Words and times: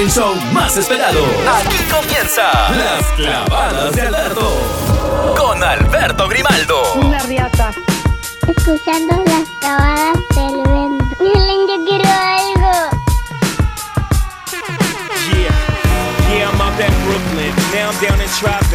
El 0.00 0.10
show 0.10 0.34
más 0.54 0.74
esperado. 0.78 1.22
Aquí 1.58 1.76
comienza 1.90 2.50
Las 2.70 3.04
clavadas 3.16 3.94
de 3.94 4.00
Alberto. 4.00 5.34
Con 5.36 5.62
Alberto 5.62 6.26
Grimaldo. 6.26 6.94
Una 6.94 7.18
riata. 7.18 7.70
Escuchando 8.48 9.22
las 9.26 9.46
clavadas 9.60 10.16
del 10.34 10.56
vento. 10.56 11.16
Miren, 11.20 11.68
yo 11.68 11.84
quiero 11.84 12.08
algo. 12.08 12.72
Yeah, 15.34 15.52
yeah, 16.32 16.48
I'm 16.48 16.60
out 16.62 16.80
at 16.80 16.92
Brooklyn. 17.04 17.54
Now 17.74 17.90
I'm 17.90 18.00
down 18.00 18.22
in 18.22 18.28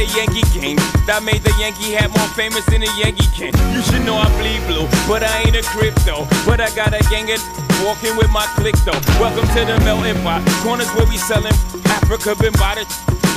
A 0.00 0.04
Yankee. 0.16 0.40
That 1.04 1.22
made 1.24 1.42
the 1.44 1.52
Yankee 1.60 1.92
hat 1.92 2.08
more 2.16 2.28
famous 2.32 2.64
than 2.66 2.82
a 2.82 2.90
Yankee 2.96 3.28
can. 3.36 3.52
You 3.74 3.82
should 3.82 4.04
know 4.04 4.16
I 4.16 4.28
bleed 4.40 4.64
blue, 4.64 4.88
but 5.04 5.22
I 5.22 5.44
ain't 5.44 5.56
a 5.56 5.62
crypto. 5.62 6.24
But 6.48 6.60
I 6.60 6.72
got 6.74 6.96
a 6.96 7.02
gang 7.12 7.28
of 7.28 7.40
walking 7.84 8.16
with 8.16 8.30
my 8.32 8.46
click 8.56 8.76
though. 8.88 8.96
Welcome 9.20 9.44
to 9.52 9.60
the 9.68 9.76
melting 9.84 10.16
pot. 10.24 10.40
Corners 10.64 10.88
where 10.96 11.06
we 11.06 11.16
selling 11.16 11.52
Africa 11.84 12.34
been 12.40 12.52
by 12.56 12.80
the 12.80 13.19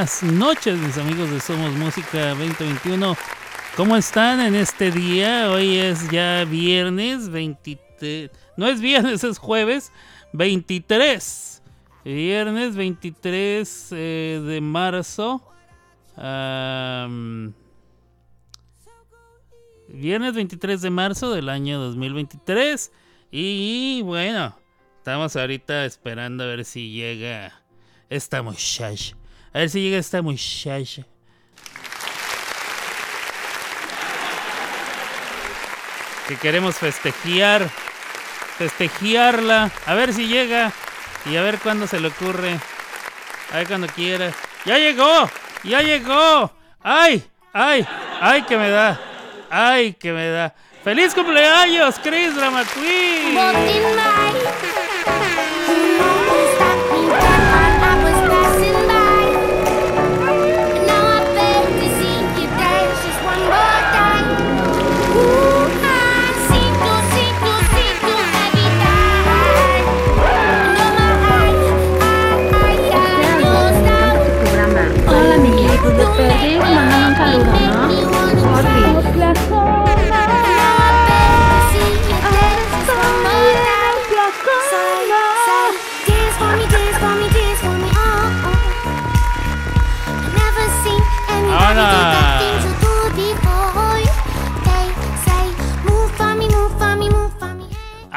buenas 0.00 0.22
noches, 0.22 0.78
mis 0.78 0.96
amigos 0.96 1.30
de 1.30 1.40
Somos 1.40 1.72
Música 1.72 2.30
2021. 2.30 3.14
¿Cómo 3.76 3.98
están 3.98 4.40
en 4.40 4.54
este 4.54 4.90
día? 4.90 5.50
Hoy 5.50 5.76
es 5.76 6.10
ya 6.10 6.46
viernes 6.46 7.28
23. 7.28 8.30
No 8.56 8.66
es 8.66 8.80
viernes, 8.80 9.24
es 9.24 9.36
jueves 9.36 9.92
23. 10.32 11.62
Viernes 12.02 12.76
23 12.76 13.88
eh, 13.92 14.42
de 14.42 14.60
marzo. 14.62 15.46
Viernes 19.88 20.32
23 20.34 20.80
de 20.80 20.90
marzo 20.90 21.34
del 21.34 21.50
año 21.50 21.78
2023. 21.78 22.90
Y 23.30 24.00
bueno, 24.00 24.56
estamos 24.96 25.36
ahorita 25.36 25.84
esperando 25.84 26.44
a 26.44 26.46
ver 26.46 26.64
si 26.64 26.90
llega 26.90 27.52
esta 28.08 28.40
muchacha. 28.40 29.19
A 29.52 29.58
ver 29.58 29.70
si 29.70 29.80
llega 29.80 29.98
esta 29.98 30.22
muchacha. 30.22 31.02
Que 36.28 36.36
queremos 36.36 36.76
festejar. 36.76 37.68
Festejarla. 38.58 39.70
A 39.86 39.94
ver 39.94 40.12
si 40.12 40.28
llega. 40.28 40.72
Y 41.26 41.36
a 41.36 41.42
ver 41.42 41.58
cuándo 41.58 41.86
se 41.86 41.98
le 41.98 42.08
ocurre. 42.08 42.58
A 43.52 43.56
ver 43.56 43.66
cuando 43.66 43.88
quiera. 43.88 44.32
¡Ya 44.64 44.78
llegó! 44.78 45.28
¡Ya 45.64 45.80
llegó! 45.80 46.52
¡Ay! 46.82 47.24
¡Ay! 47.52 47.86
¡Ay 48.20 48.42
que 48.42 48.56
me 48.56 48.70
da! 48.70 49.00
¡Ay 49.50 49.94
que 49.94 50.12
me 50.12 50.28
da! 50.28 50.54
¡Feliz 50.84 51.14
cumpleaños, 51.14 51.96
Chris 52.02 52.34
Drama 52.34 52.62
Queen! 52.64 53.36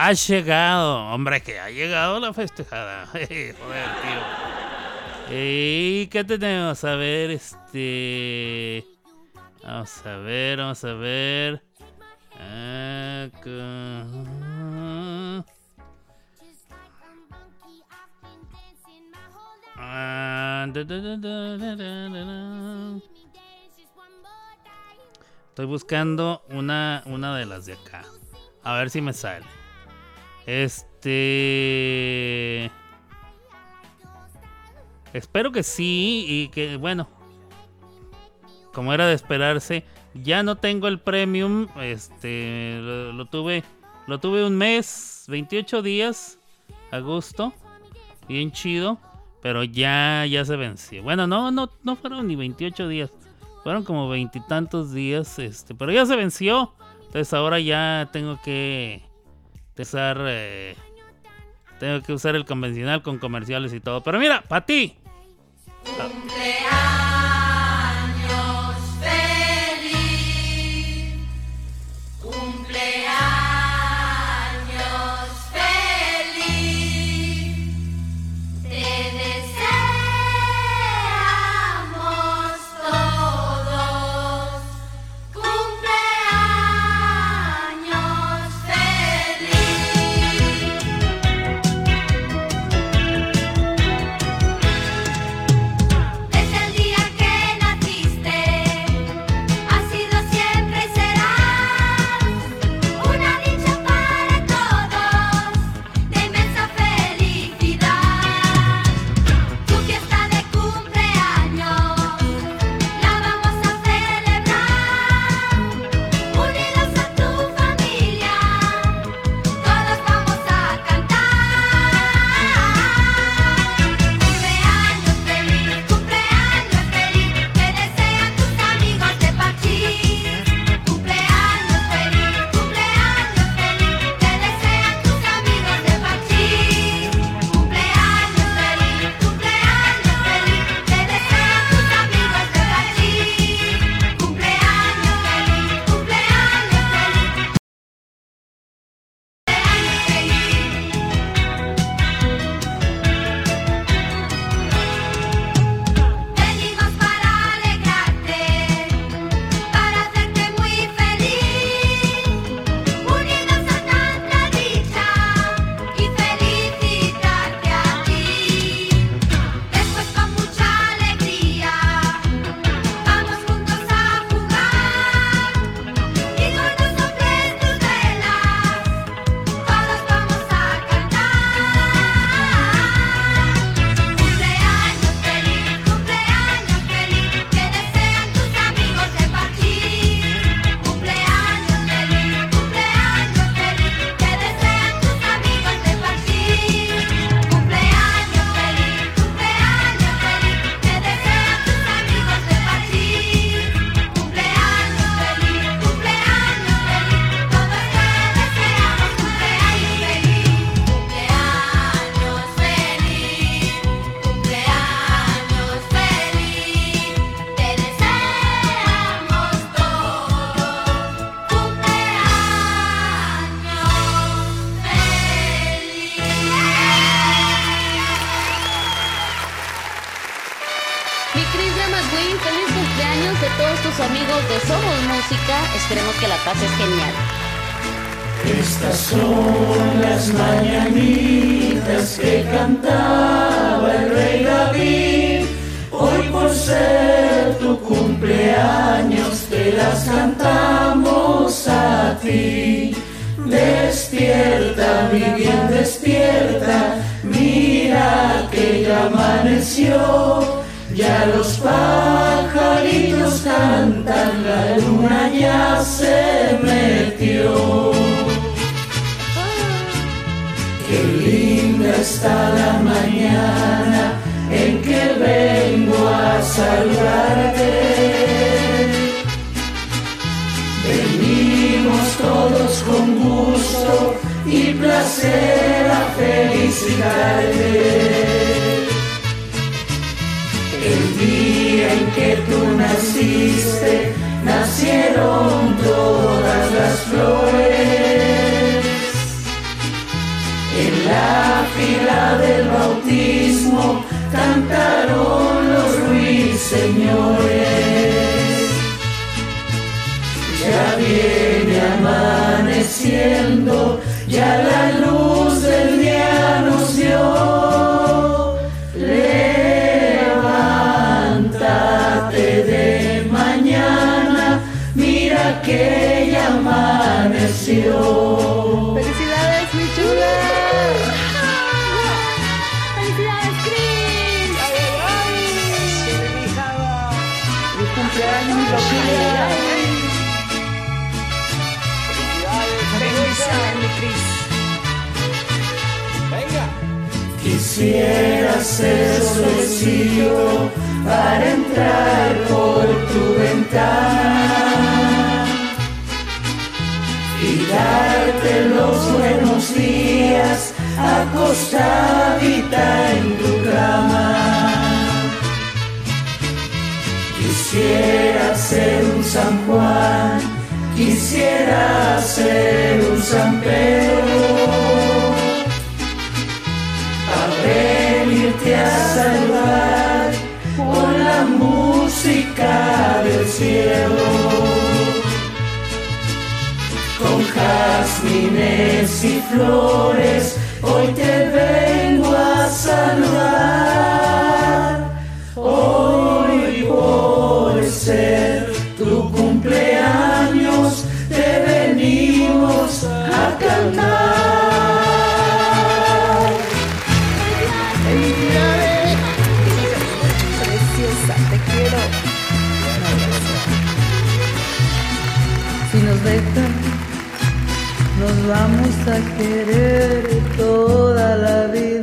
Ha 0.05 0.11
llegado, 0.11 1.05
hombre, 1.13 1.41
que 1.41 1.57
ha 1.61 1.69
llegado 1.69 2.19
la 2.19 2.33
festejada. 2.33 3.05
Joder, 3.07 3.53
tío. 3.55 5.31
¿Y 5.31 6.07
qué 6.07 6.25
tenemos? 6.25 6.83
A 6.83 6.95
ver, 6.97 7.31
este. 7.31 8.85
Vamos 9.63 10.05
a 10.05 10.17
ver, 10.17 10.57
vamos 10.57 10.83
a 10.83 10.94
ver. 10.95 11.63
Estoy 25.47 25.65
buscando 25.65 26.44
una, 26.50 27.03
una 27.05 27.38
de 27.38 27.45
las 27.45 27.65
de 27.65 27.73
acá. 27.75 28.03
A 28.63 28.75
ver 28.75 28.89
si 28.89 29.00
me 29.00 29.13
sale. 29.13 29.62
Este. 30.45 31.51
Espero 35.13 35.51
que 35.51 35.63
sí 35.63 36.25
y 36.28 36.48
que, 36.50 36.78
bueno, 36.78 37.07
como 38.74 38.94
era 38.94 39.06
de 39.06 39.13
esperarse, 39.13 39.86
ya 40.16 40.42
no 40.44 40.56
tengo 40.57 40.88
el 40.88 41.00
premium. 41.00 41.68
Este, 41.80 42.80
lo, 42.81 43.25
tuve, 43.28 43.63
lo 44.07 44.19
tuve 44.19 44.44
un 44.45 44.57
mes, 44.57 45.25
28 45.28 45.84
días, 45.84 46.40
a 46.92 47.00
gusto, 47.00 47.54
bien 48.28 48.51
chido, 48.51 48.98
pero 49.42 49.63
ya, 49.63 50.25
ya 50.25 50.44
se 50.46 50.56
venció. 50.56 51.04
Bueno, 51.04 51.28
no, 51.28 51.51
no, 51.51 51.69
no 51.84 51.96
fueron 51.96 52.28
ni 52.28 52.36
28 52.36 52.88
días, 52.88 53.12
fueron 53.63 53.84
como 53.84 54.10
veintitantos 54.10 54.94
días, 54.94 55.38
este, 55.38 55.75
pero 55.75 55.92
ya 55.92 56.07
se 56.07 56.16
venció. 56.16 56.74
Entonces 57.06 57.31
ahora 57.36 57.60
ya 57.60 58.10
tengo 58.12 58.42
que 58.44 59.04
usar, 59.81 60.18
eh, 60.28 60.75
tengo 61.80 62.02
que 62.02 62.14
usar 62.14 62.36
el 62.36 62.46
convencional 62.46 63.02
con 63.02 63.18
comerciales 63.18 63.74
y 63.74 63.80
todo. 63.80 64.02
Pero 64.02 64.20
mira, 64.20 64.42
para 64.42 64.66
ti. 64.66 64.96
todos 65.84 66.82
acostadita 362.34 363.12
en 363.12 363.38
tu 363.38 363.70
cama. 363.70 364.28
Quisiera 367.38 368.56
ser 368.56 369.04
un 369.16 369.24
San 369.24 369.68
Juan, 369.68 370.40
quisiera 370.96 372.22
ser 372.22 373.02
un 373.12 373.22
San 373.22 373.62
Pedro 373.62 374.84
venirte 377.63 378.75
a 378.75 378.90
salvar 379.16 380.32
con 380.75 381.24
la 381.24 381.44
música 381.46 383.22
del 383.24 383.46
cielo. 383.48 384.25
Con 387.20 387.42
jazmines 387.54 389.24
y 389.24 389.42
flores, 389.50 390.58
hoy 390.82 391.08
te 391.13 391.50
vengo 391.50 391.80
a 391.80 391.83
saludar. 393.03 394.98
Hoy 395.55 396.83
por 396.88 397.83
ser 397.86 398.72
tu 398.98 399.31
cumpleaños, 399.31 401.05
te 401.29 401.48
venimos 401.67 402.89
a 403.05 403.57
cantar. 403.63 404.24
¡Felicidades! 408.05 409.17
Preciosa, 410.62 411.36
te 411.51 411.57
quiero. 411.67 412.01
Si 415.91 415.98
nos 416.07 416.19
dejan, 416.24 416.74
nos 418.19 418.38
vamos 418.53 418.95
a 419.15 419.17
querer 419.38 420.24
toda 420.57 421.27
la 421.36 421.57
vida. 421.67 422.02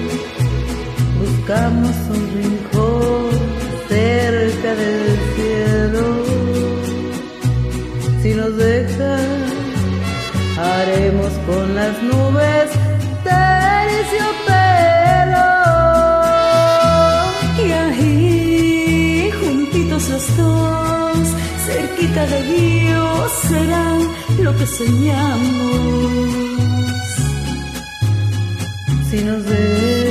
buscamos 1.51 1.95
un 2.09 2.23
rincón 2.33 3.29
cerca 3.89 4.75
del 4.75 5.19
cielo. 5.35 6.05
Si 8.21 8.33
nos 8.33 8.55
dejan, 8.55 9.27
haremos 10.57 11.31
con 11.45 11.75
las 11.75 12.03
nubes 12.03 12.71
terciopelo. 13.25 14.29
Y 17.65 17.71
ahí, 17.83 19.31
juntitos 19.41 20.09
los 20.09 20.37
dos, 20.37 21.17
cerquita 21.65 22.25
de 22.27 22.43
Dios, 22.43 23.31
será 23.49 23.97
lo 24.39 24.55
que 24.55 24.65
soñamos. 24.65 26.21
Si 29.09 29.17
nos 29.25 29.43
dejan, 29.43 30.10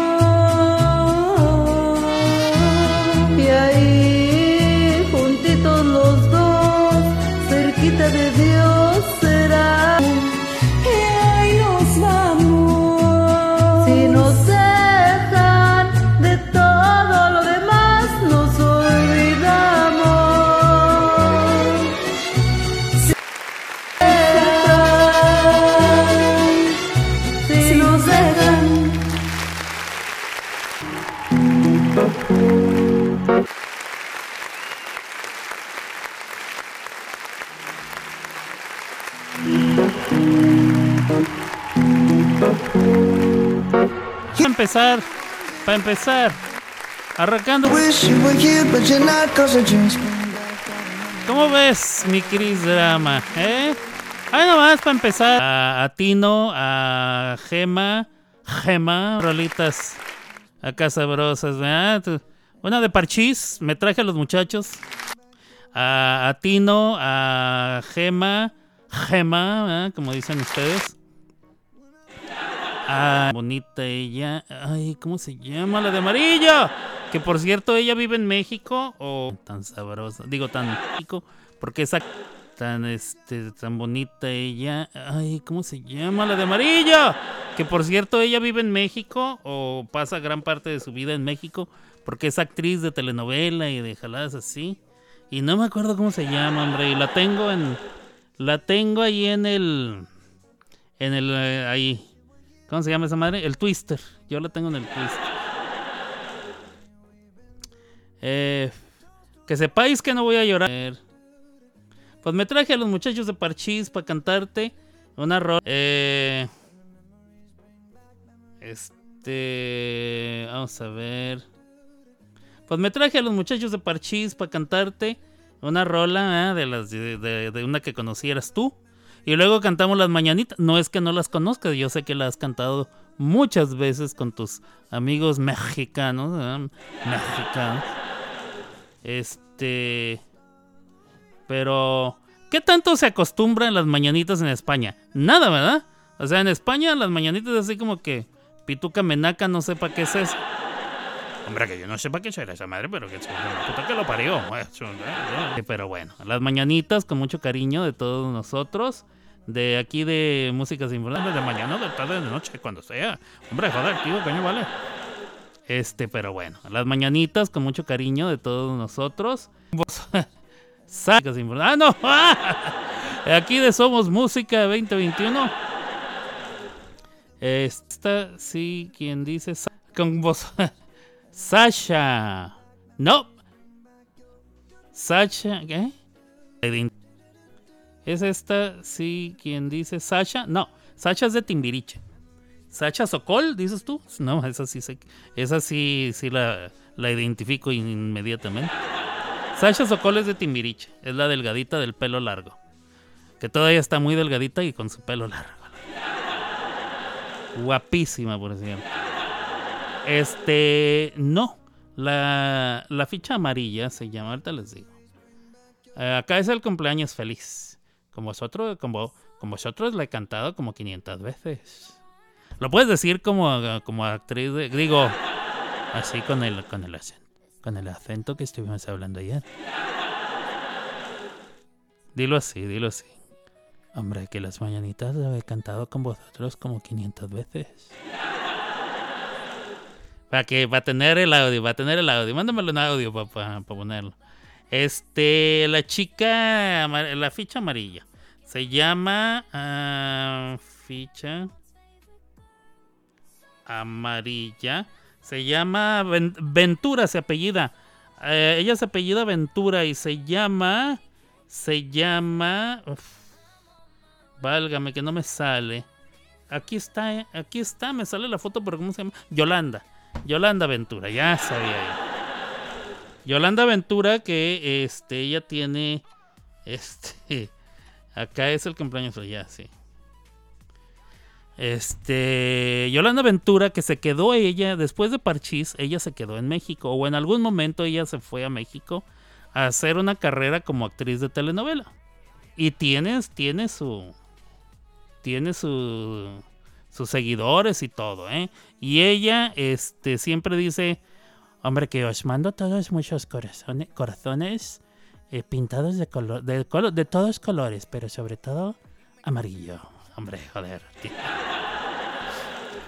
Y 3.69 4.20
empezar, 44.61 44.99
para 45.65 45.75
empezar, 45.75 46.31
arrancando. 47.17 47.67
¿Cómo 51.25 51.49
ves, 51.49 52.05
mi 52.07 52.21
Cris 52.21 52.61
Drama? 52.63 53.23
¿Eh? 53.37 53.73
Ahí 54.31 54.47
nomás 54.47 54.79
para 54.79 54.91
empezar. 54.91 55.41
A, 55.41 55.83
a 55.83 55.89
Tino, 55.95 56.51
a 56.53 57.37
Gema, 57.49 58.07
Gema, 58.45 59.17
rolitas 59.19 59.95
acá 60.61 60.91
sabrosas, 60.91 61.57
¿verdad? 61.57 62.21
Una 62.61 62.81
de 62.81 62.89
Parchís, 62.91 63.57
me 63.61 63.75
traje 63.75 64.01
a 64.01 64.03
los 64.03 64.13
muchachos. 64.13 64.73
A, 65.73 66.27
a 66.29 66.39
Tino, 66.39 66.97
a 66.99 67.81
Gema, 67.95 68.53
Gema, 68.91 69.63
¿verdad? 69.63 69.93
como 69.95 70.13
dicen 70.13 70.39
ustedes. 70.39 71.00
Ah, 72.93 73.31
bonita 73.33 73.85
ella. 73.85 74.43
Ay, 74.49 74.95
¿cómo 74.99 75.17
se 75.17 75.37
llama? 75.37 75.79
La 75.79 75.91
de 75.91 75.99
amarillo. 75.99 76.69
Que 77.11 77.19
por 77.19 77.39
cierto, 77.39 77.75
ella 77.75 77.95
vive 77.95 78.17
en 78.17 78.25
México. 78.25 78.93
O 78.97 79.33
tan 79.45 79.63
sabrosa. 79.63 80.25
Digo, 80.27 80.49
tan 80.49 80.67
México. 80.69 81.23
Porque 81.59 81.83
esa 81.83 81.99
tan 82.57 82.85
este 82.85 83.51
tan 83.51 83.77
bonita 83.77 84.29
ella. 84.29 84.89
Ay, 84.93 85.41
¿cómo 85.45 85.63
se 85.63 85.81
llama? 85.81 86.25
La 86.25 86.35
de 86.35 86.43
amarillo. 86.43 87.15
Que 87.55 87.63
por 87.63 87.83
cierto, 87.85 88.19
ella 88.19 88.39
vive 88.39 88.59
en 88.59 88.71
México. 88.71 89.39
O 89.43 89.87
pasa 89.89 90.19
gran 90.19 90.41
parte 90.41 90.69
de 90.69 90.81
su 90.81 90.91
vida 90.91 91.13
en 91.13 91.23
México. 91.23 91.69
Porque 92.03 92.27
es 92.27 92.39
actriz 92.39 92.81
de 92.81 92.91
telenovela 92.91 93.69
y 93.69 93.79
de 93.79 93.95
jaladas 93.95 94.35
así. 94.35 94.79
Y 95.29 95.41
no 95.41 95.55
me 95.55 95.65
acuerdo 95.65 95.95
cómo 95.95 96.11
se 96.11 96.25
llama, 96.25 96.63
hombre. 96.63 96.89
Y 96.89 96.95
la 96.95 97.13
tengo 97.13 97.51
en. 97.51 97.77
La 98.37 98.57
tengo 98.57 99.01
ahí 99.01 99.27
en 99.27 99.45
el. 99.45 100.05
En 100.99 101.13
el. 101.13 101.31
eh, 101.31 101.67
ahí. 101.67 102.10
¿Cómo 102.71 102.81
se 102.83 102.89
llama 102.89 103.07
esa 103.07 103.17
madre? 103.17 103.45
El 103.45 103.57
Twister. 103.57 103.99
Yo 104.29 104.39
la 104.39 104.47
tengo 104.47 104.69
en 104.69 104.75
el 104.75 104.85
Twister. 104.85 105.41
Eh, 108.21 108.71
que 109.45 109.57
sepáis 109.57 110.01
que 110.01 110.13
no 110.13 110.23
voy 110.23 110.37
a 110.37 110.45
llorar. 110.45 110.69
Pues 112.23 112.33
me 112.33 112.45
traje 112.45 112.71
a 112.71 112.77
los 112.77 112.87
muchachos 112.87 113.27
de 113.27 113.33
Parchís 113.33 113.89
para 113.89 114.05
cantarte 114.05 114.73
una 115.17 115.41
rola. 115.41 115.59
Eh, 115.65 116.47
este. 118.61 120.47
Vamos 120.49 120.79
a 120.79 120.87
ver. 120.87 121.43
Pues 122.69 122.79
me 122.79 122.89
traje 122.89 123.17
a 123.17 123.21
los 123.21 123.33
muchachos 123.33 123.71
de 123.73 123.79
Parchís 123.79 124.33
para 124.33 124.49
cantarte 124.49 125.19
una 125.61 125.83
rola 125.83 126.51
¿eh? 126.51 126.53
de, 126.53 126.65
las, 126.67 126.89
de, 126.89 127.63
una 127.65 127.81
que 127.81 127.93
conocieras 127.93 128.53
tú. 128.53 128.73
Y 129.25 129.35
luego 129.35 129.61
cantamos 129.61 129.97
las 129.97 130.09
mañanitas. 130.09 130.57
No 130.59 130.77
es 130.77 130.89
que 130.89 131.01
no 131.01 131.11
las 131.11 131.29
conozcas, 131.29 131.75
yo 131.75 131.89
sé 131.89 132.03
que 132.03 132.15
las 132.15 132.29
has 132.29 132.37
cantado 132.37 132.89
muchas 133.17 133.75
veces 133.75 134.15
con 134.15 134.31
tus 134.31 134.61
amigos 134.89 135.39
mexicanos. 135.39 136.69
Mexicanos. 137.05 137.83
Este. 139.03 140.21
Pero. 141.47 142.17
¿Qué 142.49 142.59
tanto 142.59 142.97
se 142.97 143.05
acostumbran 143.05 143.73
las 143.73 143.85
mañanitas 143.85 144.41
en 144.41 144.47
España? 144.47 144.97
Nada, 145.13 145.49
¿verdad? 145.49 145.85
O 146.19 146.27
sea, 146.27 146.41
en 146.41 146.49
España 146.49 146.95
las 146.95 147.09
mañanitas 147.09 147.53
así 147.55 147.77
como 147.77 148.01
que. 148.01 148.27
Pituca 148.65 149.03
menaca, 149.03 149.47
no 149.47 149.61
sé 149.61 149.75
para 149.75 149.93
qué 149.93 150.03
es 150.03 150.15
eso. 150.15 150.35
Hombre, 151.51 151.67
que 151.67 151.77
yo 151.77 151.85
no 151.85 151.97
para 151.97 152.21
qué 152.21 152.31
será 152.31 152.53
esa 152.53 152.65
madre, 152.65 152.87
pero 152.87 153.09
que 153.09 153.17
puta 153.19 153.85
que 153.85 153.93
lo 153.93 154.07
parió. 154.07 154.37
¿eh? 154.57 155.63
Pero 155.67 155.89
bueno, 155.89 156.13
las 156.23 156.39
mañanitas 156.39 157.03
con 157.03 157.17
mucho 157.17 157.41
cariño 157.41 157.83
de 157.83 157.91
todos 157.91 158.31
nosotros. 158.31 159.03
De 159.47 159.77
aquí 159.77 160.05
de 160.05 160.51
Música 160.53 160.87
Sinfónica, 160.87 161.29
de 161.31 161.41
mañana, 161.41 161.77
de 161.77 161.89
tarde, 161.89 162.21
de 162.21 162.29
noche, 162.29 162.57
cuando 162.59 162.81
sea. 162.81 163.19
Hombre, 163.51 163.69
joder, 163.69 164.01
tío, 164.01 164.23
coño, 164.23 164.41
vale. 164.41 164.65
Este, 165.67 166.07
pero 166.07 166.31
bueno, 166.31 166.57
las 166.69 166.85
mañanitas 166.85 167.49
con 167.49 167.63
mucho 167.63 167.85
cariño 167.85 168.29
de 168.29 168.37
todos 168.37 168.77
nosotros. 168.77 169.49
Música 169.71 171.33
Sinfónica- 171.33 171.71
¡Ah, 171.71 171.75
no! 171.75 173.33
Aquí 173.35 173.57
de 173.57 173.73
Somos 173.73 174.09
Música 174.09 174.61
2021. 174.67 175.51
Esta, 177.41 178.37
sí, 178.39 178.89
quien 178.97 179.25
dice. 179.25 179.51
Con 179.93 180.21
vos. 180.21 180.53
Sasha. 181.31 182.55
No. 182.97 183.27
Sasha. 184.91 185.61
¿Qué? 185.65 185.91
¿Es 188.05 188.21
esta, 188.21 188.83
sí, 188.83 189.35
quien 189.41 189.69
dice 189.69 189.99
Sasha? 189.99 190.45
No, 190.47 190.69
Sasha 190.95 191.27
es 191.27 191.33
de 191.33 191.41
Timbiriche. 191.41 191.99
¿Sasha 192.69 193.05
Sokol, 193.07 193.55
dices 193.55 193.83
tú? 193.83 194.01
No, 194.19 194.45
esa 194.45 194.65
sí, 194.65 194.81
sé- 194.81 194.97
esa 195.35 195.59
sí, 195.61 196.11
sí 196.13 196.29
la, 196.29 196.71
la 196.95 197.11
identifico 197.11 197.71
in- 197.71 197.87
inmediatamente. 197.87 198.71
Sasha 199.57 199.85
Sokol 199.85 200.17
es 200.17 200.25
de 200.25 200.33
Timbiriche, 200.33 200.89
es 201.03 201.13
la 201.15 201.27
delgadita 201.27 201.79
del 201.79 201.93
pelo 201.93 202.19
largo. 202.19 202.57
Que 203.39 203.49
todavía 203.49 203.79
está 203.79 203.99
muy 203.99 204.15
delgadita 204.15 204.63
y 204.63 204.73
con 204.73 204.89
su 204.89 205.01
pelo 205.01 205.27
largo. 205.27 205.49
Guapísima, 207.63 208.39
por 208.39 208.57
cierto. 208.57 208.83
Este, 210.07 211.13
no. 211.15 211.57
La, 211.95 212.85
la 212.89 213.05
ficha 213.05 213.35
amarilla 213.35 213.89
se 213.89 214.09
llama, 214.09 214.31
ahorita 214.31 214.51
les 214.51 214.73
digo. 214.73 214.89
Eh, 215.97 216.15
acá 216.17 216.37
es 216.39 216.47
el 216.47 216.61
cumpleaños 216.61 217.13
feliz. 217.13 217.79
Con 218.11 218.25
vosotros, 218.25 218.77
con 218.77 218.91
vosotros 219.49 219.93
la 219.93 220.03
he 220.03 220.07
cantado 220.09 220.55
como 220.55 220.73
500 220.73 221.21
veces. 221.21 221.97
Lo 222.59 222.69
puedes 222.69 222.87
decir 222.89 223.21
como, 223.21 223.61
como 223.83 224.05
actriz, 224.05 224.53
de- 224.53 224.69
digo, 224.69 225.09
así 225.93 226.21
con 226.21 226.43
el, 226.43 226.63
con 226.65 226.83
el 226.83 226.93
acento, 226.95 227.25
con 227.61 227.77
el 227.77 227.87
acento 227.87 228.35
que 228.35 228.43
estuvimos 228.43 228.87
hablando 228.89 229.19
ayer. 229.19 229.43
Dilo 232.13 232.35
así, 232.35 232.61
dilo 232.65 232.87
así. 232.87 233.05
Hombre, 233.95 234.27
que 234.29 234.39
las 234.39 234.61
mañanitas 234.61 235.15
la 235.15 235.37
he 235.37 235.41
cantado 235.41 235.89
con 235.89 236.03
vosotros 236.03 236.55
como 236.57 236.81
500 236.81 237.29
veces. 237.29 237.89
Para 240.31 240.43
que 240.45 240.65
va 240.65 240.77
a 240.79 240.81
tener 240.81 241.17
el 241.19 241.33
audio, 241.33 241.61
va 241.61 241.71
a 241.71 241.73
tener 241.75 241.99
el 241.99 242.09
audio. 242.09 242.33
Mándamelo 242.33 242.71
en 242.71 242.77
audio 242.79 243.13
para 243.27 243.61
ponerlo. 243.61 244.13
Este, 244.71 245.67
la 245.69 245.85
chica, 245.85 246.87
la 246.87 247.29
ficha 247.31 247.59
amarilla. 247.59 248.05
Se 248.45 248.67
llama 248.67 249.45
ah, 249.53 250.57
ficha 250.87 251.47
amarilla. 253.65 254.87
Se 255.21 255.43
llama 255.45 256.03
Ven- 256.03 256.35
Ventura, 256.39 257.07
se 257.07 257.17
apellida. 257.17 257.73
Eh, 258.23 258.57
ella 258.59 258.75
se 258.75 258.85
apellida 258.85 259.23
Ventura 259.25 259.85
y 259.85 259.95
se 259.95 260.23
llama, 260.23 260.99
se 261.47 261.89
llama, 261.89 262.81
uf, 262.85 263.03
válgame 264.41 264.93
que 264.93 265.01
no 265.01 265.11
me 265.11 265.23
sale. 265.23 265.83
Aquí 266.49 266.75
está, 266.75 267.27
aquí 267.33 267.59
está, 267.59 267.93
me 267.93 268.05
sale 268.05 268.27
la 268.27 268.37
foto, 268.37 268.63
pero 268.63 268.77
¿cómo 268.77 268.91
se 268.93 269.03
llama? 269.03 269.13
Yolanda. 269.29 269.83
Yolanda 270.25 270.67
Ventura, 270.67 271.09
ya 271.09 271.37
sabía 271.37 271.71
yo. 271.71 272.11
Yolanda 273.25 273.65
Ventura 273.65 274.19
que 274.19 274.83
este 274.83 275.19
ella 275.19 275.41
tiene 275.41 276.03
este 276.65 277.49
acá 278.15 278.49
es 278.49 278.65
el 278.65 278.75
cumpleaños 278.75 279.15
ya 279.27 279.47
sí. 279.47 279.69
Este 281.57 282.89
Yolanda 282.91 283.21
Ventura 283.21 283.69
que 283.69 283.81
se 283.81 283.99
quedó 283.99 284.33
ella 284.33 284.75
después 284.75 285.11
de 285.11 285.19
Parchís, 285.19 285.75
ella 285.77 285.99
se 285.99 286.13
quedó 286.13 286.37
en 286.37 286.47
México 286.47 286.91
o 286.91 287.07
en 287.07 287.15
algún 287.15 287.41
momento 287.41 287.83
ella 287.83 288.05
se 288.05 288.19
fue 288.19 288.43
a 288.45 288.49
México 288.49 289.03
a 289.53 289.67
hacer 289.67 289.97
una 289.97 290.15
carrera 290.15 290.61
como 290.61 290.85
actriz 290.85 291.19
de 291.19 291.29
telenovela. 291.29 291.91
Y 292.55 292.71
tiene 292.71 293.19
tiene 293.33 293.67
su 293.67 294.13
tiene 295.21 295.53
su 295.53 296.41
sus 296.91 297.09
seguidores 297.09 297.81
y 297.81 297.89
todo, 297.89 298.29
¿eh? 298.29 298.49
Y 298.79 299.01
ella 299.01 299.51
este 299.55 300.17
siempre 300.19 300.55
dice 300.57 300.99
Hombre, 301.63 301.87
que 301.87 302.05
os 302.05 302.25
mando 302.25 302.51
todos 302.53 302.91
muchos 302.91 303.25
corazones, 303.27 303.87
corazones 303.93 304.81
eh, 305.31 305.43
pintados 305.43 305.97
de, 305.97 306.07
color, 306.07 306.43
de, 306.43 306.67
colo- 306.67 306.91
de 306.91 307.05
todos 307.05 307.39
colores, 307.39 307.85
pero 307.85 308.09
sobre 308.09 308.35
todo 308.35 308.75
amarillo. 309.23 309.79
Hombre, 310.17 310.39
joder. 310.51 310.81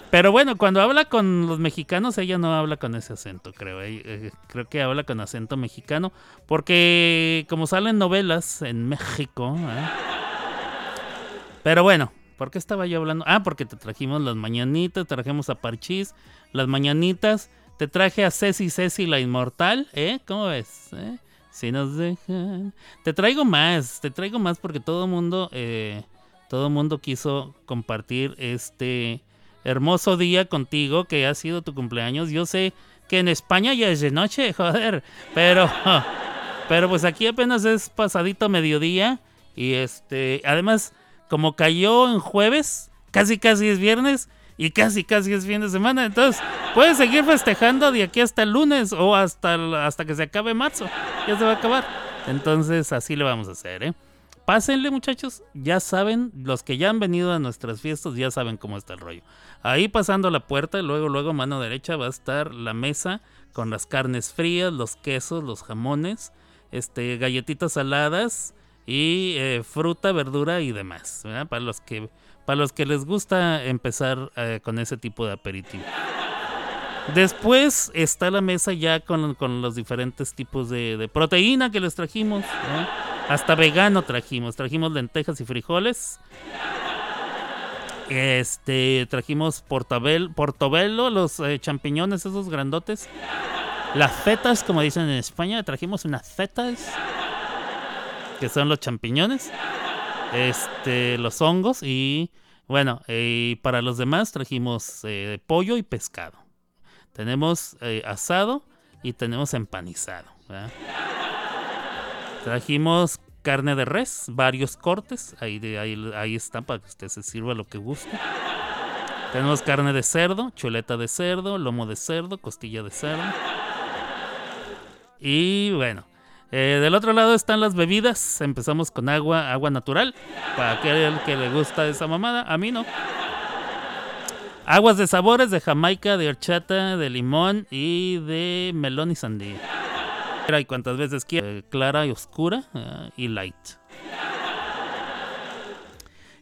Pero 0.10 0.32
bueno, 0.32 0.58
cuando 0.58 0.82
habla 0.82 1.06
con 1.06 1.48
los 1.48 1.58
mexicanos, 1.60 2.18
ella 2.18 2.38
no 2.38 2.54
habla 2.54 2.78
con 2.78 2.94
ese 2.96 3.14
acento, 3.14 3.52
creo. 3.54 3.82
eh, 3.82 4.02
eh, 4.06 4.32
creo 4.48 4.66
que 4.70 4.82
habla 4.82 5.04
con 5.04 5.20
acento 5.20 5.56
mexicano, 5.58 6.12
porque 6.46 7.46
como 7.50 7.66
salen 7.68 7.98
novelas 7.98 8.62
en 8.64 8.88
México. 8.90 9.56
Pero 11.64 11.84
bueno, 11.84 12.12
¿por 12.44 12.52
qué 12.52 12.58
estaba 12.58 12.86
yo 12.88 13.00
hablando? 13.00 13.24
Ah, 13.26 13.42
porque 13.42 13.66
te 13.66 13.78
trajimos 13.78 14.22
las 14.22 14.36
mañanitas, 14.36 15.08
trajimos 15.08 15.50
a 15.50 15.56
Parchís, 15.56 16.14
las 16.52 16.68
mañanitas. 16.68 17.50
Te 17.78 17.88
traje 17.88 18.26
a 18.26 18.32
Ceci 18.32 18.70
Ceci 18.70 19.06
la 19.06 19.22
inmortal, 19.22 19.88
¿eh? 19.94 20.20
¿Cómo 20.28 20.48
ves? 20.48 20.90
eh? 20.92 21.20
Si 21.52 21.72
nos 21.72 21.96
dejan. 21.96 22.74
Te 23.06 23.14
traigo 23.14 23.46
más, 23.46 24.02
te 24.02 24.12
traigo 24.12 24.40
más 24.40 24.60
porque 24.60 24.82
todo 24.82 25.08
mundo, 25.08 25.48
eh, 25.54 26.04
todo 26.50 26.70
mundo 26.70 27.00
quiso 27.00 27.56
compartir 27.66 28.36
este, 28.38 29.22
hermoso 29.64 30.18
día 30.18 30.44
contigo, 30.44 31.06
que 31.06 31.26
ha 31.26 31.36
sido 31.36 31.62
tu 31.62 31.74
cumpleaños. 31.74 32.30
Yo 32.30 32.46
sé 32.46 32.74
que 33.08 33.20
en 33.20 33.30
España 33.30 33.74
ya 33.74 33.88
es 33.88 34.02
de 34.02 34.12
noche, 34.12 34.52
joder, 34.58 35.02
pero, 35.34 35.72
pero 36.68 36.90
pues 36.90 37.06
aquí 37.06 37.26
apenas 37.26 37.64
es 37.64 37.90
pasadito 37.90 38.50
mediodía 38.50 39.22
y 39.56 39.76
este, 39.76 40.42
además, 40.44 40.92
como 41.34 41.56
cayó 41.56 42.14
en 42.14 42.20
jueves, 42.20 42.92
casi 43.10 43.40
casi 43.40 43.68
es 43.68 43.80
viernes 43.80 44.30
y 44.56 44.70
casi 44.70 45.04
casi 45.04 45.34
es 45.34 45.48
fin 45.48 45.62
de 45.62 45.70
semana, 45.70 46.06
entonces 46.06 46.40
puedes 46.76 46.98
seguir 46.98 47.24
festejando 47.24 47.92
de 47.92 48.04
aquí 48.04 48.22
hasta 48.22 48.44
el 48.44 48.52
lunes 48.52 48.94
o 48.94 49.16
hasta, 49.16 49.84
hasta 49.84 50.06
que 50.06 50.14
se 50.14 50.22
acabe 50.22 50.54
marzo, 50.54 50.88
ya 51.28 51.36
se 51.36 51.44
va 51.44 51.54
a 51.54 51.56
acabar. 51.56 51.88
Entonces 52.28 52.94
así 52.94 53.16
le 53.16 53.24
vamos 53.24 53.48
a 53.48 53.54
hacer, 53.54 53.82
¿eh? 53.82 53.94
Pásenle 54.46 54.92
muchachos, 54.92 55.42
ya 55.56 55.80
saben, 55.80 56.32
los 56.36 56.62
que 56.62 56.78
ya 56.78 56.92
han 56.92 57.00
venido 57.00 57.34
a 57.34 57.40
nuestras 57.40 57.82
fiestas 57.82 58.14
ya 58.14 58.30
saben 58.30 58.58
cómo 58.58 58.78
está 58.78 58.94
el 58.94 59.00
rollo. 59.00 59.24
Ahí 59.64 59.88
pasando 59.88 60.30
la 60.30 60.46
puerta, 60.46 60.84
luego, 60.84 61.10
luego 61.10 61.34
mano 61.34 61.60
derecha 61.60 61.96
va 61.96 62.06
a 62.06 62.10
estar 62.10 62.54
la 62.54 62.76
mesa 62.76 63.22
con 63.54 63.72
las 63.72 63.88
carnes 63.88 64.34
frías, 64.34 64.72
los 64.72 64.98
quesos, 64.98 65.44
los 65.44 65.64
jamones, 65.64 66.32
este, 66.72 67.18
galletitas 67.18 67.74
saladas 67.74 68.54
y 68.86 69.36
eh, 69.38 69.64
fruta, 69.64 70.12
verdura 70.12 70.62
y 70.62 70.72
demás. 70.72 71.24
Para 71.50 71.62
los 71.62 71.82
que, 71.82 72.10
para 72.46 72.58
los 72.58 72.74
que 72.74 72.86
les 72.86 73.06
gusta 73.06 73.64
empezar 73.64 74.32
eh, 74.36 74.60
con 74.64 74.80
ese 74.80 74.98
tipo 74.98 75.26
de 75.26 75.34
aperitivo. 75.34 75.84
Después 77.14 77.92
está 77.94 78.32
la 78.32 78.42
mesa 78.42 78.72
ya 78.72 79.02
con, 79.02 79.36
con 79.36 79.62
los 79.62 79.76
diferentes 79.76 80.34
tipos 80.34 80.70
de, 80.70 80.98
de 80.98 81.08
proteína 81.08 81.70
que 81.70 81.80
les 81.80 81.96
trajimos. 81.96 82.46
Hasta 83.30 83.56
vegano 83.56 84.04
trajimos. 84.04 84.56
Trajimos 84.56 84.92
lentejas 84.92 85.40
y 85.42 85.46
frijoles. 85.46 86.20
Este, 88.10 89.08
trajimos 89.10 89.62
portabel, 89.62 90.32
portobello, 90.32 91.10
los 91.10 91.40
eh, 91.40 91.58
champiñones 91.60 92.26
esos 92.26 92.50
grandotes. 92.50 93.10
Las 93.96 94.12
fetas, 94.12 94.64
como 94.64 94.82
dicen 94.82 95.04
en 95.04 95.18
España, 95.18 95.64
trajimos 95.64 96.06
unas 96.06 96.30
fetas. 96.32 96.94
Que 98.44 98.50
son 98.50 98.68
los 98.68 98.82
champiñones. 98.82 99.54
Este, 100.34 101.18
los 101.18 101.42
hongos 101.42 101.82
y 101.82 102.30
bueno, 102.68 103.00
eh, 103.08 103.58
para 103.62 103.82
los 103.82 103.98
demás 103.98 104.34
trajimos 104.34 105.00
eh, 105.06 105.40
pollo 105.48 105.78
y 105.78 105.84
pescado. 105.84 106.38
Tenemos 107.14 107.78
eh, 107.80 108.04
asado 108.06 108.62
y 109.02 109.14
tenemos 109.14 109.54
empanizado. 109.54 110.28
Trajimos 112.44 113.22
carne 113.44 113.76
de 113.76 113.86
res, 113.86 114.26
varios 114.28 114.76
cortes. 114.76 115.38
Ahí, 115.40 115.60
de- 115.60 115.80
ahí, 115.80 116.12
ahí 116.14 116.36
está 116.36 116.60
para 116.64 116.82
que 116.82 116.88
usted 116.88 117.08
se 117.08 117.24
sirva 117.24 117.54
lo 117.54 117.64
que 117.64 117.78
guste. 117.78 118.10
Tenemos 119.32 119.62
carne 119.62 119.94
de 119.94 120.04
cerdo, 120.04 120.50
chuleta 120.50 120.98
de 120.98 121.08
cerdo, 121.08 121.58
lomo 121.58 121.86
de 121.86 121.96
cerdo, 121.96 122.38
costilla 122.40 122.84
de 122.84 122.92
cerdo. 122.92 123.24
Y 125.22 125.72
bueno, 125.72 126.04
eh, 126.56 126.80
del 126.80 126.94
otro 126.94 127.14
lado 127.14 127.34
están 127.34 127.60
las 127.60 127.74
bebidas. 127.74 128.40
Empezamos 128.40 128.92
con 128.92 129.10
agua, 129.10 129.52
agua 129.52 129.72
natural. 129.72 130.14
Para 130.56 130.74
aquel 130.74 131.20
que 131.26 131.36
le 131.36 131.50
gusta 131.50 131.88
esa 131.88 132.06
mamada, 132.06 132.44
a 132.44 132.60
mí 132.60 132.72
no. 132.72 132.86
Aguas 134.64 134.98
de 134.98 135.08
sabores 135.08 135.50
de 135.50 135.60
Jamaica, 135.60 136.16
de 136.16 136.30
horchata, 136.30 136.96
de 136.96 137.10
limón 137.10 137.66
y 137.72 138.20
de 138.20 138.70
melón 138.76 139.10
y 139.10 139.16
sandía. 139.16 139.60
Y 140.60 140.66
cuantas 140.66 140.96
veces 140.96 141.26
quiera, 141.26 141.48
eh, 141.48 141.64
clara 141.68 142.06
y 142.06 142.12
oscura 142.12 142.66
eh, 142.76 143.10
y 143.18 143.30
light. 143.30 143.56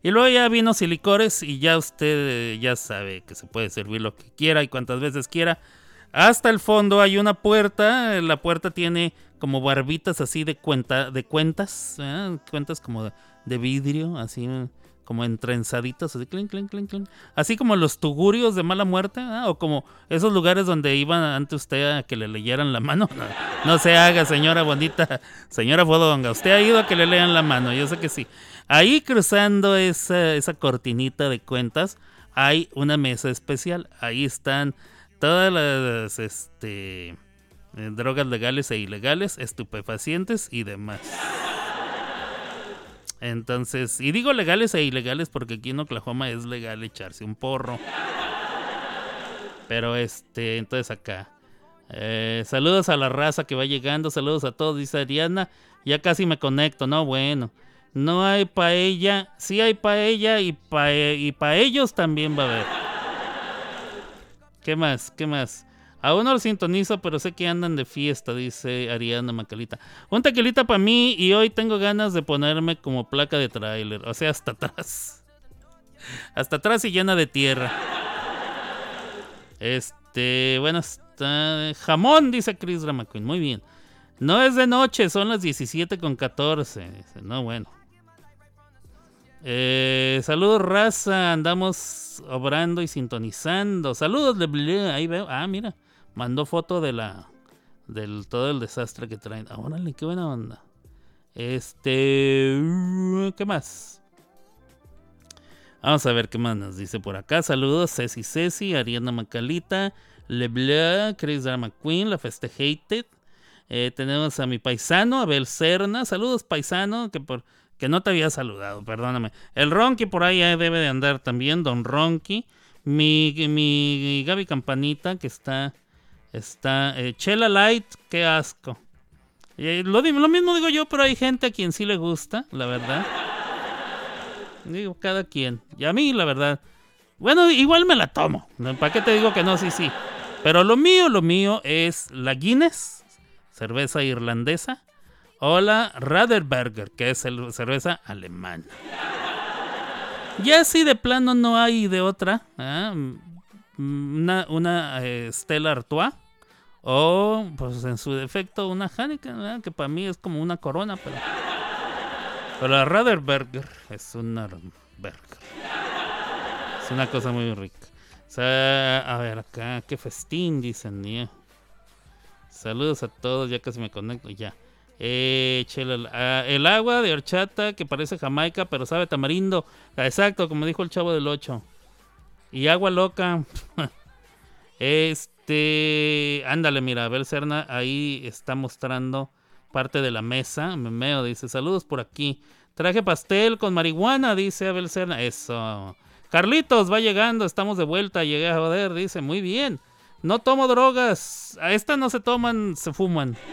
Y 0.04 0.12
luego 0.12 0.28
ya 0.28 0.50
vinos 0.50 0.82
y 0.82 0.88
licores 0.88 1.42
y 1.42 1.60
ya 1.60 1.78
usted 1.78 2.60
ya 2.60 2.76
sabe 2.76 3.22
que 3.22 3.34
se 3.34 3.48
puede 3.48 3.70
servir 3.70 4.02
lo 4.02 4.14
que 4.14 4.30
quiera 4.36 4.62
y 4.62 4.68
cuantas 4.68 5.00
veces 5.00 5.30
quiera. 5.30 5.60
Hasta 6.12 6.50
el 6.50 6.60
fondo 6.60 7.00
hay 7.00 7.18
una 7.18 7.34
puerta, 7.34 8.20
la 8.20 8.42
puerta 8.42 8.72
tiene 8.72 9.14
como 9.42 9.60
barbitas 9.60 10.22
así 10.22 10.44
de 10.44 10.56
cuenta 10.56 11.10
de 11.10 11.26
cuentas, 11.26 11.98
¿eh? 12.00 12.38
cuentas 12.52 12.80
como 12.80 13.06
de, 13.06 13.12
de 13.46 13.58
vidrio, 13.58 14.18
así 14.18 14.48
como 15.04 15.26
entrenzaditas, 15.26 16.16
así 16.16 16.28
clink, 16.28 16.52
clink, 16.52 16.70
clink, 16.70 16.90
clink. 16.90 17.10
así 17.36 17.58
como 17.58 17.76
los 17.76 17.98
tugurios 17.98 18.54
de 18.54 18.62
mala 18.62 18.86
muerte, 18.86 19.20
¿eh? 19.20 19.42
o 19.48 19.58
como 19.58 19.84
esos 20.10 20.32
lugares 20.32 20.68
donde 20.68 20.96
iban 20.96 21.24
antes 21.24 21.64
usted 21.64 21.98
a 21.98 22.04
que 22.04 22.16
le 22.16 22.28
leyeran 22.28 22.72
la 22.72 22.80
mano. 22.80 23.10
No, 23.18 23.26
no 23.66 23.80
se 23.80 23.98
haga, 23.98 24.26
señora 24.26 24.62
bonita, 24.62 25.20
señora 25.50 25.86
Fodonga, 25.86 26.30
usted 26.30 26.52
ha 26.52 26.62
ido 26.62 26.78
a 26.78 26.86
que 26.86 26.96
le 26.96 27.08
lean 27.08 27.34
la 27.34 27.42
mano, 27.42 27.74
yo 27.74 27.88
sé 27.88 27.98
que 27.98 28.10
sí. 28.10 28.28
Ahí 28.68 29.02
cruzando 29.02 29.76
esa, 29.76 30.36
esa 30.36 30.54
cortinita 30.54 31.30
de 31.30 31.40
cuentas 31.40 31.98
hay 32.34 32.70
una 32.76 32.96
mesa 32.96 33.32
especial, 33.32 33.90
ahí 34.00 34.24
están 34.24 34.76
todas 35.20 35.52
las 35.52 36.20
este, 36.20 37.18
eh, 37.78 37.90
drogas 37.92 38.28
legales 38.28 38.70
e 38.72 38.78
ilegales, 38.78 39.38
estupefacientes 39.38 40.50
y 40.52 40.64
demás. 40.64 41.00
Entonces, 43.22 44.02
y 44.02 44.12
digo 44.12 44.34
legales 44.34 44.74
e 44.74 44.82
ilegales 44.84 45.30
porque 45.30 45.54
aquí 45.56 45.70
en 45.70 45.80
Oklahoma 45.80 46.30
es 46.32 46.46
legal 46.46 46.84
echarse 46.84 47.24
un 47.24 47.36
porro. 47.36 47.80
Pero 49.68 49.96
este, 49.96 50.58
entonces 50.58 50.92
acá. 50.92 51.30
eh, 51.90 52.44
saludos 52.46 52.90
a 52.90 52.98
la 52.98 53.10
raza 53.10 53.44
que 53.46 53.56
va 53.56 53.66
llegando, 53.66 54.10
saludos 54.10 54.44
a 54.44 54.52
todos, 54.52 54.78
dice 54.78 55.00
Ariana. 55.00 55.50
Ya 55.86 56.00
casi 56.00 56.26
me 56.26 56.40
conecto, 56.40 56.88
no, 56.88 57.06
bueno. 57.06 57.52
No 57.94 58.26
hay 58.26 58.46
paella, 58.46 59.34
sí 59.38 59.62
hay 59.62 59.74
paella 59.74 60.40
y 60.40 60.54
pa, 60.54 60.92
y 60.94 61.32
pa 61.32 61.56
ellos 61.58 61.94
también 61.94 62.38
va 62.38 62.44
a 62.44 62.46
haber. 62.46 62.66
¿Qué 64.64 64.76
más? 64.76 65.12
¿Qué 65.12 65.28
más? 65.28 65.66
Aún 66.02 66.24
no 66.24 66.34
lo 66.34 66.40
sintonizo, 66.40 67.00
pero 67.00 67.20
sé 67.20 67.32
que 67.32 67.48
andan 67.48 67.76
de 67.76 67.86
fiesta, 67.86 68.34
dice 68.34 68.90
Ariana 68.92 69.34
Macalita. 69.34 69.80
Un 70.10 70.22
tequilita 70.22 70.66
para 70.66 70.80
mí 70.80 71.16
y 71.18 71.34
hoy 71.34 71.50
tengo 71.50 71.78
ganas 71.78 72.14
de 72.14 72.24
ponerme 72.24 72.76
como 72.76 73.10
placa 73.10 73.38
de 73.38 73.50
tráiler, 73.50 74.08
o 74.08 74.14
sea, 74.14 74.32
hasta 74.32 74.52
atrás. 74.52 75.24
Hasta 76.36 76.56
atrás 76.56 76.84
y 76.84 76.92
llena 76.92 77.16
de 77.16 77.28
tierra. 77.28 77.72
Este, 79.60 80.58
bueno, 80.60 80.80
está... 80.80 81.72
Jamón, 81.80 82.32
dice 82.32 82.58
Chris 82.58 82.82
Drama 82.82 83.06
Queen. 83.06 83.24
Muy 83.24 83.40
bien. 83.40 83.62
No 84.20 84.42
es 84.42 84.56
de 84.56 84.66
noche, 84.68 85.10
son 85.10 85.30
las 85.30 85.42
17 85.42 86.00
con 86.00 86.16
14. 86.16 86.90
Dice, 86.90 87.22
no, 87.22 87.44
bueno. 87.44 87.70
Eh, 89.44 90.22
saludos, 90.24 90.62
raza. 90.62 91.34
Andamos 91.34 92.24
obrando 92.30 92.82
y 92.82 92.88
sintonizando. 92.88 93.96
Saludos, 93.96 94.38
de. 94.38 94.92
Ahí 94.92 95.08
veo. 95.08 95.28
Ah, 95.30 95.48
mira. 95.48 95.76
Mandó 96.16 96.46
foto 96.46 96.82
de 96.82 96.94
la. 96.94 97.28
Del 97.88 98.28
todo 98.28 98.52
el 98.52 98.60
desastre 98.60 99.08
que 99.08 99.18
traen. 99.18 99.48
Ah, 99.50 99.58
órale, 99.58 99.94
qué 99.94 100.06
buena 100.06 100.28
onda. 100.28 100.64
Este. 101.36 102.62
¿Qué 103.38 103.46
más? 103.46 104.02
Vamos 105.82 106.06
a 106.06 106.14
ver 106.14 106.30
qué 106.30 106.38
más 106.38 106.56
nos 106.56 106.78
dice 106.78 107.00
por 107.00 107.16
acá. 107.16 107.42
Saludos, 107.42 107.92
Ceci 107.92 108.24
Ceci, 108.24 108.76
Ariana 108.76 109.12
Macalita, 109.12 109.94
LeBlanc, 110.28 111.18
Chris 111.18 111.44
Drama 111.44 111.72
Queen, 111.82 112.10
la 112.10 112.20
Festejated. 112.20 113.06
Eh, 113.68 113.92
tenemos 113.96 114.40
a 114.40 114.46
mi 114.46 114.60
paisano, 114.60 115.22
Abel 115.22 115.48
Cerna. 115.48 116.06
Saludos, 116.06 116.44
paisano, 116.44 117.10
que 117.10 117.20
por 117.20 117.44
que 117.82 117.90
no 117.90 118.04
te 118.04 118.12
había 118.12 118.30
saludado, 118.30 118.86
perdóname. 118.86 119.32
El 119.56 119.72
Ronky 119.72 120.06
por 120.06 120.24
ahí 120.24 120.38
debe 120.38 120.78
de 120.78 120.88
andar 120.88 121.18
también, 121.18 121.64
Don 121.64 121.84
Ronky. 121.84 122.46
Mi, 122.84 123.34
mi 123.50 124.24
Gaby 124.28 124.46
Campanita, 124.46 125.16
que 125.16 125.26
está. 125.26 125.74
Está. 126.34 127.00
eh, 127.00 127.14
Chela 127.16 127.50
Light, 127.50 127.86
qué 128.10 128.26
asco. 128.26 128.78
Eh, 129.58 129.84
lo, 129.86 130.02
lo 130.02 130.28
mismo 130.28 130.56
digo 130.56 130.70
yo, 130.70 130.86
pero 130.86 131.04
hay 131.04 131.16
gente 131.16 131.48
a 131.48 131.52
quien 131.52 131.72
sí 131.72 131.86
le 131.86 131.98
gusta, 131.98 132.46
la 132.52 132.66
verdad. 132.66 133.06
Digo, 134.66 134.96
cada 134.96 135.24
quien. 135.24 135.62
Y 135.78 135.86
a 135.86 135.94
mí, 135.94 136.14
la 136.14 136.26
verdad. 136.26 136.60
Bueno, 137.18 137.52
igual 137.52 137.86
me 137.86 137.96
la 137.96 138.08
tomo. 138.08 138.48
¿Para 138.80 138.92
qué 138.94 139.02
te 139.02 139.14
digo 139.14 139.34
que 139.34 139.44
no? 139.44 139.58
Sí, 139.58 139.70
sí. 139.72 139.92
Pero 140.44 140.64
lo 140.64 140.78
mío, 140.78 141.10
lo 141.10 141.22
mío 141.22 141.62
es 141.64 142.10
la 142.12 142.34
Guinness, 142.34 143.04
cerveza 143.52 144.02
irlandesa, 144.02 144.82
o 145.40 145.62
la 145.62 145.92
Raderberger, 145.96 146.92
que 146.92 147.12
es 147.12 147.20
cerveza 147.20 148.02
alemana. 148.06 148.64
Ya 150.44 150.64
si 150.64 150.84
de 150.84 150.96
plano 150.96 151.36
no 151.36 151.58
hay 151.58 151.88
de 151.88 152.02
otra, 152.02 152.44
¿ah? 152.58 152.94
Una, 153.82 154.46
una 154.50 155.00
eh, 155.04 155.30
Stella 155.32 155.72
Artois, 155.72 156.14
o 156.84 157.50
pues 157.58 157.84
en 157.84 157.98
su 157.98 158.14
defecto 158.14 158.68
una 158.68 158.90
Heineken, 158.96 159.62
que 159.62 159.72
para 159.72 159.88
mí 159.88 160.06
es 160.06 160.18
como 160.18 160.42
una 160.42 160.58
corona, 160.58 160.98
pero... 160.98 161.16
Pero 162.62 162.74
la 162.74 162.86
Raderberger 162.86 163.68
es 163.90 164.14
una. 164.14 164.48
Es 166.84 166.92
una 166.92 167.08
cosa 167.10 167.32
muy 167.32 167.56
rica. 167.56 167.88
A 168.38 169.18
ver 169.20 169.40
acá, 169.40 169.82
qué 169.82 169.98
festín, 169.98 170.62
dicen. 170.62 171.04
ya. 171.04 171.28
Saludos 172.52 173.02
a 173.02 173.08
todos, 173.08 173.50
ya 173.50 173.60
casi 173.60 173.80
me 173.80 173.90
conecto, 173.90 174.30
ya. 174.30 174.54
Eh, 175.00 175.66
ah, 176.14 176.44
el 176.46 176.68
agua 176.68 177.02
de 177.02 177.12
horchata 177.12 177.74
que 177.74 177.88
parece 177.88 178.20
Jamaica, 178.20 178.66
pero 178.66 178.86
sabe 178.86 179.08
tamarindo. 179.08 179.66
Exacto, 179.98 180.48
como 180.48 180.68
dijo 180.68 180.84
el 180.84 180.92
chavo 180.92 181.14
del 181.14 181.28
8. 181.28 181.64
Y 182.52 182.68
agua 182.68 182.90
loca. 182.90 183.44
este. 184.80 186.44
Ándale, 186.48 186.82
mira, 186.82 187.06
Abel 187.06 187.26
Serna 187.26 187.66
ahí 187.70 188.22
está 188.26 188.56
mostrando 188.56 189.32
parte 189.72 190.02
de 190.02 190.12
la 190.12 190.22
mesa. 190.22 190.76
Memeo 190.76 191.24
dice: 191.24 191.50
Saludos 191.50 191.86
por 191.86 192.00
aquí. 192.00 192.42
Traje 192.76 193.04
pastel 193.04 193.58
con 193.58 193.74
marihuana, 193.74 194.36
dice 194.36 194.68
Abel 194.68 194.90
Serna. 194.90 195.22
Eso. 195.22 195.96
Carlitos, 196.30 196.92
va 196.92 197.00
llegando, 197.00 197.46
estamos 197.46 197.78
de 197.78 197.84
vuelta. 197.84 198.24
Llegué 198.24 198.50
a 198.50 198.56
joder, 198.56 198.94
dice: 198.94 199.22
Muy 199.22 199.42
bien. 199.42 199.80
No 200.22 200.40
tomo 200.40 200.68
drogas. 200.68 201.58
A 201.62 201.72
esta 201.72 201.98
no 201.98 202.10
se 202.10 202.20
toman, 202.20 202.76
se 202.76 202.94
fuman. 202.94 203.38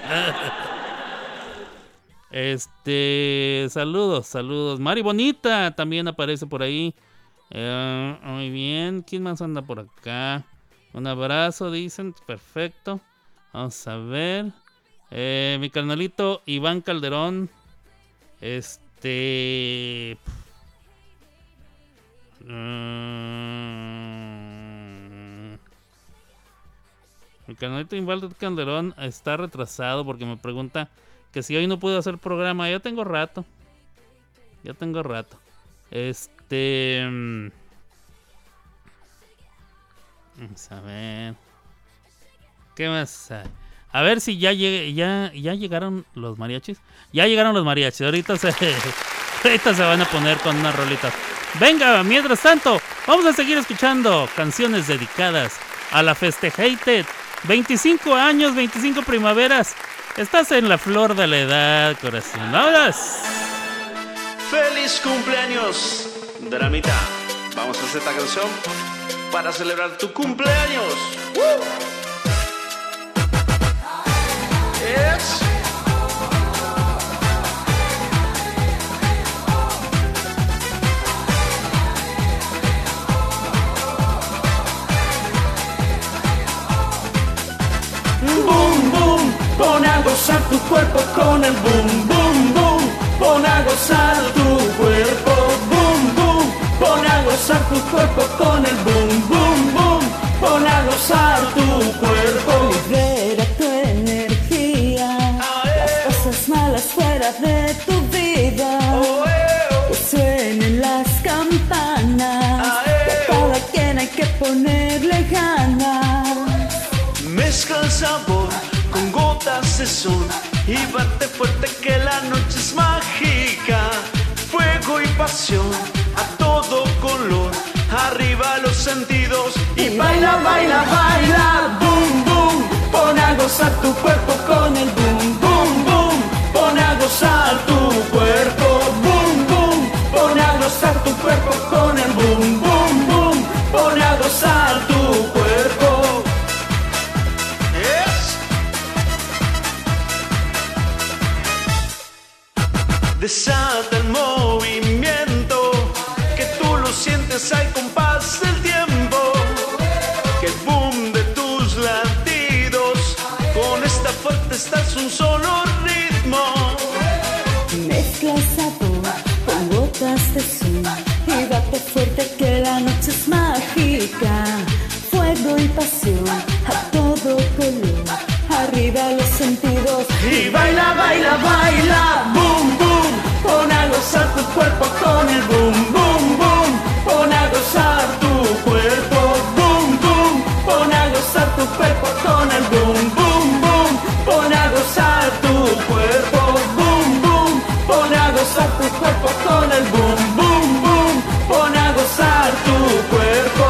Este, 2.30 3.66
saludos, 3.70 4.26
saludos. 4.26 4.80
Mari 4.80 5.00
Bonita 5.00 5.74
también 5.74 6.08
aparece 6.08 6.46
por 6.46 6.62
ahí. 6.62 6.94
Eh, 7.50 8.18
muy 8.22 8.50
bien. 8.50 9.02
¿Quién 9.02 9.22
más 9.22 9.40
anda 9.40 9.62
por 9.62 9.80
acá? 9.80 10.44
Un 10.92 11.06
abrazo, 11.06 11.70
dicen. 11.70 12.14
Perfecto. 12.26 13.00
Vamos 13.52 13.87
a 13.87 13.96
ver. 13.96 14.52
Eh, 15.11 15.56
mi 15.61 15.70
carnalito 15.70 16.42
Iván 16.46 16.80
Calderón. 16.80 17.48
Este. 18.40 20.18
Mm. 22.44 23.28
Mi 27.46 27.54
carnalito 27.54 27.96
Iván 27.96 28.28
Calderón 28.38 28.94
está 28.98 29.37
retrasado 29.37 30.04
porque 30.04 30.26
me 30.26 30.37
pregunta 30.37 30.90
que 31.32 31.42
si 31.42 31.56
hoy 31.56 31.66
no 31.66 31.78
puedo 31.78 31.98
hacer 31.98 32.18
programa. 32.18 32.70
Ya 32.70 32.80
tengo 32.80 33.04
rato. 33.04 33.44
Ya 34.62 34.74
tengo 34.74 35.02
rato. 35.02 35.38
Este. 35.90 36.38
Mm, 36.50 37.48
Vamos 40.38 40.72
a 40.72 40.80
ver. 40.80 41.34
¿Qué 42.76 42.88
más? 42.88 43.32
A 43.90 44.02
ver 44.02 44.20
si 44.20 44.38
ya, 44.38 44.52
ya, 44.52 45.32
ya 45.32 45.54
llegaron 45.54 46.06
los 46.14 46.38
mariachis. 46.38 46.78
Ya 47.12 47.26
llegaron 47.26 47.54
los 47.54 47.64
mariachis. 47.64 48.02
Ahorita 48.02 48.37
se, 48.37 48.48
ahorita 49.44 49.74
se 49.74 49.82
van 49.82 50.00
a 50.00 50.04
poner 50.04 50.38
con 50.38 50.56
unas 50.56 50.76
rolitas. 50.76 51.12
Venga, 51.58 52.02
mientras 52.04 52.40
tanto, 52.40 52.80
vamos 53.06 53.26
a 53.26 53.32
seguir 53.32 53.58
escuchando 53.58 54.28
canciones 54.37 54.87
dedicadas 54.87 55.56
a 55.90 56.02
la 56.02 56.14
Festejated. 56.14 57.04
25 57.44 58.14
años, 58.14 58.54
25 58.54 59.02
primaveras. 59.02 59.74
Estás 60.16 60.52
en 60.52 60.68
la 60.68 60.78
flor 60.78 61.14
de 61.14 61.26
la 61.26 61.38
edad, 61.38 61.96
corazón. 62.00 62.52
¡Vámonos! 62.52 62.96
¡Feliz 64.50 65.00
cumpleaños, 65.02 66.17
Dramita! 66.50 66.94
Vamos 67.54 67.76
a 67.78 67.84
hacer 67.84 67.98
esta 67.98 68.12
canción 68.12 68.46
para 69.30 69.52
celebrar 69.52 69.98
tu 69.98 70.12
cumpleaños. 70.12 70.94
Es 74.82 75.40
Boom, 88.22 88.90
boom, 88.92 89.32
pon 89.58 89.84
a 89.84 90.00
gozar 90.02 90.40
tu 90.48 90.58
cuerpo 90.61 91.00
con 91.14 91.44
el 91.44 91.52
boom, 91.52 92.08
boom, 92.08 92.54
boom. 92.54 93.08
Pon 93.18 93.44
a 93.44 93.62
gozar 93.62 94.16
tu 94.32 94.58
cuerpo, 94.78 94.97
gozar 97.48 97.68
tu 97.70 97.80
cuerpo 97.90 98.22
con 98.37 98.66
el 98.66 98.76
boom, 98.84 99.28
boom, 99.28 99.74
boom. 99.74 100.04
Pon 100.40 100.66
a 100.66 100.82
gozar 100.84 101.40
tu 101.54 101.66
cuerpo. 101.98 102.52
Libera 102.72 103.44
tu 103.56 103.64
energía, 103.64 105.08
las 105.64 105.92
cosas 106.06 106.48
malas 106.48 106.82
fuera 106.82 107.32
de 107.32 107.74
tu 107.87 108.00
vida. 108.08 108.78
Que 109.88 109.94
suenen 110.11 110.80
las 110.80 111.08
campanas, 111.22 112.84
que 112.84 113.12
a 113.12 113.26
cada 113.26 113.61
quien 113.72 113.98
hay 113.98 114.08
que 114.08 114.26
ponerle 114.38 115.26
ganas. 115.30 116.74
Mezcla 117.24 117.80
el 117.82 117.90
sabor 117.90 118.48
con 118.90 119.11
gotas 119.11 119.78
de 119.78 119.87
sol 119.87 120.26
y 120.66 120.76
bate 120.92 121.26
fuerte 121.26 121.66
que 121.82 121.96
la 121.98 122.20
noche 122.28 122.58
es 122.58 122.74
mágica. 122.74 123.90
Fuego 124.50 125.00
y 125.00 125.06
pasión 125.18 125.70
a 126.16 126.24
arriba 127.90 128.58
los 128.62 128.76
sentidos 128.76 129.54
Y 129.76 129.96
baila, 129.96 130.37
baila, 130.37 130.84
baila, 130.84 131.78
boom, 131.80 132.24
boom. 132.24 132.68
Pon 132.90 133.18
a 133.18 133.34
gozar 133.34 133.72
tu 133.80 133.94
cuerpo 133.94 134.32
con 134.46 134.76
el 134.76 134.90
boom, 134.90 135.40
boom, 135.40 135.84
boom. 135.84 136.22
Pon 136.52 136.78
a 136.78 136.94
gozar 136.94 137.58
tu 137.66 137.78
cuerpo, 138.11 138.66
boom, 139.04 139.46
boom. 139.48 139.90
Pon 140.12 140.38
a 140.38 140.56
gozar 140.58 141.02
tu 141.04 141.12
cuerpo 141.22 141.52
con 141.70 141.98
el 141.98 142.12
boom, 142.12 142.61
boom, 142.61 143.06
boom. 143.08 143.46
Pon 143.72 144.02
a 144.02 144.16
gozar 144.16 144.87
tu 144.88 145.32
cuerpo. 145.32 145.48
Y 170.00 171.46
date 171.48 171.80
fuerte 171.92 172.30
que 172.38 172.61
la 172.61 172.78
noche 172.78 173.11
es 173.11 173.26
mágica. 173.26 174.44
Fuego 175.11 175.58
y 175.58 175.66
pasión 175.68 176.24
a 176.66 176.90
todo 176.92 177.37
color, 177.56 178.04
arriba 178.48 179.11
los 179.18 179.26
sentidos. 179.26 180.06
Y 180.30 180.50
baila, 180.50 180.94
baila, 180.94 181.37
baila, 181.38 182.32
boom, 182.32 182.78
boom. 182.78 183.12
Pon 183.42 183.72
a 183.72 183.88
gozar 183.88 184.32
tu 184.37 184.44
cuerpo 184.54 184.84
con 185.02 185.28
el 185.28 185.42
boom, 185.42 185.92
boom, 185.92 186.38
boom. 186.38 186.70
Pon 187.04 187.32
a 187.32 187.48
gozar 187.48 188.06
tu 188.20 188.70
cuerpo, 188.70 189.18
boom, 189.56 189.98
boom. 190.00 190.44
Pon 190.64 190.92
a 190.92 191.08
gozar 191.08 191.56
tu 191.56 191.66
cuerpo 191.76 192.06
con 192.22 192.52
el 192.52 192.62
boom. 192.70 193.17
Tu 202.64 202.76
cuerpo, 203.11 203.67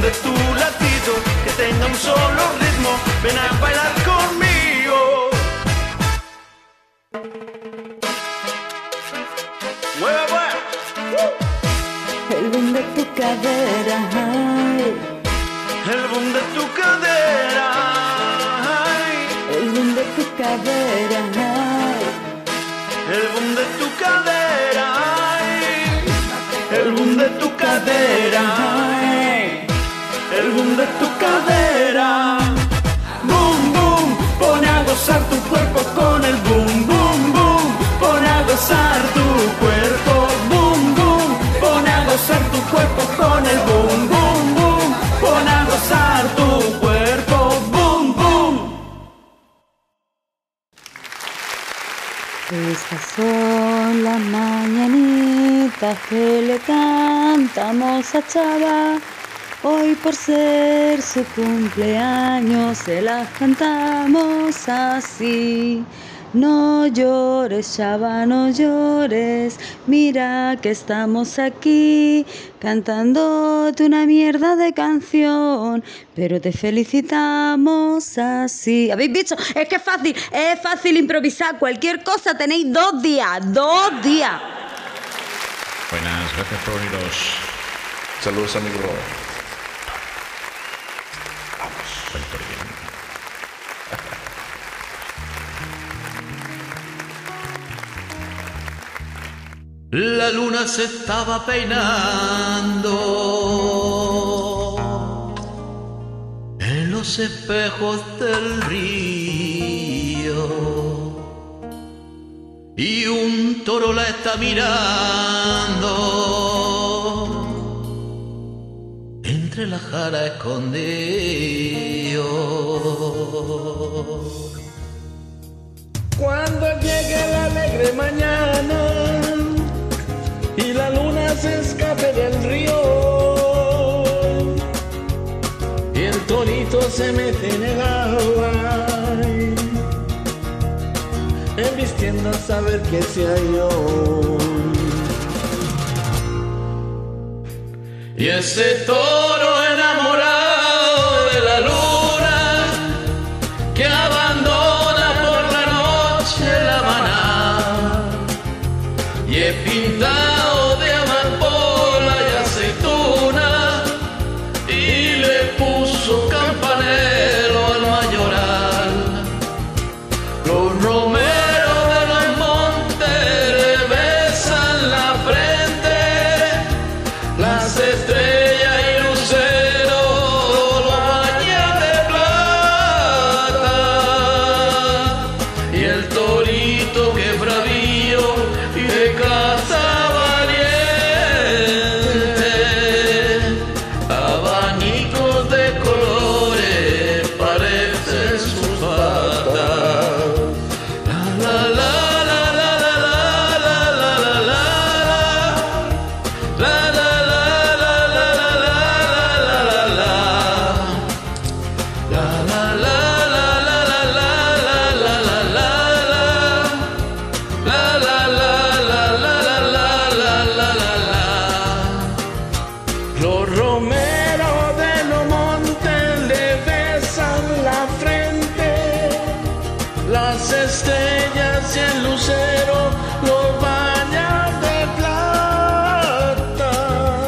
de 0.00 0.10
tu 0.10 0.32
latido 0.54 1.12
que 1.44 1.50
tenga 1.62 1.86
un 1.86 1.94
solo 1.94 2.42
ritmo. 2.60 2.90
Ven 3.22 3.36
a 3.38 3.60
bailar 3.60 3.92
conmigo. 4.04 5.30
Mueve, 10.00 10.22
mueve. 10.30 10.66
El 12.36 12.52
ring 12.52 12.72
de 12.72 12.82
tu 12.94 13.04
cadera, 13.14 13.98
ay. 14.12 14.96
El 15.92 16.02
boom 16.08 16.32
de 16.32 16.42
tu 16.54 16.64
cadera. 16.80 17.66
ay. 18.84 19.12
el 19.56 19.64
ring 19.74 19.94
de 19.94 20.04
tu 20.16 20.24
cadera, 20.36 21.20
ay. 21.84 22.02
El 23.14 23.28
boom 23.32 23.54
de 23.54 23.64
tu 23.78 23.86
cadera. 24.02 24.86
ay. 25.38 25.48
El 26.78 26.92
boom 26.92 27.16
de 27.16 27.28
tu 27.40 27.56
cadera. 27.56 28.65
De 30.76 30.86
tu 30.98 31.06
cadera. 31.18 32.38
Boom, 33.28 33.72
boom, 33.72 34.08
pone 34.38 34.68
a 34.68 34.82
gozar 34.82 35.20
tu 35.30 35.36
cuerpo 35.48 35.80
con 35.98 36.22
el 36.22 36.36
boom, 36.46 36.86
boom, 36.88 37.20
boom. 37.32 37.64
Pone 37.98 38.28
a 38.28 38.42
gozar 38.42 39.00
tu 39.16 39.26
cuerpo, 39.62 40.14
boom, 40.50 40.94
boom. 40.96 41.28
Pone 41.60 41.90
a 41.98 42.04
gozar 42.04 42.42
tu 42.52 42.60
cuerpo 42.72 43.02
con 43.16 43.46
el 43.52 43.58
boom, 43.68 44.08
boom, 44.12 44.54
boom. 44.58 44.88
Pone 45.22 45.50
a 45.50 45.64
gozar 45.70 46.22
tu 46.38 46.48
cuerpo, 46.84 47.36
boom, 47.72 48.04
boom. 48.18 48.54
Estas 52.72 53.02
son 53.16 54.04
las 54.04 54.20
mañanitas 54.20 55.96
que 56.08 56.42
le 56.48 56.58
cantamos 56.58 58.14
a 58.14 58.20
Chava. 58.28 59.15
Hoy 59.68 59.96
por 59.96 60.14
ser 60.14 61.02
su 61.02 61.24
cumpleaños 61.34 62.78
se 62.78 63.02
las 63.02 63.28
cantamos 63.30 64.68
así. 64.68 65.82
No 66.32 66.86
llores, 66.86 67.76
Chava, 67.76 68.24
no 68.26 68.48
llores. 68.48 69.58
Mira 69.88 70.56
que 70.62 70.70
estamos 70.70 71.40
aquí 71.40 72.24
cantándote 72.60 73.86
una 73.86 74.06
mierda 74.06 74.54
de 74.54 74.72
canción, 74.72 75.82
pero 76.14 76.40
te 76.40 76.52
felicitamos 76.52 78.18
así. 78.18 78.92
¿Habéis 78.92 79.12
visto? 79.12 79.36
Es 79.52 79.68
que 79.68 79.74
es 79.74 79.82
fácil, 79.82 80.14
es 80.30 80.62
fácil 80.62 80.96
improvisar. 80.96 81.58
Cualquier 81.58 82.04
cosa 82.04 82.38
tenéis 82.38 82.72
dos 82.72 83.02
días, 83.02 83.40
dos 83.52 84.00
días. 84.00 84.40
Buenas, 85.90 86.36
gracias 86.36 86.60
por 86.64 86.74
uniros. 86.74 87.16
Saludos, 88.20 88.54
amigo. 88.54 89.25
La 99.92 100.30
luna 100.32 100.66
se 100.66 100.82
estaba 100.84 101.46
peinando. 101.46 102.96
En 106.58 106.90
los 106.90 107.20
espejos 107.20 108.00
del 108.18 108.62
río. 108.62 110.48
Y 112.76 113.06
un 113.06 113.62
toro 113.64 113.92
la 113.92 114.08
está 114.08 114.36
mirando. 114.36 114.66
Entre 119.22 119.68
la 119.68 119.78
jara 119.78 120.26
escondido. 120.26 120.86
Cuando 126.18 126.66
llegue 126.80 127.30
la 127.30 127.44
alegre 127.44 127.92
mañana 127.92 129.15
y 130.56 130.72
la 130.72 130.90
luna 130.90 131.34
se 131.36 131.60
escape 131.60 132.12
del 132.12 132.42
río. 132.44 134.04
Y 135.94 136.02
el 136.02 136.18
torito 136.26 136.80
se 136.82 137.12
mete 137.12 137.48
en 137.54 137.62
el 137.62 137.80
agua 137.80 138.66
embistiendo 141.56 142.30
a 142.30 142.34
saber 142.34 142.80
que 142.82 143.02
se 143.02 143.26
halló. 143.26 143.68
Y 148.16 148.28
ese 148.28 148.84
toro 148.86 149.64
enamorado 149.74 150.65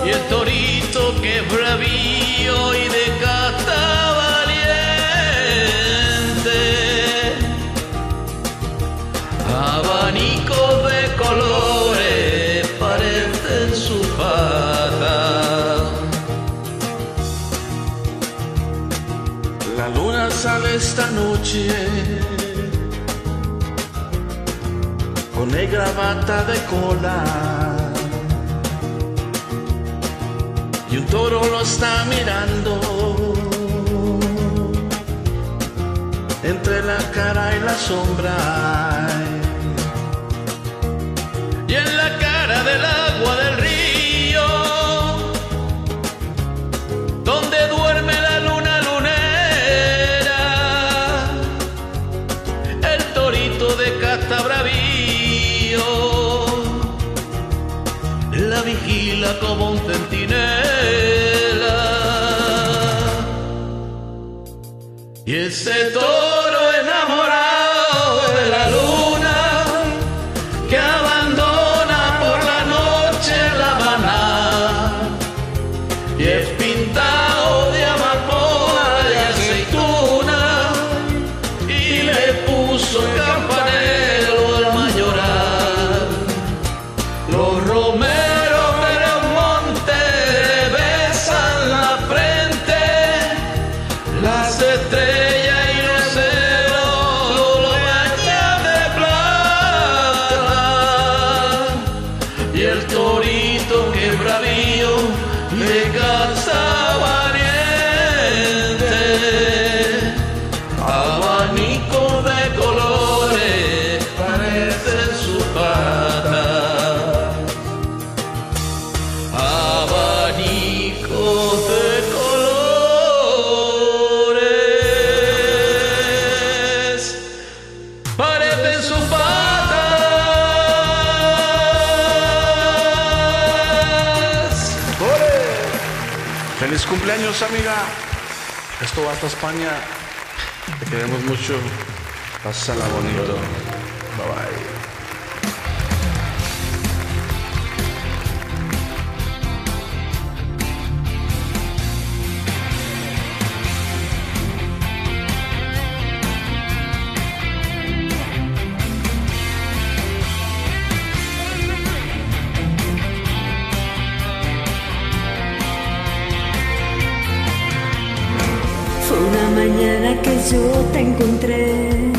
Y 0.08 0.10
el 0.10 0.22
torito 0.28 1.20
que 1.20 1.40
es 1.40 1.52
bravío 1.52 2.74
y 2.74 2.88
de 2.88 3.06
casta 3.20 3.80
valiente. 4.22 4.80
Abanicos 9.54 10.76
de 10.90 11.02
colores 11.22 12.68
parecen 12.80 13.76
su 13.76 14.00
pata 14.16 15.20
La 19.76 19.88
luna 19.90 20.30
sale 20.30 20.76
esta 20.76 21.10
noche 21.10 21.68
con 25.34 25.50
negra 25.50 25.92
bata 25.92 26.44
de 26.44 26.58
cola 26.64 27.57
toro 31.10 31.40
lo 31.44 31.60
está 31.60 32.04
mirando. 32.04 32.80
Entre 36.42 36.82
la 36.82 36.98
cara 37.12 37.56
y 37.56 37.60
la 37.60 37.74
sombra 37.74 39.06
y 41.68 41.74
en 41.74 41.96
la 41.96 42.18
cara 42.18 42.64
del 42.64 42.84
agua 42.84 43.36
del 43.36 43.56
río 43.58 44.46
donde 47.24 47.68
duerme 47.68 48.14
la 48.28 48.40
luna 48.40 48.80
lunera 48.88 50.42
el 52.94 53.02
torito 53.12 53.76
de 53.76 53.98
casta 53.98 54.42
bravío 54.42 55.84
la 58.32 58.62
vigila 58.62 59.38
como 59.40 59.72
un 59.72 59.78
centinela 59.78 60.17
Esse 65.48 65.70
é 65.70 65.90
todo 65.90 66.37
amiga. 137.46 137.74
Esto 138.80 139.04
va 139.04 139.12
hasta 139.12 139.26
España. 139.26 139.70
Te 140.80 140.86
queremos 140.86 141.22
mucho. 141.24 141.54
Pásala 142.42 142.86
bonito. 142.88 143.38
Yo 170.50 170.60
te 170.92 171.00
encontré 171.00 172.12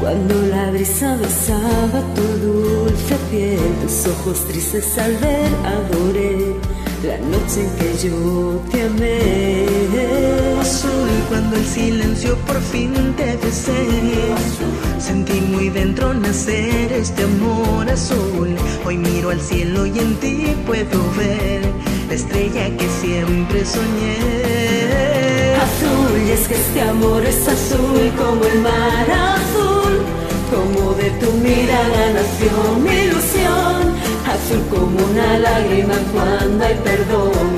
cuando 0.00 0.34
la 0.46 0.70
brisa 0.70 1.16
besaba 1.16 2.00
tu 2.14 2.22
dulce 2.46 3.16
piel, 3.30 3.58
tus 3.82 4.06
ojos 4.06 4.44
tristes 4.48 4.98
al 4.98 5.16
ver 5.18 5.52
adoré 5.64 6.56
la 7.04 7.18
noche 7.18 7.60
en 7.64 7.70
que 7.78 8.08
yo 8.08 8.62
te 8.70 8.82
amé. 8.82 9.66
Azul 10.60 11.10
cuando 11.28 11.56
el 11.56 11.64
silencio 11.64 12.36
por 12.46 12.60
fin 12.60 12.92
te 13.16 13.36
besé. 13.36 13.86
Sentí 14.98 15.40
muy 15.40 15.68
dentro 15.68 16.12
nacer 16.12 16.92
este 16.92 17.22
amor 17.22 17.88
azul. 17.88 18.56
Hoy 18.84 18.96
miro 18.98 19.30
al 19.30 19.40
cielo 19.40 19.86
y 19.86 19.98
en 19.98 20.14
ti 20.16 20.54
puedo 20.66 20.98
ver 21.16 21.62
la 22.08 22.14
estrella 22.14 22.76
que 22.76 22.88
siempre 23.00 23.64
soñé. 23.64 25.39
Azul, 25.70 26.22
y 26.26 26.30
es 26.32 26.48
que 26.48 26.54
este 26.54 26.80
amor 26.82 27.24
es 27.24 27.46
azul 27.46 28.12
como 28.18 28.44
el 28.44 28.60
mar 28.60 29.06
azul, 29.36 29.94
como 30.50 30.92
de 30.94 31.10
tu 31.20 31.30
mirada 31.32 32.02
nació 32.18 32.52
mi 32.84 32.94
ilusión, 33.06 33.78
azul 34.34 34.62
como 34.68 34.96
una 35.10 35.38
lágrima 35.38 35.94
cuando 36.12 36.64
hay 36.64 36.74
perdón, 36.82 37.50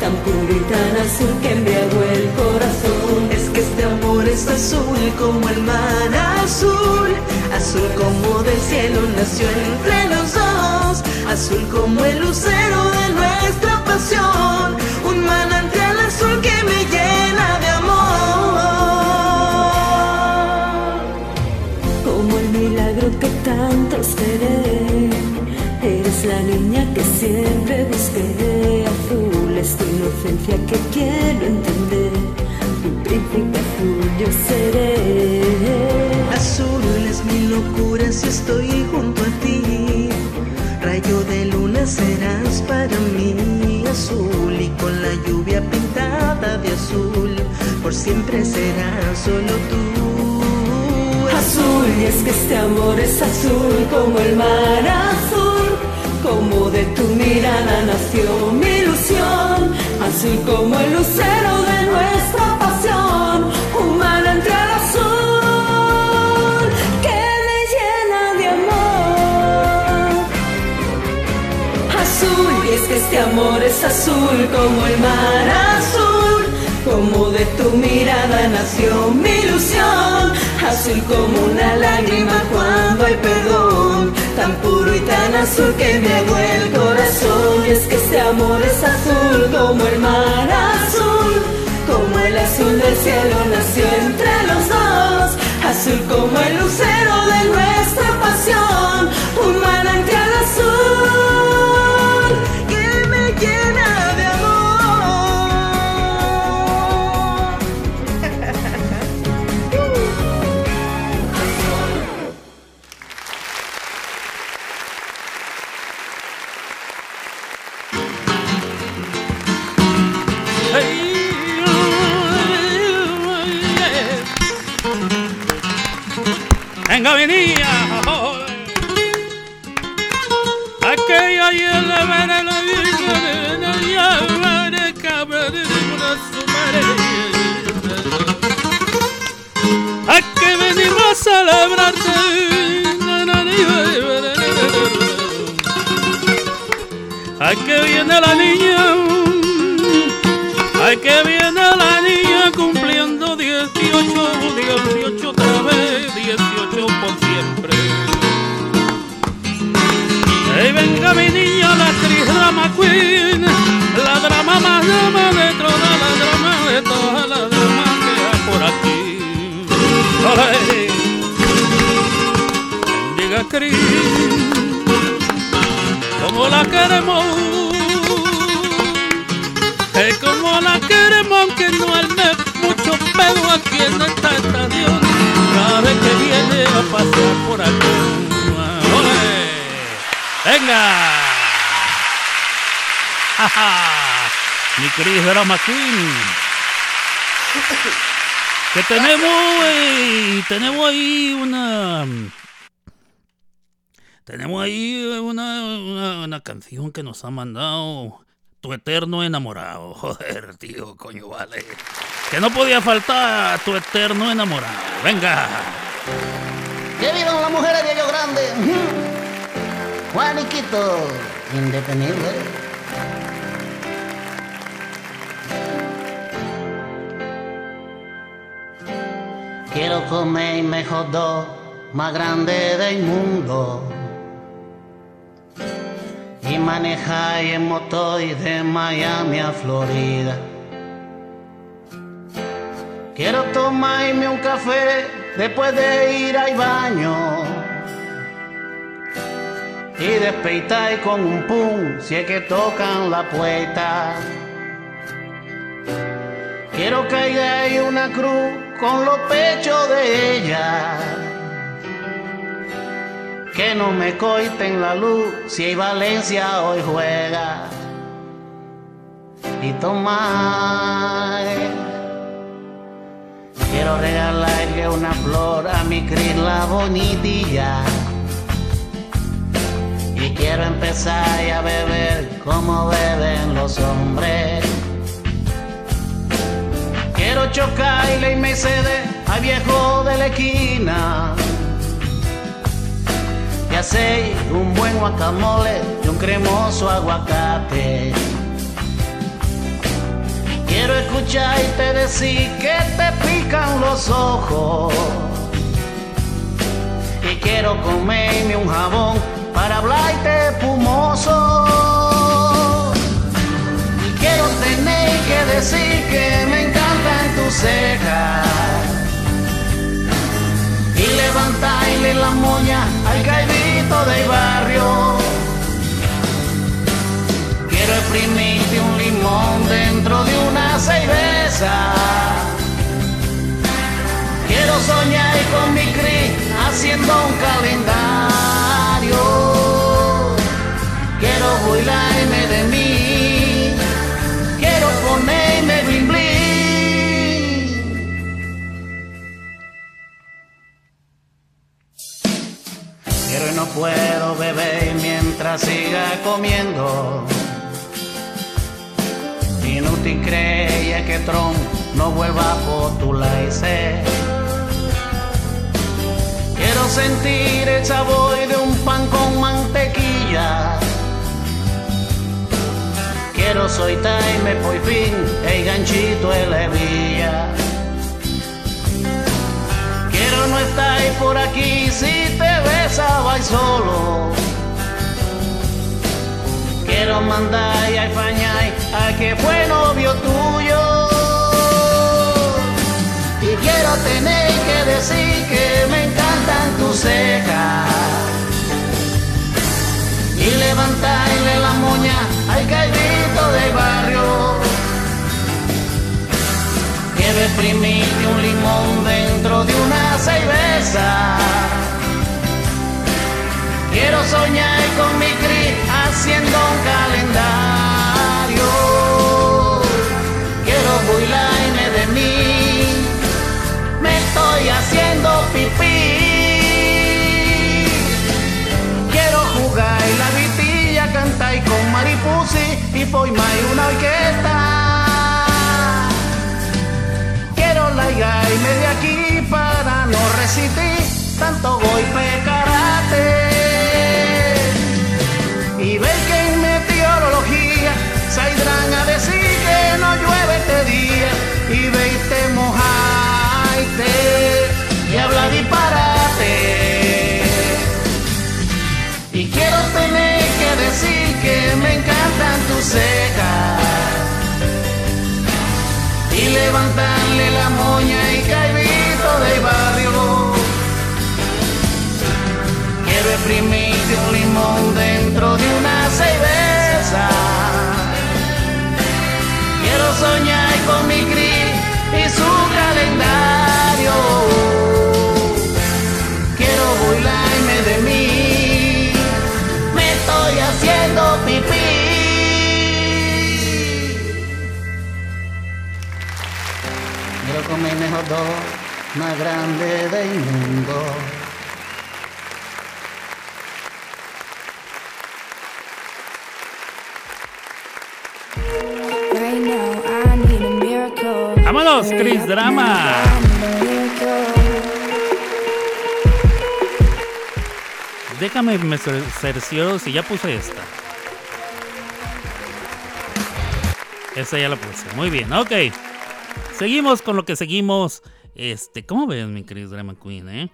tan 0.00 0.14
puro 0.24 0.50
y 0.50 0.62
tan 0.72 0.92
azul 1.06 1.32
que 1.42 1.52
embriagó 1.52 2.00
el 2.16 2.24
corazón. 2.40 3.20
Es 3.30 3.48
que 3.50 3.60
este 3.60 3.84
amor 3.84 4.26
es 4.28 4.48
azul 4.48 5.02
como 5.18 5.48
el 5.48 5.62
mar 5.62 6.10
azul, 6.42 7.10
azul 7.54 7.88
como 8.02 8.42
del 8.42 8.60
cielo 8.68 9.00
nació 9.16 9.46
entre 9.68 9.98
los 10.14 10.28
dos, 10.34 10.94
azul 11.32 11.62
como 11.68 12.04
el 12.04 12.18
lucero 12.18 12.80
de 12.98 13.06
nuestra 13.20 13.84
pasión, 13.84 14.76
un 15.04 15.24
manantial 15.24 15.96
azul 16.00 16.40
que 16.40 16.56
me 16.64 16.84
llena 16.90 17.09
milagro 23.40 23.46
que 23.46 23.50
tanto 23.50 23.96
esperé, 23.96 25.10
eres 25.82 26.24
la 26.24 26.42
niña 26.42 26.86
que 26.94 27.02
siempre 27.02 27.84
busqué. 27.84 28.84
Azul 28.86 29.56
es 29.56 29.76
tu 29.76 29.84
inocencia 29.84 30.56
que 30.66 30.78
quiero 30.92 31.46
entender. 31.46 32.12
Tu 32.82 32.88
príncipe 33.02 33.58
azul 33.58 34.10
yo 34.18 34.26
seré. 34.48 35.42
Azul 36.34 37.06
es 37.08 37.24
mi 37.24 37.48
locura 37.48 38.10
si 38.12 38.28
estoy 38.28 38.86
junto 38.92 39.22
a 39.22 39.30
ti. 39.42 40.08
Rayo 40.82 41.20
de 41.24 41.46
luna 41.46 41.86
serás 41.86 42.62
para 42.62 42.98
mí 43.16 43.84
azul 43.90 44.54
y 44.58 44.68
con 44.80 45.02
la 45.02 45.14
lluvia 45.26 45.60
pintada 45.70 46.58
de 46.58 46.68
azul. 46.68 47.36
Por 47.82 47.94
siempre 47.94 48.44
serás 48.44 49.18
solo 49.24 49.54
tú. 49.70 49.79
Y 52.00 52.04
es 52.04 52.22
que 52.24 52.30
este 52.30 52.56
amor 52.56 52.98
es 52.98 53.20
azul 53.20 53.86
como 53.90 54.18
el 54.18 54.34
mar 54.34 54.84
azul, 55.10 55.68
como 56.22 56.70
de 56.70 56.84
tu 56.96 57.02
mirada 57.02 57.82
nació 57.90 58.52
mi 58.52 58.66
ilusión, 58.82 59.74
azul 60.08 60.38
como 60.46 60.80
el 60.80 60.94
lucero 60.94 61.52
de 61.70 61.78
nuestra 61.92 62.58
pasión, 62.58 63.36
un 63.82 63.98
manantial 63.98 64.70
azul 64.80 66.70
que 67.04 67.20
me 67.46 67.58
llena 67.74 68.22
de 68.38 68.46
amor. 68.58 70.10
Azul, 72.02 72.52
y 72.64 72.68
es 72.76 72.82
que 72.88 72.96
este 72.96 73.18
amor 73.18 73.62
es 73.62 73.84
azul 73.84 74.38
como 74.56 74.86
el 74.86 74.96
mar 75.06 75.46
azul, 75.76 76.09
de 77.28 77.44
tu 77.58 77.70
mirada 77.76 78.48
nació 78.48 79.10
mi 79.10 79.28
ilusión, 79.28 80.32
azul 80.66 81.02
como 81.04 81.52
una 81.52 81.76
lágrima 81.76 82.42
cuando 82.50 83.04
hay 83.04 83.14
perdón, 83.14 84.12
tan 84.36 84.52
puro 84.62 84.94
y 84.94 85.00
tan 85.00 85.34
azul 85.34 85.74
que 85.76 86.00
me 86.00 86.12
hago 86.14 86.36
el 86.54 86.70
corazón. 86.70 87.66
Y 87.66 87.70
es 87.72 87.86
que 87.88 87.96
este 87.96 88.20
amor 88.20 88.62
es 88.62 88.82
azul 88.82 89.40
como 89.52 89.86
el 89.86 89.98
mar 89.98 90.48
azul, 90.50 91.32
como 91.86 92.18
el 92.18 92.38
azul 92.38 92.80
del 92.80 92.96
cielo 92.96 93.36
nació 93.54 93.84
entre 94.06 94.34
los 94.48 94.62
dos, 94.74 95.28
azul 95.70 96.00
como 96.08 96.34
el 96.46 96.52
lucero 96.58 97.14
de 97.32 97.40
nuestra 97.54 98.08
pasión, 98.24 99.10
un 99.46 99.60
manantial 99.60 100.19
que 206.92 207.02
nos 207.02 207.24
ha 207.24 207.30
mandado 207.30 208.20
tu 208.60 208.72
eterno 208.72 209.24
enamorado. 209.24 209.94
Joder, 209.94 210.56
tío, 210.56 210.96
coño, 210.96 211.28
vale. 211.28 211.64
Que 212.30 212.40
no 212.40 212.50
podía 212.50 212.80
faltar 212.80 213.58
tu 213.60 213.74
eterno 213.74 214.30
enamorado. 214.30 214.74
Venga. 215.02 215.48
Que 217.00 217.12
vivan 217.12 217.40
las 217.40 217.50
mujeres 217.50 217.82
de 217.82 217.94
Río 217.94 218.06
Grande. 218.08 218.42
Juaniquito, 220.12 221.08
independiente. 221.54 222.30
Quiero 229.72 230.04
comerme 230.08 230.62
mejor 230.64 231.10
dog 231.12 231.46
más 231.92 232.12
grande 232.12 232.76
del 232.76 233.04
mundo 233.04 233.99
y 236.60 236.62
manejar 236.62 237.42
en 237.42 237.68
motor 237.68 238.20
de 238.20 238.62
Miami 238.62 239.38
a 239.38 239.50
Florida. 239.50 240.36
Quiero 243.14 243.44
tomarme 243.44 244.28
un 244.28 244.38
café 244.38 245.06
después 245.38 245.74
de 245.74 246.18
ir 246.18 246.36
al 246.36 246.54
baño. 246.56 247.16
Y 249.98 250.08
despeitar 250.24 251.00
con 251.00 251.20
un 251.24 251.46
pum 251.46 251.98
si 251.98 252.16
es 252.16 252.26
que 252.26 252.40
tocan 252.40 253.10
la 253.10 253.28
puerta. 253.30 254.16
Quiero 256.76 257.08
caer 257.08 257.72
en 257.72 257.84
una 257.84 258.12
cruz 258.12 258.50
con 258.78 259.04
los 259.06 259.18
pechos 259.30 259.88
de 259.88 260.36
ella. 260.36 261.29
Que 263.60 263.74
no 263.74 263.90
me 263.90 264.16
corten 264.16 264.80
la 264.80 264.94
luz 264.94 265.34
si 265.46 265.64
hay 265.64 265.74
Valencia 265.74 266.62
hoy 266.62 266.80
juega. 266.80 267.68
Y 269.60 269.72
tomar. 269.74 271.44
Quiero 273.70 273.98
regalarle 273.98 274.88
una 274.88 275.12
flor 275.12 275.68
a 275.68 275.84
mi 275.84 276.06
Cris 276.06 276.36
la 276.36 276.64
bonitilla. 276.64 277.82
Y 280.16 280.30
quiero 280.30 280.62
empezar 280.62 281.50
a 281.50 281.60
beber 281.60 282.30
como 282.42 282.88
beben 282.88 283.54
los 283.56 283.78
hombres. 283.78 284.64
Quiero 287.12 287.52
chocarle 287.52 288.32
y 288.32 288.36
me 288.36 288.56
cede 288.56 289.04
al 289.26 289.42
viejo 289.42 290.02
de 290.04 290.16
la 290.16 290.26
esquina. 290.28 291.34
Y 293.70 293.74
hacer 293.74 294.36
un 294.52 294.74
buen 294.74 294.98
guacamole 294.98 295.80
y 296.04 296.08
un 296.08 296.16
cremoso 296.16 296.90
aguacate. 296.90 298.12
Quiero 300.66 300.96
escucharte 300.96 301.92
decir 301.92 302.50
que 302.58 302.78
te 302.96 303.12
pican 303.26 303.80
los 303.80 304.08
ojos. 304.08 304.94
Y 307.22 307.36
quiero 307.36 307.80
comerme 307.82 308.56
un 308.56 308.68
jabón 308.68 309.18
para 309.52 309.78
hablarte 309.78 310.48
espumoso. 310.48 311.36
Y 314.06 314.10
quiero 314.18 314.46
tener 314.64 315.10
que 315.28 315.44
decir 315.54 316.06
que 316.10 316.46
me 316.50 316.62
encantan 316.68 317.34
tus 317.36 317.54
cejas. 317.54 318.46
Y 320.96 321.06
levantarle 321.16 322.14
la 322.14 322.30
moña 322.30 322.86
caidito 323.90 324.04
del 324.10 324.28
barrio. 324.28 325.16
Quiero 327.68 327.92
exprimirte 327.94 328.80
un 328.80 328.98
limón 328.98 329.68
dentro 329.68 330.24
de 330.24 330.38
una 330.48 330.78
cerveza. 330.78 331.94
Quiero 334.46 334.80
soñar 334.80 335.36
con 335.52 335.74
mi 335.74 335.86
cri 335.92 336.36
haciendo 336.66 337.12
un 337.26 337.34
calendario. 337.48 339.20
Quiero 341.18 341.56
burlarme 341.66 342.46
de 342.46 342.64
mí. 342.64 342.89
Puedo 353.80 354.36
beber 354.36 354.94
mientras 355.00 355.62
siga 355.62 356.04
comiendo. 356.22 357.24
Inútil 359.64 360.20
creía 360.22 361.06
que 361.06 361.18
Trump 361.20 361.56
no 361.94 362.10
vuelva 362.10 362.52
a 362.52 362.56
postularse. 362.56 364.02
Quiero 366.56 366.84
sentir 366.88 367.68
el 367.68 367.86
sabor 367.86 368.36
de 368.36 368.56
un 368.58 368.74
pan 368.84 369.06
con 369.06 369.40
mantequilla. 369.40 370.78
Quiero 373.34 373.66
soltarme 373.66 374.56
por 374.56 374.78
fin 374.82 375.14
el 375.50 375.64
ganchito 375.64 376.30
de 376.30 376.46
la 376.48 376.64
hebilla. 376.64 377.59
No 380.50 380.58
estar 380.58 381.00
por 381.20 381.38
aquí 381.38 381.88
si 381.92 382.36
te 382.36 382.52
besaba 382.68 383.38
y 383.38 383.42
solo. 383.42 384.32
Quiero 386.84 387.20
mandar 387.20 387.88
y 387.92 387.96
a 387.96 388.10
fañar 388.10 388.72
a 388.92 389.16
que 389.16 389.36
fue 389.36 389.68
novio 389.68 390.12
tuyo. 390.14 391.08
Y 393.42 393.54
quiero 393.64 393.92
tener 394.10 394.50
que 394.66 394.90
decir 394.90 395.46
que 395.52 395.86
me 395.88 396.04
encantan 396.06 396.68
tus 396.80 396.96
cejas. 396.96 397.94
Y 400.36 400.50
levantarle 400.64 401.60
la 401.60 401.72
moña 401.74 402.18
al 402.50 402.66
caidito 402.66 403.52
del 403.52 403.72
barrio. 403.72 404.49
Quiero 407.30 407.44
exprimirte 407.44 408.26
un 408.26 408.42
limón 408.42 409.04
dentro 409.04 409.64
de 409.64 409.72
una 409.72 410.18
cerveza. 410.18 411.36
Quiero 413.92 414.18
soñar 414.24 414.82
con 414.98 415.16
mi 415.16 415.26
cri 415.26 415.76
haciendo 416.02 416.58
un 416.58 416.78
calendario. 416.90 418.68
Quiero 420.64 420.90
burlarme 421.06 421.90
de 421.96 422.04
mí. 422.16 422.34
Me 424.02 424.18
estoy 424.18 424.68
haciendo 424.68 425.28
pipí. 425.52 426.08
Quiero 429.12 429.38
jugar 429.54 430.02
la 430.18 430.30
vitilla, 430.36 431.12
cantar 431.12 431.62
con 431.62 431.92
maripusi 431.92 432.66
y 432.92 433.04
formar 433.04 433.56
una 433.72 433.86
orquesta. 433.86 434.69
Quiero 438.12 438.26
largarme 438.26 438.72
de 438.74 438.86
aquí 438.86 439.46
para 439.48 440.06
no 440.06 440.18
resistir 440.40 441.02
tanto 441.38 441.78
golpe 441.78 442.42
karate. 442.44 443.28
Y 445.78 445.98
ver 445.98 446.16
que 446.26 446.38
en 446.48 446.60
meteorología 446.60 447.92
saldrán 448.30 448.94
a 449.00 449.04
decir 449.06 449.50
que 449.66 449.98
no 450.00 450.16
llueve 450.16 450.56
este 450.58 450.84
día. 450.90 451.30
Y 451.70 451.88
verte 451.88 452.48
mojarte 452.54 454.12
y 455.12 455.16
habla 455.16 455.48
disparate. 455.50 456.54
Y 459.32 459.46
quiero 459.50 459.78
tener 460.00 460.42
que 460.60 460.70
decir 460.84 461.36
que 461.42 461.76
me 461.76 461.94
encantan 461.94 462.60
tus 462.68 462.84
cejas 462.86 463.89
levantarle 466.52 467.50
la 467.50 467.68
moña 467.70 468.32
y 468.32 468.40
caidito 468.42 469.30
del 469.44 469.60
barrio. 469.60 470.52
Quiero 473.06 473.30
exprimirte 473.30 474.12
un 474.26 474.32
limón 474.38 474.94
dentro 474.94 475.56
de 475.56 475.66
una 475.78 476.10
cerveza. 476.10 477.28
Quiero 479.82 480.06
soñar 480.24 480.74
con 480.86 481.08
mi 481.08 481.20
gris 481.32 481.70
y 482.20 482.28
su 482.36 482.49
Comer 497.80 497.96
mejor 497.96 498.28
dos 498.28 498.46
más 499.16 499.38
grande 499.38 500.06
del 500.10 500.28
mundo. 500.40 501.02
Right 509.34 509.60
now, 509.62 510.02
I 510.04 510.36
need 510.36 510.62
a 510.62 510.70
miracle. 510.84 511.54
Vámonos, 511.64 512.08
Chris 512.10 512.46
Drama. 512.46 513.24
Déjame 518.38 518.78
me 518.78 518.96
cer- 518.96 519.22
cercioro 519.40 519.98
si 519.98 520.12
ya 520.12 520.22
puse 520.22 520.54
esta. 520.54 520.80
Esta 524.34 524.58
ya 524.58 524.68
la 524.68 524.76
puse. 524.76 525.04
Muy 525.14 525.28
bien, 525.28 525.52
ok. 525.52 525.70
Seguimos 526.80 527.20
con 527.22 527.36
lo 527.36 527.44
que 527.44 527.54
seguimos 527.56 528.22
Este, 528.54 529.04
¿cómo 529.06 529.26
ves, 529.26 529.46
mi 529.46 529.62
Chris 529.64 529.90
Drama 529.90 530.14
Queen, 530.20 530.48
eh? 530.48 530.70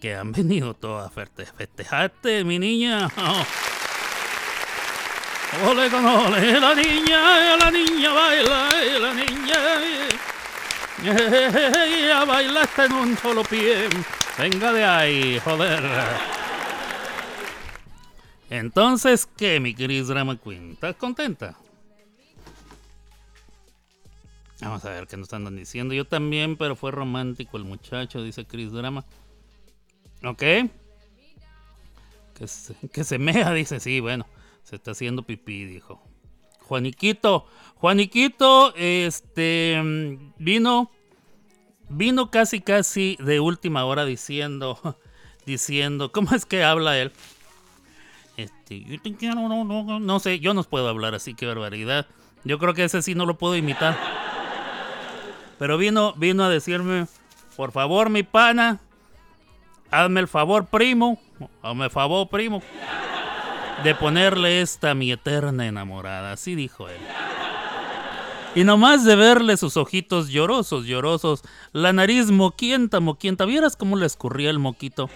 Que 0.00 0.16
han 0.16 0.32
venido 0.40 0.72
todos 0.74 1.06
a 1.06 1.10
feste- 1.14 1.46
festejarte, 1.46 2.42
mi 2.44 2.58
niña. 2.58 3.08
Ole 5.66 5.90
con 5.90 6.06
ole, 6.06 6.60
la 6.60 6.74
niña, 6.74 7.56
la 7.56 7.70
niña 7.72 8.12
baila, 8.12 8.70
la 9.00 9.12
niña. 9.14 9.58
Ella 11.04 12.24
baila 12.24 12.62
hasta 12.62 12.84
en 12.86 12.92
un 12.92 13.16
solo 13.18 13.42
pie. 13.42 13.88
Venga 14.38 14.72
de 14.72 14.84
ahí, 14.84 15.40
joder. 15.44 15.82
Entonces, 18.48 19.28
¿qué, 19.36 19.60
mi 19.60 19.74
Chris 19.74 20.06
Drama 20.08 20.36
Queen? 20.36 20.72
¿Estás 20.72 20.94
contenta? 20.96 21.56
Vamos 24.62 24.84
a 24.84 24.90
ver 24.90 25.06
qué 25.06 25.16
nos 25.16 25.32
andan 25.32 25.56
diciendo. 25.56 25.94
Yo 25.94 26.06
también, 26.06 26.56
pero 26.56 26.76
fue 26.76 26.90
romántico 26.90 27.56
el 27.56 27.64
muchacho, 27.64 28.22
dice 28.22 28.46
Chris 28.46 28.72
Drama. 28.72 29.04
Ok. 30.24 30.42
Que 32.34 32.46
se, 32.46 32.74
que 32.92 33.04
se 33.04 33.18
mea, 33.18 33.52
dice. 33.54 33.80
Sí, 33.80 34.00
bueno. 34.00 34.26
Se 34.62 34.76
está 34.76 34.90
haciendo 34.92 35.22
pipí, 35.22 35.64
dijo. 35.64 36.02
Juaniquito. 36.60 37.46
Juaniquito, 37.76 38.74
este. 38.76 39.80
Vino. 40.38 40.90
Vino 41.88 42.30
casi, 42.30 42.60
casi 42.60 43.16
de 43.18 43.40
última 43.40 43.84
hora 43.84 44.04
diciendo. 44.04 44.78
Diciendo. 45.46 46.12
¿Cómo 46.12 46.34
es 46.34 46.44
que 46.44 46.62
habla 46.62 46.98
él? 46.98 47.12
Este. 48.36 48.84
Yo 48.84 49.00
te 49.00 49.14
quiero, 49.14 49.48
no, 49.48 49.64
no, 49.64 49.98
no 49.98 50.20
sé. 50.20 50.38
Yo 50.38 50.52
no 50.54 50.62
puedo 50.64 50.88
hablar 50.88 51.14
así, 51.14 51.34
qué 51.34 51.46
barbaridad. 51.46 52.06
Yo 52.44 52.58
creo 52.58 52.74
que 52.74 52.84
ese 52.84 53.02
sí 53.02 53.14
no 53.14 53.26
lo 53.26 53.36
puedo 53.36 53.56
imitar. 53.56 54.29
Pero 55.60 55.76
vino, 55.76 56.14
vino 56.16 56.42
a 56.42 56.48
decirme, 56.48 57.06
por 57.54 57.70
favor, 57.70 58.08
mi 58.08 58.22
pana, 58.22 58.80
hazme 59.90 60.20
el 60.20 60.26
favor, 60.26 60.64
primo, 60.64 61.20
hazme 61.62 61.84
el 61.84 61.90
favor, 61.90 62.30
primo, 62.30 62.62
de 63.84 63.94
ponerle 63.94 64.62
esta 64.62 64.92
a 64.92 64.94
mi 64.94 65.12
eterna 65.12 65.66
enamorada. 65.66 66.32
Así 66.32 66.54
dijo 66.54 66.88
él. 66.88 66.96
Y 68.54 68.64
nomás 68.64 69.04
de 69.04 69.16
verle 69.16 69.58
sus 69.58 69.76
ojitos 69.76 70.30
llorosos, 70.30 70.86
llorosos, 70.86 71.42
la 71.72 71.92
nariz 71.92 72.30
moquienta, 72.30 72.98
moquienta, 73.00 73.44
vieras 73.44 73.76
cómo 73.76 73.96
le 73.96 74.06
escurría 74.06 74.48
el 74.48 74.58
moquito. 74.58 75.10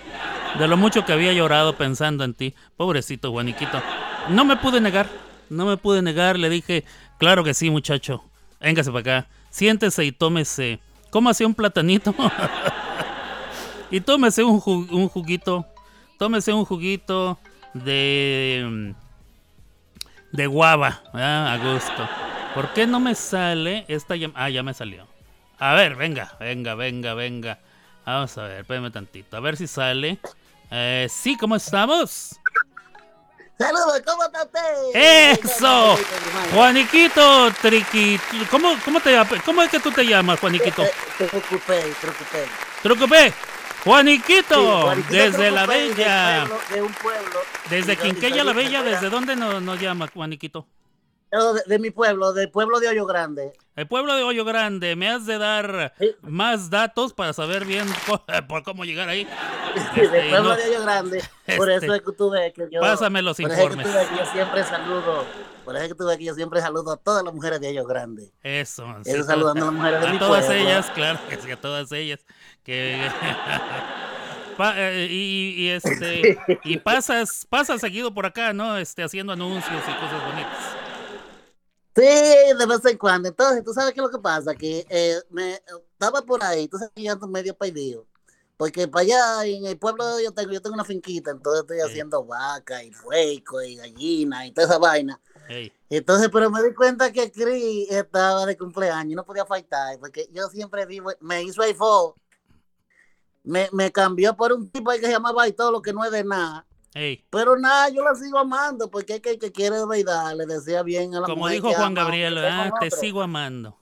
De 0.58 0.68
lo 0.68 0.76
mucho 0.76 1.06
que 1.06 1.14
había 1.14 1.32
llorado 1.32 1.78
pensando 1.78 2.22
en 2.22 2.34
ti. 2.34 2.54
Pobrecito 2.76 3.32
Juaniquito. 3.32 3.80
No 4.28 4.44
me 4.44 4.56
pude 4.56 4.82
negar, 4.82 5.08
no 5.48 5.64
me 5.64 5.78
pude 5.78 6.02
negar, 6.02 6.38
le 6.38 6.50
dije, 6.50 6.84
claro 7.16 7.44
que 7.44 7.54
sí, 7.54 7.70
muchacho. 7.70 8.22
Véngase 8.60 8.92
para 8.92 9.00
acá, 9.00 9.28
siéntese 9.58 10.04
y 10.04 10.10
tómese. 10.10 10.80
Cómase 11.10 11.46
un 11.46 11.54
platanito. 11.54 12.12
y 13.90 14.00
tómese 14.00 14.42
un, 14.42 14.60
ju- 14.60 14.90
un 14.90 15.08
juguito. 15.08 15.64
Tómese 16.18 16.52
un 16.52 16.64
juguito 16.64 17.38
de. 17.72 18.64
mm, 18.66 18.90
de 20.36 20.46
guava. 20.48 21.02
ah, 21.12 21.52
A 21.52 21.58
gusto. 21.72 22.08
¿Por 22.54 22.72
qué 22.72 22.86
no 22.86 22.98
me 23.00 23.14
sale 23.14 23.84
esta 23.88 24.16
llam- 24.16 24.32
Ah, 24.34 24.50
ya 24.50 24.62
me 24.62 24.74
salió. 24.74 25.06
A 25.58 25.74
ver, 25.74 25.94
venga, 25.96 26.36
venga, 26.40 26.74
venga, 26.74 27.14
venga. 27.14 27.58
Vamos 28.04 28.36
a 28.38 28.44
ver, 28.44 28.60
espérame 28.60 28.90
tantito. 28.92 29.36
A 29.36 29.40
ver 29.40 29.56
si 29.56 29.66
sale. 29.68 30.18
Eh, 30.70 31.06
sí, 31.10 31.36
¿cómo 31.36 31.54
estamos? 31.56 32.36
Saludos, 33.58 34.02
¿cómo 34.04 34.24
está 34.24 34.42
usted? 34.42 34.60
¡Eso! 34.94 35.96
Juaniquito, 36.52 37.52
Triqui. 37.62 38.18
¿Cómo, 38.50 38.76
cómo, 38.84 39.00
te, 39.00 39.16
¿Cómo 39.44 39.62
es 39.62 39.70
que 39.70 39.78
tú 39.78 39.92
te 39.92 40.04
llamas, 40.04 40.40
Juaniquito? 40.40 40.82
Te 41.18 41.26
preocupé. 41.26 41.94
Trucupé. 42.82 43.32
Juaniquito, 43.84 44.54
Sí, 44.54 44.82
Juaniquito 44.82 45.14
desde 45.14 45.50
la 45.50 45.64
Trucupé, 45.66 45.88
Bella. 45.94 46.44
pueblo- 46.48 46.60
De 46.74 46.82
un 46.82 46.92
pueblo. 46.94 47.40
Desde 47.70 47.96
soy- 48.40 48.46
la 48.46 48.52
Bella, 48.52 48.82
¿desde 48.82 49.08
dónde 49.10 49.36
nos, 49.36 49.62
nos 49.62 49.78
llama, 49.80 50.08
Juaniquito? 50.12 50.66
Oh, 51.36 51.52
De, 51.54 51.62
de 51.66 51.78
mi 51.78 51.90
pueblo, 51.90 52.32
del 52.32 52.50
pueblo 52.50 52.78
de 52.80 52.88
Hoyo 52.88 53.06
Grande. 53.06 53.52
El 53.76 53.88
pueblo 53.88 54.14
de 54.14 54.22
Hoyo 54.22 54.44
Grande, 54.44 54.94
me 54.94 55.08
has 55.08 55.26
de 55.26 55.36
dar 55.38 55.92
más 56.22 56.70
datos 56.70 57.12
para 57.12 57.32
saber 57.32 57.64
bien 57.64 57.86
por 58.48 58.62
cómo 58.62 58.84
llegar 58.84 59.08
ahí. 59.08 59.24
del 59.96 60.04
Este, 60.04 60.28
pueblo 60.30 60.50
no- 60.50 60.56
de 60.56 60.62
Hoyo 60.70 60.82
Grande. 60.82 61.22
Por 61.56 61.70
Este, 61.70 61.86
eso 61.86 61.94
es 61.96 62.02
que 62.02 62.12
tú 62.12 62.30
ves 62.30 62.52
que 62.52 62.68
yo. 62.70 62.80
pásame 62.80 63.20
los 63.22 63.36
por 63.36 63.50
eso 63.50 63.52
es 63.52 63.58
que 63.58 63.64
informes. 63.64 63.86
tú 63.86 63.98
ves 63.98 64.08
que 64.08 64.16
yo 64.16 64.26
siempre 64.32 64.64
saludo. 64.64 65.24
Por 65.64 65.74
eso 65.76 65.84
es 65.84 65.88
que 65.92 65.94
tú 65.98 66.06
ves 66.06 66.18
que 66.18 66.24
yo 66.24 66.34
siempre 66.34 66.60
saludo 66.60 66.92
a 66.92 66.96
todas 66.98 67.24
las 67.24 67.34
mujeres 67.34 67.60
de 67.60 67.68
Hoyo 67.68 67.84
Grande. 67.84 68.30
Eso. 68.42 68.86
Eso 69.04 69.24
saludando 69.24 69.62
a 69.62 69.66
las 69.66 69.74
mujeres 69.74 70.00
de 70.02 70.06
a 70.06 70.10
mi 70.12 70.18
todas 70.18 70.44
pueblo. 70.46 70.62
ellas, 70.68 70.90
claro 70.94 71.18
que 71.28 71.36
sí, 71.38 71.50
a 71.50 71.60
todas 71.60 71.90
ellas. 71.92 72.20
Que, 72.62 73.08
Pa- 74.56 74.74
eh, 74.76 75.08
y, 75.10 75.54
y, 75.64 75.68
este 75.70 76.38
y 76.62 76.76
pasas 76.78 77.44
pasas 77.50 77.80
seguido 77.80 78.14
por 78.14 78.24
acá, 78.24 78.52
¿no? 78.52 78.76
Este 78.78 79.02
haciendo 79.02 79.32
anuncios 79.32 79.82
y 79.82 79.92
cosas 80.00 80.22
bonitas. 80.24 80.73
Sí, 81.96 82.02
de 82.02 82.66
vez 82.66 82.84
en 82.86 82.98
cuando. 82.98 83.28
Entonces, 83.28 83.62
tú 83.62 83.72
sabes 83.72 83.94
qué 83.94 84.00
es 84.00 84.04
lo 84.04 84.10
que 84.10 84.18
pasa, 84.18 84.54
que 84.54 84.84
eh, 84.88 85.20
me 85.30 85.60
estaba 85.92 86.22
por 86.22 86.42
ahí, 86.42 86.68
que 86.68 87.02
yo 87.02 87.12
ando 87.12 87.28
medio 87.28 87.56
perdido. 87.56 88.06
Porque 88.56 88.86
para 88.86 89.02
allá 89.02 89.46
en 89.46 89.66
el 89.66 89.78
pueblo 89.78 90.20
yo 90.20 90.32
tengo, 90.32 90.52
yo 90.52 90.62
tengo 90.62 90.74
una 90.74 90.84
finquita, 90.84 91.32
entonces 91.32 91.62
estoy 91.62 91.80
haciendo 91.80 92.24
vaca 92.24 92.82
y 92.84 92.90
puerco 92.90 93.60
y 93.60 93.76
gallina 93.76 94.46
y 94.46 94.52
toda 94.52 94.68
esa 94.68 94.78
vaina. 94.78 95.20
Entonces, 95.90 96.30
pero 96.32 96.50
me 96.50 96.62
di 96.62 96.72
cuenta 96.72 97.12
que 97.12 97.32
Cris 97.32 97.90
estaba 97.90 98.46
de 98.46 98.56
cumpleaños 98.56 99.12
y 99.12 99.14
no 99.16 99.24
podía 99.24 99.44
faltar, 99.44 99.98
porque 99.98 100.28
yo 100.32 100.48
siempre 100.48 100.86
vivo, 100.86 101.10
me 101.20 101.42
hizo 101.42 101.62
iPhone, 101.62 102.14
me, 103.42 103.68
me 103.72 103.90
cambió 103.90 104.36
por 104.36 104.52
un 104.52 104.70
tipo 104.70 104.90
ahí 104.90 105.00
que 105.00 105.06
se 105.06 105.12
llamaba 105.12 105.46
y 105.48 105.52
todo 105.52 105.72
lo 105.72 105.82
que 105.82 105.92
no 105.92 106.04
es 106.04 106.12
de 106.12 106.24
nada. 106.24 106.64
Ey. 106.94 107.24
Pero 107.30 107.56
nada, 107.56 107.88
yo 107.90 108.02
la 108.02 108.14
sigo 108.14 108.38
amando, 108.38 108.90
porque 108.90 109.16
es 109.16 109.20
que 109.20 109.32
el 109.32 109.38
que 109.38 109.52
quiere 109.52 109.76
verdad 109.84 110.34
le 110.36 110.46
desea 110.46 110.82
bien 110.82 111.14
a 111.14 111.20
la 111.20 111.26
Como 111.26 111.38
mujer 111.38 111.54
dijo 111.56 111.68
que 111.68 111.74
Juan 111.74 111.86
ama, 111.88 112.00
Gabriel, 112.02 112.38
ah, 112.38 112.72
te 112.80 112.90
sigo 112.90 113.20
amando. 113.20 113.76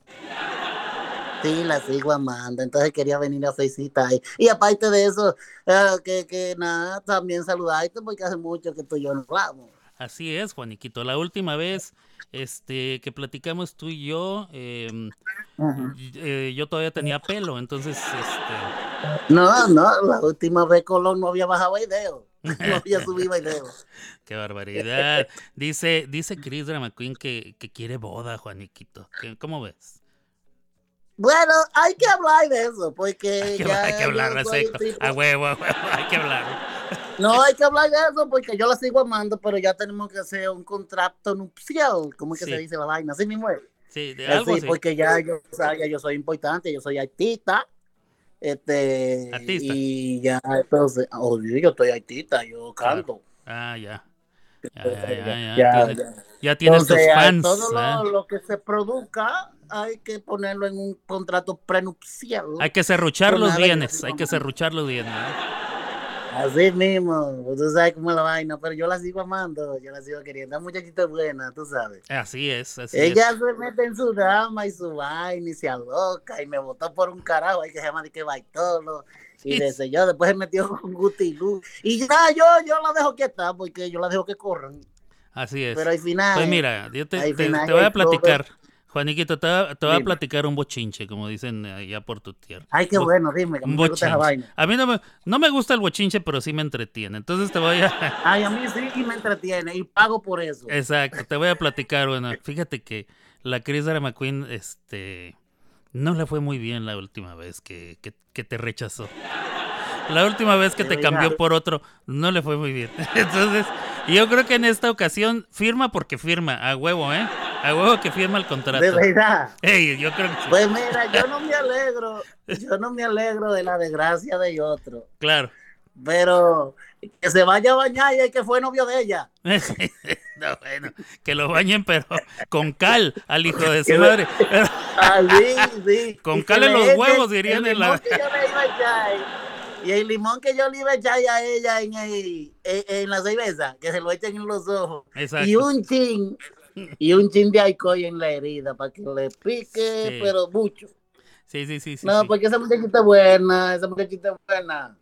Sí, 1.43 1.65
la 1.65 1.81
sigo 1.81 2.13
amando. 2.13 2.63
Entonces 2.63 2.93
quería 2.93 3.19
venir 3.19 3.45
a 3.47 3.53
felicitar. 3.53 4.11
Y 4.39 4.49
aparte 4.49 4.91
de 4.91 5.05
eso, 5.05 5.35
eh, 5.67 5.97
que, 6.05 6.27
que 6.27 6.55
nada, 6.57 7.01
también 7.01 7.45
saludarte 7.45 8.01
porque 8.01 8.25
hace 8.25 8.37
mucho 8.37 8.75
que 8.75 8.85
tú 8.85 8.97
y 8.97 9.03
yo 9.03 9.15
no 9.15 9.25
hablamos. 9.29 9.71
Así 9.99 10.35
es, 10.35 10.53
Juaniquito. 10.53 11.05
La 11.05 11.19
última 11.19 11.57
vez 11.57 11.95
este, 12.33 13.01
que 13.01 13.13
platicamos 13.13 13.77
tú 13.77 13.89
y 13.89 14.07
yo, 14.07 14.49
em, 14.53 15.11
eh, 16.15 16.55
yo 16.57 16.67
todavía 16.67 16.91
tenía 16.91 17.21
pelo, 17.21 17.59
entonces, 17.59 17.99
este, 17.99 19.33
No, 19.35 19.69
no, 19.69 20.03
la 20.03 20.21
última 20.21 20.65
vez 20.65 20.83
Colón 20.83 21.21
no 21.21 21.29
había 21.29 21.47
bajado 21.47 21.75
video. 21.75 22.27
No 22.43 22.77
había 22.77 23.05
subido 23.05 23.33
video. 23.35 23.65
qué 24.25 24.35
barbaridad. 24.37 25.29
Dice, 25.55 26.07
dice 26.09 26.37
Chris 26.37 26.67
Drama 26.67 26.91
Queen 26.91 27.15
que, 27.15 27.55
que 27.59 27.71
quiere 27.71 27.97
boda, 27.99 28.37
Juaniquito. 28.39 29.09
¿Qué- 29.21 29.37
¿Cómo 29.39 29.61
ves? 29.63 30.01
Bueno, 31.17 31.53
hay 31.75 31.95
que 31.95 32.07
hablar 32.09 32.49
de 32.49 32.63
eso, 32.65 32.93
porque 32.95 33.43
Hay 33.43 33.59
que, 33.59 33.65
ya 33.65 33.85
hay 33.85 33.97
que 33.97 34.05
hablar, 34.05 34.37
A 34.39 34.43
huevo, 35.13 35.47
a 35.47 35.55
huevo, 35.55 35.57
hay 35.93 36.09
que 36.09 36.17
hablar. 36.17 36.73
No, 37.19 37.43
hay 37.43 37.55
que 37.55 37.63
hablar 37.65 37.91
de 37.91 37.97
eso 37.97 38.29
porque 38.29 38.57
yo 38.57 38.67
la 38.67 38.75
sigo 38.77 39.01
amando, 39.01 39.39
pero 39.39 39.59
ya 39.59 39.75
tenemos 39.75 40.11
que 40.11 40.19
hacer 40.19 40.49
un 40.49 40.65
contrato 40.65 41.35
nupcial, 41.35 42.17
como 42.17 42.35
es 42.35 42.41
que 42.41 42.47
Sí. 42.47 42.53
se 42.53 42.59
dice 42.59 42.77
la 42.77 42.87
vaina, 42.87 43.13
así 43.13 43.27
mismo 43.27 43.49
es. 43.51 43.61
Sí, 43.89 44.15
de 44.15 44.27
algo 44.27 44.53
sí, 44.53 44.59
así. 44.59 44.67
porque 44.67 44.97
ya 44.97 45.21
yo, 45.21 45.37
o 45.37 45.55
sea, 45.55 45.77
ya 45.77 45.87
yo 45.87 45.99
soy 45.99 46.15
importante, 46.15 46.73
yo 46.73 46.81
soy 46.81 46.99
artista. 46.99 47.69
Este, 48.43 49.31
Artista. 49.33 49.73
y 49.73 50.21
ya, 50.21 50.41
entonces, 50.61 51.07
oh, 51.13 51.39
yo 51.41 51.71
estoy 51.71 51.91
artista, 51.91 52.45
yo 52.45 52.75
canto. 52.75 53.23
Ah, 53.47 53.77
ya. 53.79 54.05
Ya, 54.75 54.85
ya, 54.85 55.09
ya, 55.09 55.25
ya, 55.25 55.57
Ya, 55.57 55.85
tienes, 55.87 55.97
ya. 56.17 56.23
ya 56.41 56.57
tienes 56.57 56.87
tus 56.87 56.99
fans. 57.15 57.43
Todo 57.43 57.79
¿ah? 57.79 58.01
lo, 58.05 58.11
lo 58.11 58.27
que 58.27 58.41
se 58.41 58.59
produzca 58.59 59.53
hay 59.69 59.99
que 59.99 60.19
ponerlo 60.19 60.67
en 60.67 60.77
un 60.77 60.99
contrato 61.07 61.57
prenupcial. 61.57 62.47
Hay 62.61 62.71
que 62.71 62.83
serruchar 62.83 63.39
los 63.39 63.57
bienes, 63.57 64.03
hay 64.03 64.15
que 64.15 64.27
serruchar 64.27 64.75
los 64.75 64.87
bienes. 64.89 65.13
¿eh? 65.13 65.82
Así 66.35 66.73
mismo, 66.73 67.45
tú 67.57 67.71
sabes 67.71 67.93
cómo 67.93 68.11
es 68.11 68.17
la 68.17 68.23
vaina, 68.23 68.59
pero 68.59 68.73
yo 68.75 68.87
la 68.87 68.99
sigo 68.99 69.21
amando, 69.21 69.79
yo 69.81 69.93
la 69.93 70.01
sigo 70.01 70.23
queriendo. 70.23 70.57
La 70.57 70.61
muchachita 70.61 71.03
es 71.03 71.09
buena, 71.09 71.53
tú 71.53 71.67
sabes. 71.67 72.03
Así 72.09 72.51
es, 72.51 72.79
así 72.79 72.99
Ella 72.99 73.31
es. 73.31 73.39
se 73.39 73.53
mete 73.59 73.85
en 73.85 73.95
su 73.95 74.15
drama 74.15 74.67
y 74.67 74.71
su 74.71 74.95
vaina 74.95 75.51
y 75.51 75.55
se 75.55 75.69
aloca 75.69 76.43
y 76.43 76.47
me 76.47 76.59
botó 76.59 76.93
por 76.95 77.11
un 77.11 77.21
carajo 77.21 77.61
ahí 77.61 77.71
que 77.71 77.81
se 77.81 77.85
llama 77.85 78.03
de 78.03 78.11
que 78.11 78.23
Baitolo. 78.23 79.05
Y 79.45 79.59
de 79.59 79.91
yo, 79.91 80.07
después 80.07 80.31
se 80.31 80.37
metió 80.37 80.69
con 80.69 80.95
Guti 80.95 81.35
Lu. 81.35 81.61
Y 81.83 81.99
ya 81.99 82.31
yo, 82.35 82.45
yo 82.67 82.77
la 82.83 82.93
dejo 82.95 83.15
quieta 83.15 83.53
porque 83.55 83.91
yo 83.91 84.01
la 84.01 84.09
dejo 84.09 84.25
que 84.25 84.37
corran. 84.37 84.81
Así 85.33 85.63
es. 85.65 85.77
Pero 85.77 85.91
al 85.91 85.99
final. 85.99 86.35
Pues 86.37 86.49
mira, 86.49 86.91
yo 86.93 87.07
te, 87.07 87.33
voy 87.35 87.85
a 87.85 87.91
platicar. 87.91 88.47
Juaniquito, 88.93 89.39
te, 89.39 89.49
te 89.77 89.87
voy 89.87 89.97
a 89.97 90.01
platicar 90.01 90.45
un 90.45 90.55
bochinche, 90.55 91.07
como 91.07 91.27
dicen 91.27 91.65
allá 91.65 92.03
por 92.03 92.21
tu 92.21 92.35
tierra. 92.35 92.67
Ay, 92.71 92.87
qué 92.89 92.99
Bo- 92.99 93.05
bueno, 93.05 93.33
dime, 93.35 93.59
un 93.63 93.71
esa 93.73 93.77
bochinche. 93.77 94.17
vaina. 94.17 94.53
A 94.55 94.67
mí 94.67 94.77
no 94.77 94.87
me, 94.87 95.01
no 95.25 95.39
me 95.39 95.49
gusta 95.49 95.73
el 95.73 95.81
bochinche, 95.81 96.21
pero 96.21 96.43
sí 96.43 96.53
me 96.53 96.61
entretiene. 96.61 97.17
Entonces 97.17 97.51
te 97.51 97.59
voy 97.59 97.81
a... 97.81 98.21
Ay, 98.25 98.43
a 98.43 98.51
mí 98.51 98.61
sí 98.69 99.03
me 99.03 99.15
entretiene 99.15 99.75
y 99.75 99.83
pago 99.83 100.21
por 100.21 100.43
eso. 100.43 100.67
Exacto, 100.69 101.25
te 101.25 101.37
voy 101.37 101.49
a 101.49 101.55
platicar. 101.57 102.09
Bueno, 102.09 102.33
fíjate 102.43 102.83
que 102.83 103.07
la 103.43 103.61
Chris 103.61 103.87
Drama 103.87 104.11
McQueen, 104.11 104.47
este, 104.51 105.37
No 105.93 106.13
le 106.15 106.27
fue 106.27 106.41
muy 106.41 106.59
bien 106.59 106.85
la 106.85 106.97
última 106.99 107.35
vez 107.35 107.63
que, 107.63 107.97
que- 108.03 108.13
que 108.35 108.45
te 108.45 108.59
rechazó. 108.59 109.09
La 110.11 110.27
última 110.27 110.57
vez 110.57 110.75
que 110.75 110.85
te 110.85 111.01
cambió 111.01 111.37
por 111.37 111.53
otro, 111.55 111.81
no 112.07 112.31
le 112.31 112.43
fue 112.43 112.57
muy 112.59 112.73
bien. 112.73 112.91
Entonces, 113.15 113.65
yo 114.09 114.29
creo 114.29 114.45
que 114.47 114.57
en 114.57 114.65
esta 114.67 114.91
ocasión 114.91 115.47
firma 115.51 115.91
porque 115.93 116.19
firma, 116.19 116.55
a 116.57 116.77
huevo, 116.77 117.13
¿eh? 117.15 117.27
A 117.63 117.75
huevo 117.75 118.01
que 118.01 118.11
firma 118.11 118.39
el 118.39 118.47
contrato. 118.47 118.81
De 118.81 118.91
verdad. 118.91 119.51
Ey, 119.63 119.97
yo 119.99 120.11
creo 120.13 120.29
que 120.29 120.35
sí. 120.43 120.49
Pues 120.51 120.69
mira, 120.69 121.11
yo 121.13 121.27
no 121.29 121.41
me 121.41 121.55
alegro, 121.55 122.23
yo 122.49 122.79
no 122.79 122.91
me 122.93 123.05
alegro 123.05 123.53
de 123.53 123.63
la 123.63 123.79
desgracia 123.79 124.37
de 124.39 124.61
otro, 124.61 125.07
Claro. 125.19 125.51
pero 126.05 126.75
que 127.21 127.31
se 127.31 127.45
vaya 127.45 127.73
a 127.73 127.77
bañar 127.77 128.15
y 128.15 128.21
el 128.21 128.31
que 128.33 128.43
fue 128.43 128.61
novio 128.61 128.85
de 128.87 129.01
ella. 129.01 129.31
no, 129.45 130.57
bueno, 130.61 130.93
que 131.23 131.35
lo 131.37 131.49
bañen, 131.49 131.85
pero 131.85 132.05
con 132.49 132.73
cal 132.73 133.15
al 133.29 133.47
hijo 133.47 133.59
de 133.71 133.85
su 133.85 133.95
madre. 133.99 134.27
Ah, 134.95 135.21
sí, 135.27 135.81
sí. 135.87 136.19
Con 136.23 136.41
Y 136.41 136.43
cal 136.45 136.63
en 136.65 136.75
los 136.75 136.97
huevos, 136.97 137.31
dirían 137.31 137.65
el 137.65 137.73
en 137.73 137.79
la- 137.81 138.01
Y 139.85 139.91
el 139.93 140.07
limón 140.07 140.41
que 140.41 140.55
yo 140.57 140.69
le 140.69 140.79
iba 140.79 140.91
a 140.93 140.95
echar 140.95 141.15
a 141.19 141.43
ella 141.43 141.81
en, 141.81 141.95
el- 141.95 142.53
en, 142.63 142.85
en 142.89 143.11
la 143.11 143.23
cerveza, 143.23 143.77
que 143.81 143.91
se 143.91 144.01
lo 144.01 144.13
echen 144.13 144.37
en 144.37 144.47
los 144.47 144.69
ojos. 144.69 145.05
Exacto. 145.15 145.49
Y 145.49 145.57
un 145.57 145.83
chin, 145.83 146.37
y 146.99 147.13
un 147.13 147.31
chin 147.31 147.51
de 147.51 147.61
alcohol 147.61 148.03
en 148.05 148.19
la 148.19 148.31
herida 148.31 148.75
para 148.75 148.91
que 148.93 149.03
le 149.03 149.29
pique, 149.31 150.07
Sí. 150.09 150.19
pero 150.23 150.49
mucho. 150.51 150.87
Sí, 151.47 151.67
sí, 151.67 151.81
sí, 151.81 151.97
sí. 151.99 152.07
no, 152.07 152.23
sí. 152.23 152.27
porque 152.27 152.47
esa 152.47 152.59
muchachita 152.59 152.99
es 153.01 153.05
buena, 153.05 153.75
esa 153.75 153.87
muchachita 153.89 154.31
es 154.31 154.35
buena. 154.47 154.97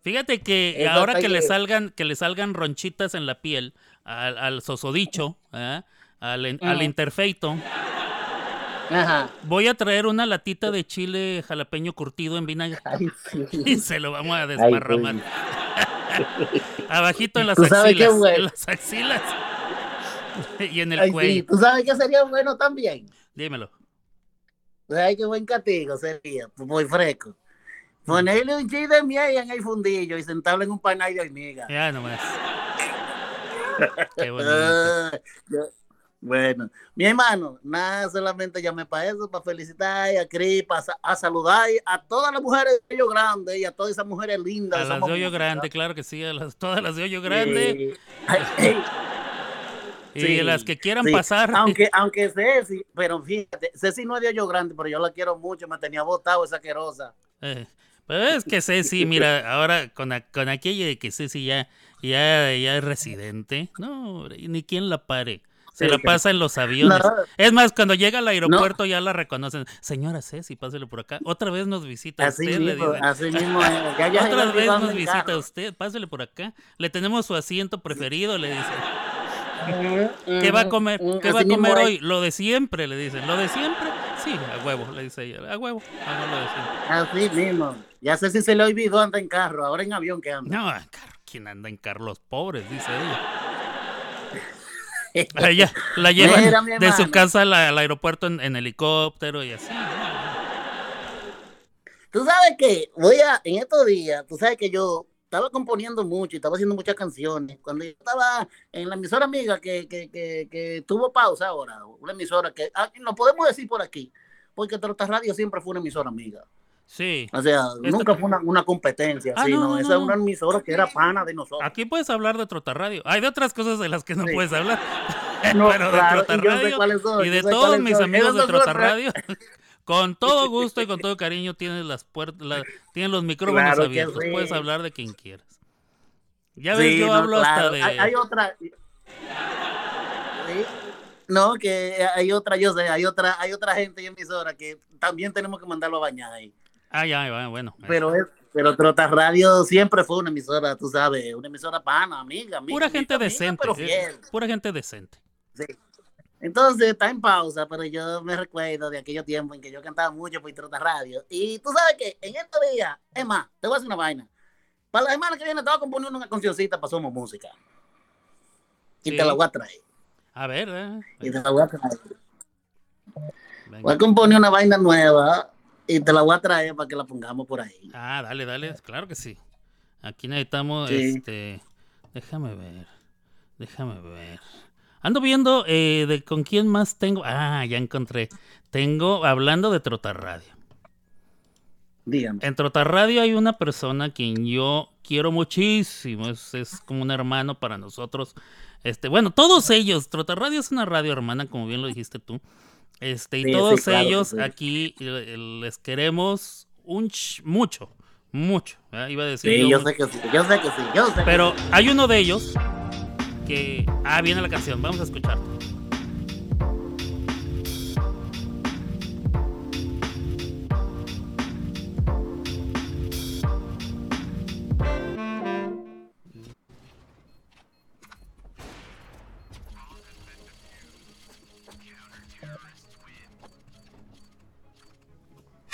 Fíjate 0.00 0.40
que 0.40 0.86
ahora 0.88 1.14
que 1.18 1.28
le 1.28 1.40
talle- 1.40 1.46
salgan, 1.48 1.90
que 1.90 2.04
le 2.04 2.14
salgan 2.14 2.54
ronchitas 2.54 3.14
en 3.14 3.26
la 3.26 3.40
piel 3.42 3.74
al, 4.04 4.38
al 4.38 4.62
sosodicho, 4.62 5.36
¿ah? 5.52 5.84
al, 6.20 6.58
al 6.62 6.82
interfeito, 6.82 7.56
Ajá. 8.90 9.28
voy 9.42 9.66
a 9.66 9.74
traer 9.74 10.06
una 10.06 10.24
latita 10.24 10.70
de 10.70 10.86
chile 10.86 11.44
jalapeño 11.46 11.92
curtido 11.94 12.38
en 12.38 12.46
vinagre. 12.46 12.78
Y 13.64 13.76
se 13.80 13.98
lo 14.00 14.12
vamos 14.12 14.36
a 14.36 14.42
Ay, 14.42 14.48
desparramar. 14.48 15.14
güey. 15.16 15.24
Abajito 16.88 17.40
en 17.40 17.46
las 17.48 17.58
axilas. 17.58 18.14
En 18.36 18.42
las 18.44 18.68
axilas. 18.68 19.22
y 20.58 20.80
en 20.80 20.92
el 20.92 21.00
Ay, 21.00 21.06
sí, 21.08 21.12
cuello. 21.12 21.44
¿Tú 21.46 21.56
sabes 21.58 21.84
que 21.84 21.94
sería 21.94 22.24
bueno 22.24 22.56
también? 22.56 23.06
Dímelo. 23.34 23.70
¿Tú 24.86 24.94
sabes 24.94 25.16
qué 25.16 25.26
buen 25.26 25.44
castigo 25.44 25.96
sería? 25.96 26.50
Muy 26.56 26.84
fresco. 26.86 27.36
Ponerle 28.04 28.56
un 28.56 28.68
chile 28.68 28.88
de 28.88 29.02
miel 29.02 29.36
en 29.36 29.50
el 29.50 29.62
fundillo 29.62 30.16
y 30.16 30.22
sentarlo 30.22 30.64
en 30.64 30.70
un 30.70 30.78
panal 30.78 31.12
de 31.12 31.20
hormiga. 31.20 31.66
Ya 31.68 31.92
nomás. 31.92 32.18
Qué 34.16 34.30
bonito. 34.30 34.50
Ah, 34.50 35.10
Bueno, 36.20 36.70
mi 36.94 37.04
hermano, 37.04 37.58
nada, 37.62 38.08
solamente 38.08 38.62
llamé 38.62 38.86
para 38.86 39.10
eso, 39.10 39.30
para 39.30 39.44
felicitar 39.44 40.16
a 40.16 40.26
Cris, 40.26 40.64
para 40.64 40.82
a 41.02 41.16
saludar 41.16 41.68
a 41.84 42.02
todas 42.02 42.32
las 42.32 42.42
mujeres 42.42 42.80
de 42.88 42.94
hoyo 42.94 43.08
grande 43.08 43.58
y 43.58 43.64
a 43.66 43.72
todas 43.72 43.92
esas 43.92 44.06
mujeres 44.06 44.38
lindas. 44.38 44.80
A 44.80 44.84
las 44.84 45.04
de 45.04 45.12
hoyo 45.12 45.30
grande, 45.30 45.68
claro 45.70 45.94
que 45.94 46.02
sí, 46.02 46.24
a 46.24 46.32
las, 46.32 46.56
todas 46.56 46.82
las 46.82 46.96
de 46.96 47.04
hoyo 47.04 47.20
grande. 47.20 47.94
Sí. 48.58 48.74
Y 50.18 50.38
Sí, 50.38 50.42
las 50.42 50.64
que 50.64 50.78
quieran 50.78 51.04
sí. 51.04 51.12
pasar. 51.12 51.52
Aunque, 51.54 51.88
aunque 51.92 52.28
Ceci, 52.30 52.84
pero 52.94 53.22
fíjate, 53.22 53.70
Ceci 53.74 54.04
no 54.04 54.16
es 54.16 54.22
de 54.22 54.28
hoyo 54.28 54.46
grande, 54.46 54.74
pero 54.76 54.88
yo 54.88 54.98
la 54.98 55.10
quiero 55.12 55.36
mucho, 55.38 55.68
me 55.68 55.78
tenía 55.78 56.02
botado 56.02 56.44
esa 56.44 56.60
querosa. 56.60 57.14
Eh, 57.40 57.66
pero 58.06 58.24
es 58.24 58.44
que 58.44 58.60
Ceci, 58.60 59.04
mira, 59.06 59.52
ahora 59.54 59.88
con, 59.88 60.12
a- 60.12 60.22
con 60.22 60.48
aquello 60.48 60.86
de 60.86 60.98
que 60.98 61.10
Ceci 61.10 61.44
ya, 61.44 61.68
ya, 62.02 62.54
ya 62.54 62.76
es 62.76 62.84
residente, 62.84 63.70
no, 63.78 64.28
ni 64.28 64.62
quien 64.62 64.88
la 64.88 65.06
pare. 65.06 65.42
Se 65.74 65.84
Sí, 65.84 65.90
la 65.92 65.98
pasa 65.98 66.30
en 66.30 66.40
los 66.40 66.58
aviones. 66.58 66.98
No. 66.98 67.12
Es 67.36 67.52
más, 67.52 67.70
cuando 67.70 67.94
llega 67.94 68.18
al 68.18 68.26
aeropuerto 68.26 68.84
ya 68.84 69.00
la 69.00 69.12
reconocen. 69.12 69.64
Señora 69.80 70.22
Ceci, 70.22 70.56
pásele 70.56 70.88
por 70.88 70.98
acá. 70.98 71.20
Otra 71.24 71.52
vez 71.52 71.68
nos 71.68 71.86
visita 71.86 72.26
Así 72.26 72.46
usted, 72.46 72.58
le 72.58 72.74
mismo, 72.74 72.94
así 73.00 73.24
mismo 73.30 73.62
es. 73.62 73.70
Ya- 73.96 74.08
ya 74.08 74.24
Otra 74.26 74.46
vez 74.50 74.66
nos 74.66 74.92
visita 74.92 75.36
usted, 75.38 75.72
pásele 75.76 76.08
por 76.08 76.20
acá. 76.22 76.52
Le 76.78 76.90
tenemos 76.90 77.26
su 77.26 77.36
asiento 77.36 77.80
preferido, 77.80 78.36
le 78.38 78.48
dicen. 78.48 78.64
¿Qué 80.24 80.50
va 80.50 80.60
a 80.60 80.68
comer? 80.68 81.00
¿Qué 81.22 81.32
va 81.32 81.40
a 81.40 81.44
comer 81.44 81.78
hoy? 81.78 81.98
Lo 81.98 82.20
de 82.20 82.30
siempre, 82.30 82.86
le 82.86 82.96
dicen. 82.96 83.26
¿Lo 83.26 83.36
de 83.36 83.48
siempre? 83.48 83.88
Sí, 84.22 84.32
a 84.32 84.64
huevo, 84.64 84.90
le 84.92 85.04
dice 85.04 85.24
ella. 85.24 85.38
A 85.52 85.58
huevo, 85.58 85.82
a 86.06 86.20
huevo 86.20 86.30
lo 86.30 86.40
de 86.40 86.48
siempre. 86.48 87.28
Así 87.28 87.40
mismo. 87.40 87.76
Ya 88.00 88.16
sé 88.16 88.30
si 88.30 88.42
se 88.42 88.54
le 88.54 88.64
olvidó 88.64 89.00
anda 89.00 89.18
en 89.18 89.28
carro, 89.28 89.66
ahora 89.66 89.82
en 89.82 89.92
avión 89.92 90.20
que 90.20 90.32
anda. 90.32 90.56
No, 90.56 90.66
carro, 90.66 91.18
¿quién 91.24 91.48
anda 91.48 91.68
en 91.68 91.76
Carlos 91.76 92.20
Pobres? 92.20 92.68
Dice 92.70 92.90
ella. 92.92 93.20
La 95.96 96.12
Mira, 96.12 96.62
mi 96.62 96.78
de 96.78 96.92
su 96.92 97.10
casa 97.10 97.42
al, 97.42 97.52
al 97.52 97.78
aeropuerto 97.78 98.26
en, 98.26 98.40
en 98.40 98.56
helicóptero 98.56 99.42
y 99.42 99.52
así. 99.52 99.68
Tú 102.10 102.24
sabes 102.24 102.54
que 102.58 102.90
voy 102.96 103.16
a, 103.16 103.40
en 103.44 103.58
estos 103.58 103.84
días, 103.86 104.24
tú 104.26 104.38
sabes 104.38 104.56
que 104.56 104.70
yo 104.70 105.06
estaba 105.28 105.50
componiendo 105.50 106.02
mucho 106.04 106.34
y 106.34 106.38
estaba 106.38 106.56
haciendo 106.56 106.74
muchas 106.74 106.94
canciones. 106.94 107.58
Cuando 107.60 107.84
yo 107.84 107.90
estaba 107.90 108.48
en 108.72 108.88
la 108.88 108.94
emisora 108.94 109.26
amiga 109.26 109.60
que, 109.60 109.86
que, 109.86 110.08
que, 110.10 110.48
que 110.50 110.82
tuvo 110.86 111.12
pausa 111.12 111.48
ahora, 111.48 111.84
una 112.00 112.12
emisora 112.12 112.50
que, 112.52 112.70
ah, 112.74 112.90
lo 113.00 113.14
podemos 113.14 113.46
decir 113.46 113.68
por 113.68 113.82
aquí, 113.82 114.10
porque 114.54 114.78
Trota 114.78 115.06
Radio 115.06 115.34
siempre 115.34 115.60
fue 115.60 115.72
una 115.72 115.80
emisora 115.80 116.08
amiga. 116.08 116.42
Sí. 116.86 117.28
O 117.34 117.42
sea, 117.42 117.64
nunca 117.82 118.14
fue 118.14 118.24
una, 118.24 118.38
una 118.42 118.62
competencia, 118.64 119.34
Ah, 119.36 119.44
sí, 119.44 119.52
no, 119.52 119.60
no, 119.60 119.68
no, 119.68 119.78
esa 119.78 119.90
no. 119.90 119.94
es 119.96 120.00
una 120.04 120.14
emisora 120.14 120.62
que 120.62 120.72
era 120.72 120.86
pana 120.86 121.22
de 121.26 121.34
nosotros. 121.34 121.60
Aquí 121.62 121.84
puedes 121.84 122.08
hablar 122.08 122.38
de 122.38 122.46
Trota 122.46 122.72
Radio. 122.72 123.02
Hay 123.04 123.20
de 123.20 123.28
otras 123.28 123.52
cosas 123.52 123.78
de 123.78 123.90
las 123.90 124.04
que 124.04 124.14
no 124.14 124.26
Sí. 124.26 124.32
puedes 124.32 124.50
hablar. 124.54 124.80
No, 125.54 125.68
Pero 125.72 125.84
de 125.84 125.90
claro, 125.90 126.24
Trota 126.24 126.34
y 126.34 126.36
yo 126.38 126.50
sé 126.50 126.70
Radio 126.78 127.24
y 127.24 127.28
de 127.28 127.42
todos 127.42 127.78
mis 127.80 127.92
son. 127.92 128.04
amigos 128.04 128.34
de 128.34 128.46
Trota. 128.46 128.72
Radio. 128.72 129.12
Con 129.88 130.14
todo 130.16 130.48
gusto 130.50 130.82
y 130.82 130.86
con 130.86 131.00
todo 131.00 131.16
cariño 131.16 131.54
tienes 131.54 131.82
las 131.86 132.04
puertas, 132.04 132.46
la- 132.46 132.62
tienes 132.92 133.10
los 133.10 133.24
micrófonos 133.24 133.62
Claro 133.62 133.84
abiertos. 133.84 134.22
sí. 134.22 134.30
Puedes 134.30 134.52
hablar 134.52 134.82
de 134.82 134.92
quien 134.92 135.14
quieras. 135.14 135.46
Ya 136.56 136.74
ves, 136.76 136.92
Sí, 136.92 136.98
yo 136.98 137.06
no, 137.06 137.14
hablo 137.14 137.38
hasta 137.38 137.70
de. 137.70 137.82
Hay, 137.82 137.98
hay 137.98 138.14
otra. 138.14 138.54
Sí. 138.60 138.70
No, 141.28 141.54
que 141.54 142.06
hay 142.14 142.32
otra, 142.32 142.56
yo 142.56 142.72
sé, 142.74 142.88
hay 142.88 143.06
otra, 143.06 143.36
hay 143.40 143.52
otra 143.54 143.74
gente 143.74 144.02
y 144.02 144.06
emisora 144.06 144.54
que 144.54 144.78
también 144.98 145.32
tenemos 145.32 145.58
que 145.58 145.66
mandarlo 145.66 145.96
a 145.98 146.00
bañar 146.00 146.32
ahí. 146.32 146.52
Ah, 146.90 147.06
ya, 147.06 147.48
bueno. 147.48 147.74
Pero 147.86 148.14
es, 148.14 148.26
pero 148.52 148.74
Trota 148.76 149.06
Radio 149.06 149.62
siempre 149.64 150.04
fue 150.04 150.18
una 150.18 150.30
emisora, 150.30 150.76
tú 150.76 150.88
sabes, 150.88 151.34
una 151.34 151.48
emisora 151.48 151.80
pana, 151.82 152.20
amiga, 152.20 152.58
amiga. 152.58 152.74
Pura 152.74 152.90
gente 152.90 153.14
amiga, 153.14 153.24
decente. 153.30 153.60
pero 153.60 153.72
eh, 153.74 153.86
fiel. 153.86 154.20
Pura 154.30 154.46
gente 154.46 154.72
decente. 154.72 155.18
Sí. 155.54 155.64
Entonces 156.40 156.90
está 156.90 157.10
en 157.10 157.20
pausa, 157.20 157.66
pero 157.66 157.84
yo 157.84 158.22
me 158.22 158.36
recuerdo 158.36 158.90
de 158.90 158.98
aquellos 158.98 159.24
tiempos 159.24 159.56
en 159.56 159.60
que 159.60 159.72
yo 159.72 159.82
cantaba 159.82 160.10
mucho 160.12 160.40
por 160.40 160.52
Trota 160.52 160.78
Radio. 160.78 161.24
Y 161.28 161.58
tú 161.58 161.70
sabes 161.76 161.96
que 161.98 162.16
en 162.20 162.36
estos 162.36 162.60
días, 162.72 162.96
es 163.12 163.26
más, 163.26 163.48
te 163.60 163.66
voy 163.66 163.74
a 163.74 163.78
decir 163.78 163.88
una 163.88 163.96
vaina. 163.96 164.28
Para 164.90 165.06
la 165.06 165.10
semana 165.12 165.36
que 165.36 165.44
viene 165.44 165.60
te 165.62 165.68
voy 165.68 165.76
a 165.76 165.80
componer 165.80 166.12
una 166.12 166.28
cancioncita 166.28 166.80
para 166.80 166.88
Somos 166.90 167.12
Música. 167.12 167.48
Y 169.02 169.10
Sí. 169.10 169.16
te 169.16 169.24
la 169.24 169.32
voy 169.32 169.44
a 169.44 169.48
traer. 169.48 169.80
A 170.34 170.46
ver, 170.46 170.68
eh. 170.70 171.00
Y 171.20 171.30
te 171.30 171.42
la 171.42 171.50
voy 171.50 171.62
a 171.62 171.66
traer. 171.66 171.98
Voy 173.82 173.92
a 173.94 173.98
componer 173.98 174.38
una 174.38 174.50
vaina 174.50 174.78
nueva 174.78 175.50
y 175.86 176.00
te 176.00 176.12
la 176.12 176.22
voy 176.22 176.34
a 176.36 176.40
traer 176.40 176.74
para 176.74 176.88
que 176.88 176.96
la 176.96 177.04
pongamos 177.04 177.46
por 177.46 177.60
ahí. 177.60 177.90
Ah, 177.94 178.22
dale, 178.22 178.44
dale, 178.44 178.74
claro 178.82 179.06
que 179.08 179.14
sí. 179.14 179.36
Aquí 180.02 180.28
necesitamos, 180.28 180.88
Sí. 180.88 181.14
este, 181.16 181.60
déjame 182.14 182.54
ver, 182.54 182.86
déjame 183.58 184.00
ver. 184.00 184.40
Ando 185.00 185.20
viendo 185.20 185.64
eh, 185.66 186.06
de 186.08 186.22
con 186.22 186.42
quién 186.44 186.66
más 186.68 186.98
tengo. 186.98 187.22
Ah, 187.24 187.64
ya 187.64 187.76
encontré. 187.78 188.28
Tengo, 188.70 189.24
hablando 189.24 189.70
de 189.70 189.80
Trota 189.80 190.12
Radio. 190.12 190.48
Dígame. 192.04 192.40
En 192.42 192.54
Trota 192.54 192.84
Radio 192.84 193.20
hay 193.22 193.34
una 193.34 193.54
persona 193.58 194.06
a 194.06 194.10
quien 194.10 194.46
yo 194.46 194.90
quiero 195.02 195.30
muchísimo. 195.30 196.28
Es, 196.28 196.54
es 196.54 196.80
como 196.80 197.02
un 197.02 197.10
hermano 197.10 197.58
para 197.58 197.76
nosotros. 197.78 198.34
Este, 198.82 199.08
bueno, 199.08 199.30
todos 199.30 199.68
ellos. 199.70 200.08
Trota 200.08 200.34
Radio 200.34 200.60
es 200.60 200.70
una 200.70 200.84
radio 200.86 201.12
hermana, 201.12 201.46
como 201.46 201.66
bien 201.66 201.82
lo 201.82 201.88
dijiste 201.88 202.18
tú. 202.18 202.40
Este, 203.00 203.38
y 203.38 203.44
Sí, 203.44 203.48
sí, 203.50 203.54
todos 203.56 203.80
claro 203.82 204.06
ellos 204.08 204.28
sí. 204.28 204.40
aquí 204.40 204.94
les 204.98 205.78
queremos 205.78 206.66
un 206.84 207.08
ch- 207.08 207.42
mucho, 207.44 207.90
mucho. 208.32 208.76
Iba 209.08 209.22
a 209.24 209.26
decir 209.26 209.52
Sí, 209.52 209.60
yo 209.60 209.68
yo 209.78 209.80
sé 209.84 209.94
que 209.94 210.04
sí, 210.06 210.18
yo 210.32 210.44
sé 210.44 210.60
que 210.60 210.66
sí, 210.68 210.82
yo 210.94 211.06
sé 211.08 211.14
que 211.14 211.22
Pero 211.22 211.54
hay 211.70 211.90
uno 211.90 212.08
de 212.08 212.18
ellos 212.18 212.54
que. 213.48 213.86
Ah, 214.04 214.20
viene 214.20 214.42
la 214.42 214.48
canción, 214.48 214.80
vamos 214.80 215.00
a 215.00 215.04
escuchar. 215.04 215.38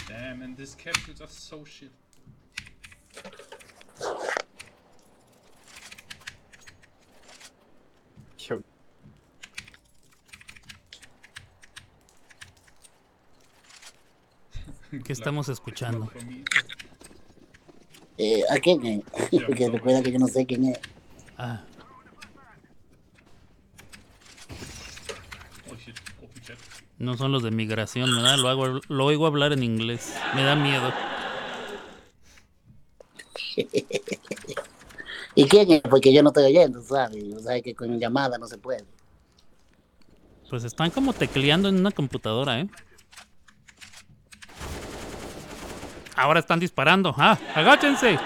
Damn, 0.07 0.43
and 0.43 0.57
these 0.57 0.77
capsules 0.77 1.21
are 1.21 1.29
so 1.29 1.65
shit. 1.65 1.91
¿Qué 15.05 15.13
estamos 15.13 15.49
escuchando? 15.49 16.11
Eh, 18.17 18.43
¿A 18.51 18.59
quién? 18.59 19.03
Porque 19.47 19.69
recuerda 19.69 20.03
que 20.03 20.13
yo 20.13 20.19
no 20.19 20.29
sé 20.29 20.47
quién 20.47 20.67
es. 20.67 20.79
Ah, 21.37 21.65
no 26.99 27.17
son 27.17 27.33
los 27.33 27.43
de 27.43 27.51
migración, 27.51 28.15
¿verdad? 28.15 28.39
Lo, 28.39 28.49
hago, 28.49 28.81
lo 28.89 29.05
oigo 29.05 29.27
hablar 29.27 29.53
en 29.53 29.63
inglés. 29.63 30.15
Me 30.35 30.43
da 30.43 30.57
miedo. 30.57 30.93
¿Y 35.35 35.45
quién 35.47 35.71
es? 35.73 35.83
Porque 35.83 36.13
yo 36.13 36.23
no 36.23 36.31
estoy 36.31 36.45
oyendo, 36.45 36.81
¿sabes? 36.83 37.35
O 37.35 37.41
sea, 37.41 37.61
que 37.61 37.75
con 37.75 37.99
llamada 37.99 38.39
no 38.39 38.47
se 38.47 38.57
puede. 38.59 38.85
Pues 40.49 40.63
están 40.65 40.91
como 40.91 41.13
tecleando 41.13 41.69
en 41.69 41.77
una 41.77 41.91
computadora, 41.91 42.61
¿eh? 42.61 42.69
Ahora 46.17 46.41
están 46.41 46.61
disparando. 46.61 47.15
¡Ah! 47.17 47.39
¡Agáchense! 47.55 48.19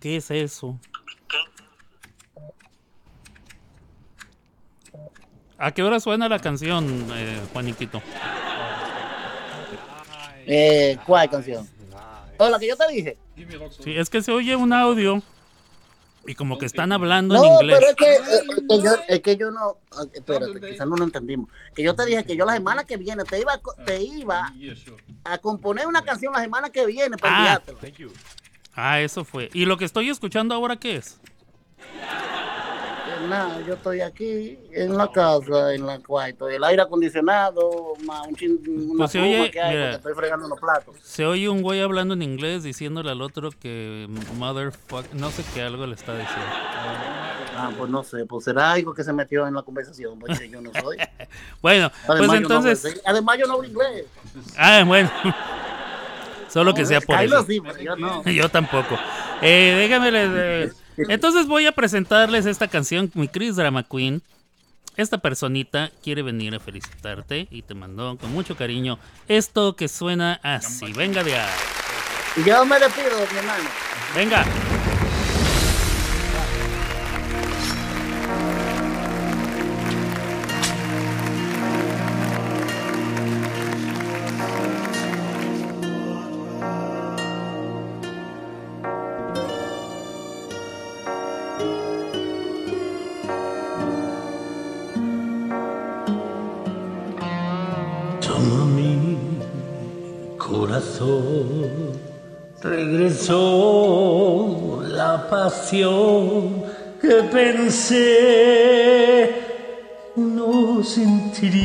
¿Qué 0.00 0.16
es 0.16 0.30
eso? 0.30 0.78
¿A 5.56 5.70
qué 5.72 5.82
hora 5.82 5.98
suena 5.98 6.28
la 6.28 6.38
canción, 6.38 7.06
eh, 7.14 7.40
Juaniquito? 7.52 8.02
Eh, 10.46 10.98
¿Cuál 11.06 11.30
canción? 11.30 11.66
¿O 12.36 12.48
la 12.50 12.58
que 12.58 12.68
yo 12.68 12.76
te 12.76 12.92
dije? 12.92 13.16
Sí, 13.80 13.96
es 13.96 14.10
que 14.10 14.20
se 14.20 14.30
oye 14.30 14.54
un 14.56 14.74
audio 14.74 15.22
y 16.26 16.34
como 16.34 16.58
que 16.58 16.66
están 16.66 16.92
hablando 16.92 17.34
No, 17.34 17.44
en 17.44 17.52
inglés. 17.52 17.78
pero 17.78 17.90
es 17.90 17.96
que, 17.96 18.14
eh, 18.14 18.18
es 18.48 18.62
que 18.68 18.82
yo, 18.84 18.90
es 19.08 19.20
que 19.20 19.36
yo 19.36 19.50
no. 19.50 19.76
ah, 19.92 20.04
Espérate, 20.12 20.60
quizás 20.60 20.86
no 20.88 20.96
lo 20.96 21.04
entendimos. 21.04 21.48
Que 21.74 21.82
yo 21.82 21.94
te 21.94 22.04
dije 22.06 22.24
que 22.24 22.36
yo 22.36 22.44
la 22.44 22.54
semana 22.54 22.84
que 22.84 22.96
viene 22.96 23.24
te 23.24 23.40
iba, 23.40 23.60
te 23.84 24.02
iba 24.02 24.52
a 25.24 25.38
componer 25.38 25.86
una 25.86 26.02
canción 26.02 26.32
la 26.32 26.40
semana 26.40 26.70
que 26.70 26.86
viene 26.86 27.16
para 27.16 27.34
Ah. 27.54 27.60
enviártela. 27.66 28.12
Ah, 28.74 29.00
eso 29.00 29.24
fue. 29.24 29.50
¿Y 29.52 29.66
lo 29.66 29.76
que 29.76 29.84
estoy 29.84 30.08
escuchando 30.10 30.54
ahora 30.54 30.76
qué 30.76 30.96
es? 30.96 31.20
Nada, 33.28 33.60
yo 33.66 33.74
estoy 33.74 34.00
aquí 34.00 34.58
en 34.72 34.96
la 34.96 35.10
casa, 35.10 35.74
en 35.74 35.86
la 35.86 35.98
cuarto. 36.00 36.48
El 36.48 36.62
aire 36.64 36.82
acondicionado, 36.82 37.94
más 38.04 38.26
un 38.26 38.36
chin, 38.36 38.60
una 38.66 38.98
Pues 38.98 39.10
se 39.12 39.20
oye, 39.20 39.50
que 39.50 39.60
hay 39.60 39.70
mira. 39.74 39.82
porque 39.84 39.96
estoy 39.96 40.14
fregando 40.14 40.48
los 40.48 40.60
platos. 40.60 40.94
Se 41.02 41.24
oye 41.26 41.48
un 41.48 41.62
güey 41.62 41.80
hablando 41.80 42.14
en 42.14 42.22
inglés 42.22 42.62
diciéndole 42.62 43.10
al 43.10 43.22
otro 43.22 43.50
que 43.50 44.06
motherfuck, 44.36 45.12
no 45.14 45.30
sé 45.30 45.42
qué 45.54 45.62
algo 45.62 45.86
le 45.86 45.94
está 45.94 46.12
diciendo. 46.12 46.44
Ah, 47.56 47.70
pues 47.78 47.88
no 47.90 48.02
sé, 48.02 48.24
pues 48.26 48.44
será 48.44 48.72
algo 48.72 48.94
que 48.94 49.04
se 49.04 49.12
metió 49.12 49.46
en 49.46 49.54
la 49.54 49.62
conversación, 49.62 50.18
porque 50.18 50.48
yo 50.48 50.60
no 50.60 50.70
soy. 50.80 50.98
Bueno, 51.62 51.90
pues 52.06 52.18
Además, 52.20 52.26
yo 52.40 52.48
no 52.48 52.56
entonces, 52.56 53.02
además 53.06 53.38
yo 53.38 53.46
no 53.46 53.54
hablo 53.54 53.66
inglés. 53.68 54.04
ah, 54.58 54.82
bueno. 54.86 55.10
Solo 56.48 56.72
que 56.74 56.84
sea 56.86 57.00
por 57.00 57.20
eso. 57.20 57.44
sí, 57.44 57.60
yo 57.82 57.96
no. 57.96 58.22
Yo 58.30 58.48
tampoco. 58.48 58.96
Eh, 59.42 59.74
déjame 59.76 60.12
les- 60.12 60.30
eh, 60.70 60.72
Entonces 60.96 61.46
voy 61.46 61.66
a 61.66 61.72
presentarles 61.72 62.46
esta 62.46 62.68
canción, 62.68 63.10
mi 63.14 63.28
Chris 63.28 63.56
Drama 63.56 63.82
Queen. 63.82 64.22
Esta 64.96 65.18
personita 65.18 65.90
quiere 66.02 66.22
venir 66.22 66.54
a 66.54 66.60
felicitarte 66.60 67.48
y 67.50 67.62
te 67.62 67.74
mandó 67.74 68.16
con 68.16 68.32
mucho 68.32 68.56
cariño 68.56 68.98
esto 69.26 69.74
que 69.74 69.88
suena 69.88 70.38
así. 70.42 70.92
Venga 70.92 71.24
de 71.24 71.36
ahí. 71.36 71.50
Yo 72.46 72.64
me 72.64 72.78
despido, 72.78 73.16
mi 73.32 73.38
hermano. 73.38 73.68
Venga. 74.14 74.44
Corazón, 100.84 101.92
regresó 102.62 103.32
la 104.86 105.28
pasión 105.28 106.64
que 107.00 107.22
pensé 107.32 107.84
no 110.16 110.82
sentiría. 110.82 111.64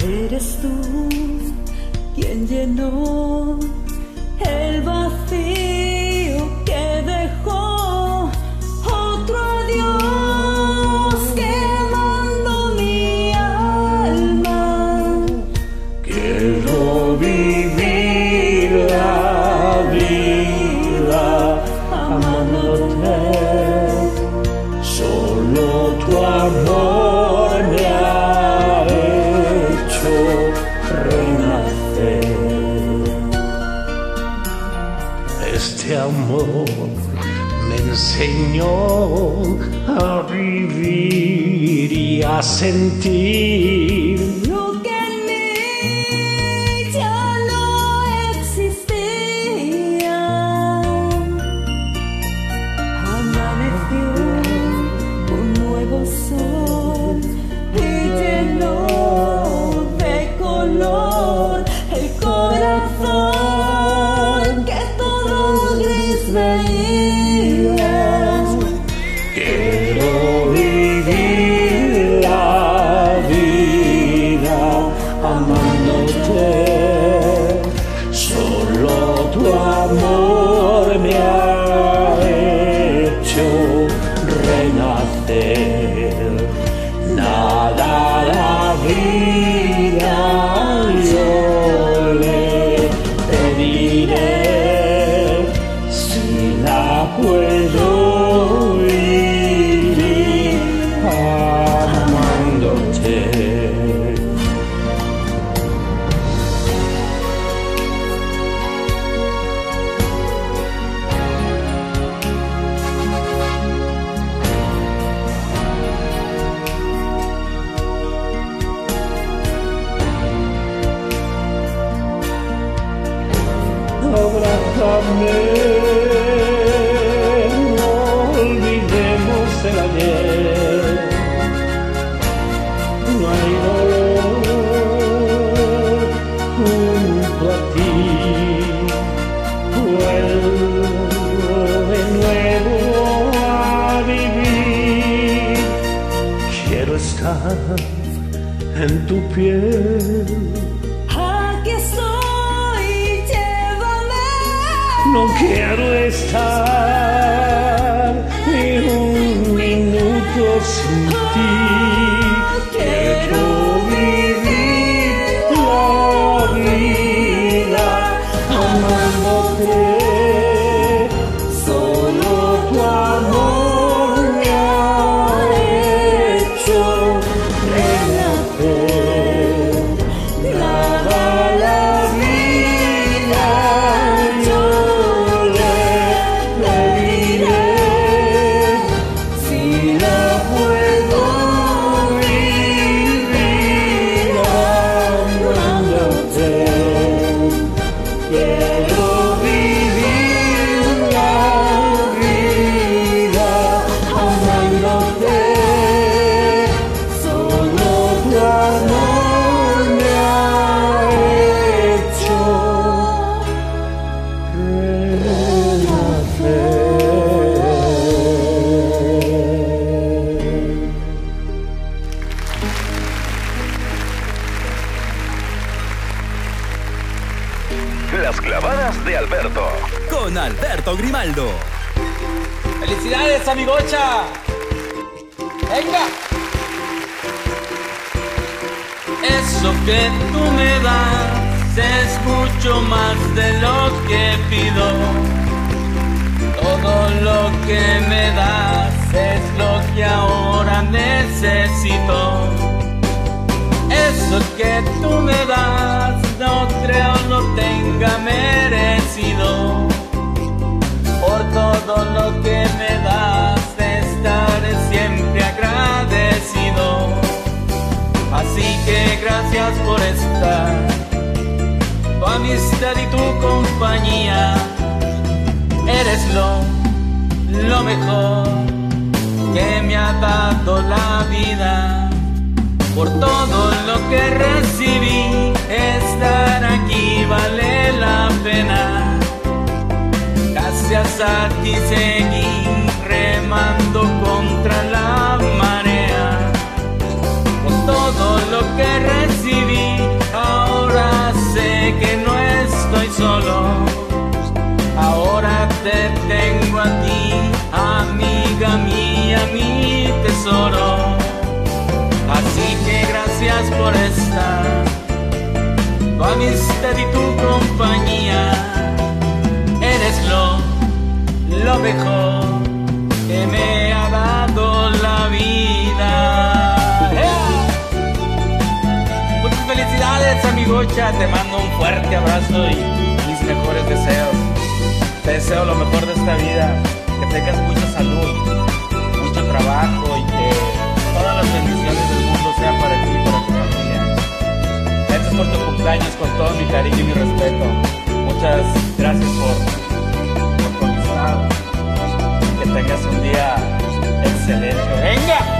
Eres 0.00 0.58
tú 0.62 0.70
quien 2.14 2.46
llenó 2.46 3.58
el 4.40 4.82
vacío 4.82 6.07
a 38.60 40.22
vivir 40.30 41.92
y 41.92 42.22
a 42.22 42.42
sentir. 42.42 44.18
Lo 44.48 44.82
que 44.82 44.88
en 44.88 45.26
mí 45.26 46.90
ya 46.92 47.36
no 47.50 47.64
existía. 48.40 50.18
Amaneció 53.16 54.08
un 55.38 55.46
nuevo 55.54 55.98
sol 56.06 57.20
y 57.74 57.76
llenó 58.20 58.76
de 59.98 60.14
color 60.38 61.64
el 61.94 62.06
corazón 62.20 63.24
que 64.64 64.80
todo 64.96 65.76
gris 65.78 66.22
veía. 66.32 66.77
te 330.86 331.26
mando 331.26 331.58
un 331.58 331.70
fuerte 331.72 332.14
abrazo 332.14 332.70
y 332.70 332.76
mis 333.26 333.42
mejores 333.42 333.84
deseos. 333.88 334.36
Te 335.24 335.32
deseo 335.32 335.64
lo 335.64 335.74
mejor 335.74 336.06
de 336.06 336.12
esta 336.12 336.36
vida, 336.36 336.82
que 337.18 337.26
tengas 337.34 337.56
mucha 337.62 337.92
salud, 337.94 338.58
mucho 339.20 339.44
trabajo 339.48 340.06
y 340.16 340.24
que 340.30 340.50
todas 341.18 341.36
las 341.36 341.52
bendiciones 341.52 342.10
del 342.10 342.26
mundo 342.26 342.54
sean 342.58 342.80
para 342.80 342.94
ti 342.94 343.10
y 343.10 343.24
para 343.24 343.38
tu 343.44 343.52
familia. 343.52 344.16
Gracias 345.08 345.34
por 345.34 345.46
tu 345.50 345.64
cumpleaños 345.64 346.14
con 346.20 346.30
todo 346.36 346.50
mi 346.50 346.64
cariño 346.66 346.98
y 346.98 347.02
mi 347.02 347.12
respeto. 347.12 347.64
Muchas 348.26 348.62
gracias 348.96 349.30
por, 349.30 349.54
por 350.62 350.78
tu 350.78 350.84
amistad. 350.84 351.48
Que 352.60 352.70
tengas 352.70 353.04
un 353.04 353.22
día 353.24 353.56
excelente. 354.24 354.78
¡Venga! 355.02 355.58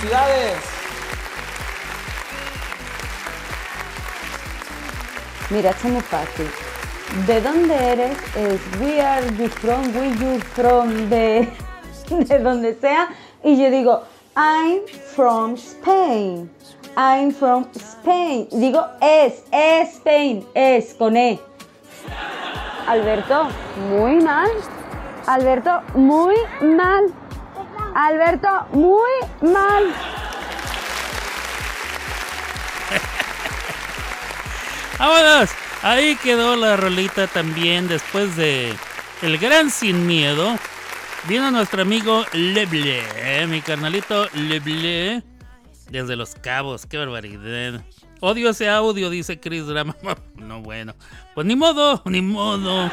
¡Felicidades! 0.00 0.56
Mira, 5.50 5.70
esto 5.70 5.88
es 5.88 5.92
muy 5.92 6.02
fácil. 6.02 6.50
¿De 7.26 7.40
dónde 7.40 7.74
eres? 7.74 8.16
Es 8.34 8.60
We 8.80 9.00
are 9.02 9.26
you 9.36 9.48
from, 9.48 9.82
we 9.94 10.10
you 10.16 10.40
from, 10.54 11.10
de, 11.10 11.48
de 12.08 12.38
donde 12.38 12.74
sea. 12.80 13.08
Y 13.44 13.62
yo 13.62 13.70
digo, 13.70 14.02
I'm 14.36 14.86
from 15.14 15.54
Spain. 15.54 16.50
I'm 16.96 17.30
from 17.32 17.66
Spain. 17.74 18.48
Digo 18.52 18.86
es, 19.02 19.44
es 19.52 19.96
Spain, 19.96 20.46
es 20.54 20.94
con 20.94 21.16
E. 21.16 21.38
Alberto, 22.86 23.48
muy 23.90 24.16
mal. 24.16 24.50
Alberto, 25.26 25.82
muy 25.94 26.36
mal. 26.62 27.12
Alberto, 27.94 28.48
muy 28.72 29.10
mal. 29.42 29.94
¡Vámonos! 34.98 35.50
Ahí 35.82 36.16
quedó 36.16 36.56
la 36.56 36.76
rolita 36.76 37.26
también 37.26 37.88
después 37.88 38.36
de 38.36 38.74
El 39.22 39.38
Gran 39.38 39.70
Sin 39.70 40.06
Miedo. 40.06 40.58
Vino 41.26 41.50
nuestro 41.50 41.82
amigo 41.82 42.24
Leble, 42.32 43.02
mi 43.46 43.60
carnalito 43.60 44.26
Leble, 44.34 45.22
desde 45.90 46.16
Los 46.16 46.34
Cabos. 46.34 46.86
¡Qué 46.86 46.98
barbaridad! 46.98 47.82
Odio 48.20 48.50
ese 48.50 48.68
audio, 48.68 49.08
dice 49.08 49.40
Chris 49.40 49.66
Drama. 49.66 49.96
No, 50.36 50.60
bueno. 50.60 50.94
Pues 51.34 51.46
ni 51.46 51.56
modo, 51.56 52.02
ni 52.06 52.20
modo. 52.22 52.90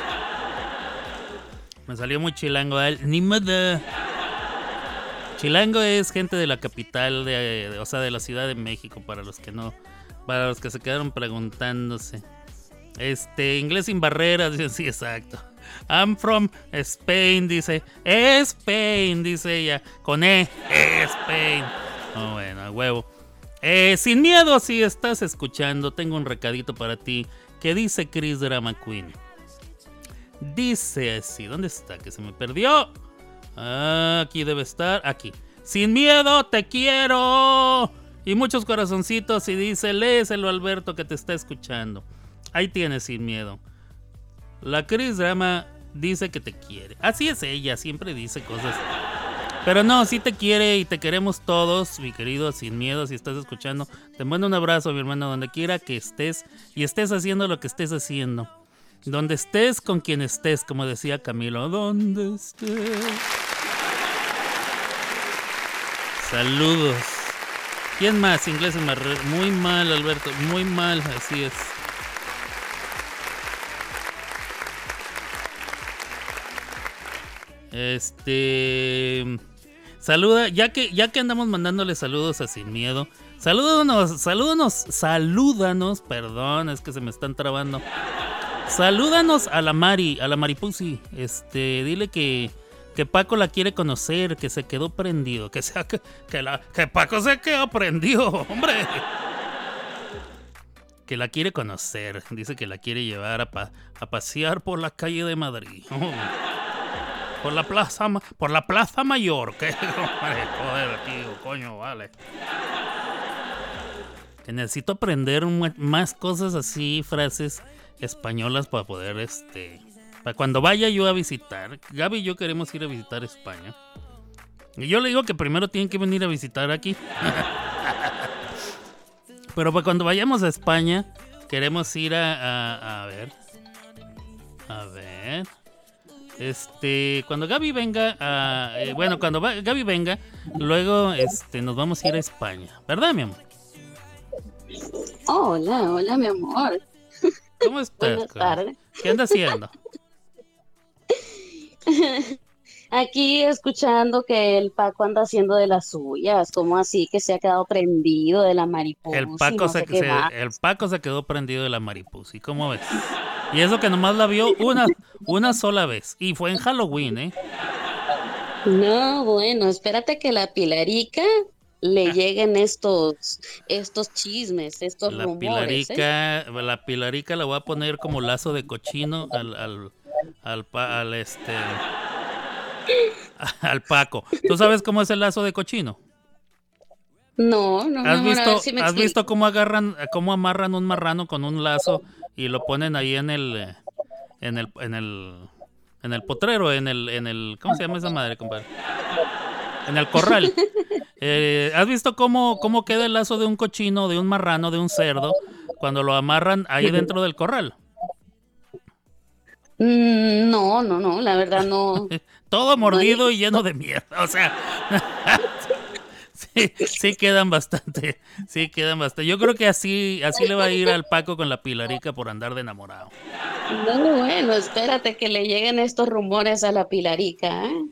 Me 1.87 1.95
salió 1.95 2.19
muy 2.19 2.33
chilango 2.33 2.79
él. 2.79 2.99
Ni 3.03 3.21
modo. 3.21 3.81
Chilango 5.37 5.81
es 5.81 6.11
gente 6.11 6.35
de 6.35 6.47
la 6.47 6.59
capital, 6.59 7.23
de, 7.23 7.77
o 7.79 7.85
sea, 7.85 7.99
de 7.99 8.09
la 8.09 8.19
Ciudad 8.19 8.47
de 8.47 8.55
México, 8.55 9.01
para 9.05 9.23
los 9.23 9.39
que 9.39 9.51
no, 9.51 9.73
para 10.25 10.47
los 10.47 10.59
que 10.59 10.71
se 10.71 10.79
quedaron 10.79 11.11
preguntándose. 11.11 12.23
Este, 12.97 13.59
inglés 13.59 13.85
sin 13.85 13.99
barreras, 13.99 14.51
dice, 14.57 14.69
sí, 14.69 14.87
exacto. 14.87 15.39
I'm 15.89 16.17
from 16.17 16.49
Spain, 16.71 17.47
dice. 17.47 17.83
Spain, 18.03 19.21
dice 19.21 19.57
ella. 19.57 19.83
Con 20.01 20.23
E, 20.23 20.49
Spain. 21.03 21.63
Oh, 22.15 22.33
bueno, 22.33 22.61
a 22.61 22.71
huevo. 22.71 23.05
Eh, 23.61 23.95
sin 23.97 24.21
miedo, 24.21 24.59
si 24.59 24.81
estás 24.81 25.21
escuchando, 25.21 25.91
tengo 25.91 26.15
un 26.15 26.25
recadito 26.25 26.73
para 26.73 26.97
ti 26.97 27.27
que 27.59 27.75
dice 27.75 28.09
Chris 28.09 28.39
Drama 28.39 28.73
Queen. 28.73 29.13
Dice 30.55 31.17
así, 31.17 31.45
¿dónde 31.45 31.67
está? 31.67 31.97
Que 31.97 32.11
se 32.11 32.21
me 32.21 32.33
perdió. 32.33 32.91
Ah, 33.57 34.21
aquí 34.23 34.43
debe 34.43 34.61
estar, 34.61 35.01
aquí. 35.03 35.33
Sin 35.63 35.91
miedo, 35.91 36.45
te 36.45 36.67
quiero. 36.67 37.91
Y 38.23 38.35
muchos 38.35 38.65
corazoncitos 38.65 39.47
y 39.49 39.55
dice, 39.55 39.93
léeselo 39.93 40.47
Alberto 40.47 40.95
que 40.95 41.03
te 41.03 41.15
está 41.15 41.33
escuchando. 41.33 42.03
Ahí 42.53 42.67
tienes 42.67 43.03
sin 43.03 43.25
miedo. 43.25 43.59
La 44.61 44.85
Chris 44.85 45.17
Drama 45.17 45.65
dice 45.93 46.29
que 46.29 46.39
te 46.39 46.53
quiere. 46.53 46.97
Así 47.01 47.27
es 47.27 47.41
ella, 47.43 47.77
siempre 47.77 48.13
dice 48.13 48.41
cosas. 48.43 48.75
Pero 49.65 49.83
no, 49.83 50.05
sí 50.05 50.19
te 50.19 50.31
quiere 50.31 50.77
y 50.77 50.85
te 50.85 50.99
queremos 50.99 51.41
todos, 51.41 51.99
mi 51.99 52.13
querido, 52.13 52.51
sin 52.51 52.77
miedo, 52.77 53.05
si 53.07 53.15
estás 53.15 53.35
escuchando. 53.35 53.87
Te 54.17 54.23
mando 54.23 54.47
un 54.47 54.53
abrazo, 54.53 54.93
mi 54.93 54.99
hermano, 54.99 55.29
donde 55.29 55.49
quiera 55.49 55.79
que 55.79 55.97
estés 55.97 56.45
y 56.73 56.83
estés 56.83 57.11
haciendo 57.11 57.47
lo 57.47 57.59
que 57.59 57.67
estés 57.67 57.91
haciendo. 57.91 58.47
Donde 59.07 59.35
estés, 59.35 59.79
con 59.79 60.01
quien 60.01 60.21
estés, 60.21 60.65
como 60.65 60.85
decía 60.85 61.23
Camilo. 61.23 61.69
Donde 61.69 62.35
estés. 62.35 62.99
Saludos. 66.29 66.97
¿Quién 67.99 68.19
más? 68.19 68.47
Inglés 68.49 68.75
Muy 69.29 69.49
mal, 69.49 69.93
Alberto. 69.93 70.29
Muy 70.49 70.65
mal, 70.65 71.01
así 71.15 71.45
es. 71.45 71.53
Este. 77.71 79.39
Saluda, 79.99 80.49
ya 80.49 80.73
que, 80.73 80.93
ya 80.93 81.07
que 81.07 81.21
andamos 81.21 81.47
mandándole 81.47 81.95
saludos 81.95 82.41
a 82.41 82.47
Sin 82.47 82.73
Miedo. 82.73 83.07
Salúdanos, 83.37 84.19
salúdanos, 84.19 84.73
salúdanos, 84.73 86.01
perdón, 86.01 86.69
es 86.69 86.81
que 86.81 86.91
se 86.91 86.99
me 86.99 87.09
están 87.09 87.35
trabando. 87.35 87.81
Salúdanos 88.69 89.47
a 89.47 89.61
la 89.61 89.73
Mari, 89.73 90.19
a 90.19 90.27
la 90.27 90.35
Maripusi. 90.35 90.99
Este, 91.15 91.83
dile 91.83 92.09
que, 92.09 92.51
que 92.95 93.05
Paco 93.05 93.35
la 93.35 93.47
quiere 93.47 93.73
conocer, 93.73 94.35
que 94.37 94.49
se 94.49 94.63
quedó 94.63 94.89
prendido, 94.89 95.49
que 95.49 95.61
sea 95.61 95.85
que, 95.87 95.99
que 96.29 96.45
que 96.73 96.87
Paco 96.87 97.21
se 97.21 97.39
quedó 97.39 97.67
prendido, 97.69 98.27
hombre. 98.49 98.73
Que 101.05 101.15
la 101.17 101.29
quiere 101.29 101.53
conocer, 101.53 102.21
dice 102.31 102.55
que 102.57 102.67
la 102.67 102.77
quiere 102.77 103.05
llevar 103.05 103.39
a, 103.39 103.49
pa- 103.49 103.71
a 103.99 104.05
pasear 104.07 104.61
por 104.61 104.79
la 104.79 104.91
calle 104.91 105.23
de 105.23 105.35
Madrid. 105.37 105.83
Por 107.41 107.53
la 107.53 107.63
plaza, 107.63 108.09
por 108.37 108.51
la 108.51 108.67
plaza 108.67 109.03
mayor, 109.05 109.55
que 109.57 109.67
hombre, 109.67 110.43
joder, 110.59 110.99
tío, 111.05 111.41
coño, 111.43 111.77
vale. 111.77 112.11
Que 114.45 114.51
necesito 114.51 114.93
aprender 114.93 115.45
más 115.45 116.13
cosas 116.13 116.55
así, 116.55 117.03
frases 117.07 117.63
españolas 117.99 118.67
para 118.67 118.85
poder, 118.85 119.17
este, 119.17 119.81
para 120.23 120.33
cuando 120.35 120.61
vaya 120.61 120.89
yo 120.89 121.07
a 121.07 121.13
visitar. 121.13 121.79
Gaby 121.91 122.17
y 122.19 122.23
yo 122.23 122.35
queremos 122.35 122.73
ir 122.75 122.83
a 122.83 122.87
visitar 122.87 123.23
España. 123.23 123.75
Y 124.75 124.87
yo 124.87 124.99
le 124.99 125.09
digo 125.09 125.23
que 125.23 125.33
primero 125.33 125.67
tienen 125.67 125.89
que 125.89 125.97
venir 125.97 126.23
a 126.23 126.27
visitar 126.27 126.69
aquí. 126.71 126.95
Pero 129.55 129.73
para 129.73 129.83
cuando 129.83 130.05
vayamos 130.05 130.43
a 130.43 130.47
España, 130.47 131.11
queremos 131.49 131.95
ir 131.95 132.13
a, 132.13 133.03
a, 133.03 133.07
ver. 133.07 133.33
A 134.67 134.85
ver. 134.85 135.47
Este, 136.37 137.25
cuando 137.27 137.47
Gaby 137.47 137.71
venga, 137.71 138.15
a, 138.19 138.73
eh, 138.77 138.93
bueno, 138.93 139.17
cuando 139.17 139.41
Gaby 139.41 139.81
venga, 139.81 140.19
luego 140.59 141.11
este, 141.13 141.63
nos 141.63 141.75
vamos 141.75 142.03
a 142.03 142.09
ir 142.09 142.13
a 142.13 142.19
España, 142.19 142.79
¿verdad, 142.87 143.15
mi 143.15 143.23
amor? 143.23 143.37
Hola, 145.25 145.91
hola, 145.91 146.17
mi 146.17 146.27
amor. 146.27 146.79
¿Cómo 147.59 147.79
estás? 147.79 148.15
Buenas 148.15 148.33
tardes. 148.33 148.77
¿Qué 149.01 149.09
andas 149.09 149.29
haciendo? 149.31 149.69
Aquí 152.89 153.41
escuchando 153.43 154.23
que 154.23 154.57
el 154.57 154.71
Paco 154.71 155.03
anda 155.03 155.21
haciendo 155.23 155.55
de 155.55 155.67
las 155.67 155.89
suyas, 155.89 156.51
como 156.53 156.77
así 156.77 157.09
que 157.11 157.19
se 157.19 157.33
ha 157.33 157.39
quedado 157.39 157.65
prendido 157.65 158.43
de 158.43 158.53
la 158.53 158.65
mariposa. 158.65 159.17
El 159.17 159.27
Paco, 159.37 159.65
no 159.65 159.69
se, 159.69 159.85
se- 159.85 160.09
el 160.41 160.49
Paco 160.61 160.87
se 160.87 161.01
quedó 161.01 161.23
prendido 161.23 161.63
de 161.63 161.69
la 161.69 161.81
mariposa. 161.81 162.37
¿Y 162.37 162.39
cómo 162.39 162.69
ves? 162.69 162.79
Y 163.51 163.59
eso 163.59 163.79
que 163.79 163.89
nomás 163.89 164.15
la 164.15 164.25
vio 164.27 164.53
una, 164.59 164.85
una 165.25 165.53
sola 165.53 165.85
vez. 165.85 166.15
Y 166.19 166.33
fue 166.35 166.51
en 166.51 166.57
Halloween, 166.57 167.17
¿eh? 167.17 167.33
No, 168.65 169.25
bueno, 169.25 169.67
espérate 169.67 170.17
que 170.17 170.31
la 170.31 170.53
Pilarica. 170.53 171.23
Le 171.81 172.05
lleguen 172.13 172.55
estos, 172.57 173.39
estos 173.67 174.13
chismes, 174.13 174.81
estos 174.81 175.13
La 175.13 175.23
rumores. 175.25 175.89
¿eh? 175.89 175.93
pilarica, 175.95 176.51
la 176.61 176.85
pilarica 176.85 177.35
la 177.35 177.45
voy 177.45 177.57
a 177.57 177.61
poner 177.61 177.97
como 177.97 178.21
lazo 178.21 178.53
de 178.53 178.65
cochino 178.65 179.27
al, 179.31 179.55
al, 179.55 179.91
al, 180.43 180.65
pa- 180.65 181.01
al 181.01 181.13
este 181.13 181.53
al 183.61 183.81
Paco. 183.81 184.23
¿Tú 184.47 184.57
sabes 184.57 184.81
cómo 184.81 185.01
es 185.01 185.09
el 185.09 185.19
lazo 185.19 185.43
de 185.43 185.53
cochino? 185.53 185.99
No, 187.35 187.87
no, 187.87 187.99
¿Has 188.09 188.21
no, 188.23 188.29
visto, 188.29 188.49
ver 188.49 188.59
si 188.59 188.73
me 188.73 188.81
has 188.81 188.95
visto 188.95 189.25
cómo 189.27 189.45
agarran, 189.45 189.95
cómo 190.11 190.33
amarran 190.33 190.73
un 190.73 190.85
marrano 190.85 191.27
con 191.27 191.43
un 191.43 191.63
lazo 191.63 192.01
y 192.35 192.47
lo 192.47 192.65
ponen 192.65 192.95
ahí 192.95 193.15
en 193.15 193.29
el 193.29 193.55
eh, 193.57 193.75
en 194.41 194.57
el 194.57 194.69
en 194.79 194.95
el 194.95 195.47
en 196.01 196.13
el 196.13 196.23
potrero, 196.23 196.73
en 196.73 196.87
el 196.87 197.09
en 197.09 197.27
el 197.27 197.59
¿cómo 197.61 197.75
se 197.75 197.83
llama 197.83 197.99
esa 197.99 198.09
madre, 198.09 198.37
compadre? 198.37 198.65
En 199.87 199.97
el 199.97 200.09
corral. 200.09 200.53
Eh, 201.19 201.71
¿Has 201.73 201.87
visto 201.87 202.15
cómo, 202.15 202.59
cómo 202.59 202.85
queda 202.85 203.07
el 203.07 203.13
lazo 203.13 203.39
de 203.39 203.47
un 203.47 203.55
cochino, 203.55 204.07
de 204.07 204.19
un 204.19 204.27
marrano, 204.27 204.69
de 204.69 204.77
un 204.77 204.87
cerdo, 204.87 205.33
cuando 205.79 206.03
lo 206.03 206.13
amarran 206.13 206.67
ahí 206.69 206.91
dentro 206.91 207.23
del 207.23 207.33
corral? 207.33 207.73
Mm, 209.79 210.49
No, 210.51 210.83
no, 210.83 210.99
no, 210.99 211.19
la 211.21 211.35
verdad 211.35 211.63
no. 211.65 212.07
Todo 212.49 212.77
mordido 212.77 213.31
y 213.31 213.37
lleno 213.37 213.63
de 213.63 213.73
mierda. 213.73 214.23
O 214.23 214.27
sea, 214.27 214.55
sí, 216.33 216.71
sí 216.85 217.15
quedan 217.15 217.49
bastante. 217.49 218.19
Sí 218.47 218.69
quedan 218.69 218.99
bastante. 218.99 219.25
Yo 219.25 219.39
creo 219.39 219.55
que 219.55 219.67
así, 219.67 220.21
así 220.23 220.47
le 220.47 220.53
va 220.53 220.65
a 220.65 220.71
ir 220.71 220.87
al 220.89 221.03
Paco 221.05 221.35
con 221.35 221.49
la 221.49 221.63
pilarica 221.63 222.13
por 222.13 222.29
andar 222.29 222.53
de 222.53 222.61
enamorado. 222.61 223.09
No, 223.87 224.17
bueno, 224.17 224.53
espérate 224.53 225.17
que 225.17 225.29
le 225.29 225.45
lleguen 225.45 225.79
estos 225.79 226.07
rumores 226.07 226.63
a 226.63 226.71
la 226.71 226.87
Pilarica, 226.87 227.65
¿eh? 227.65 227.85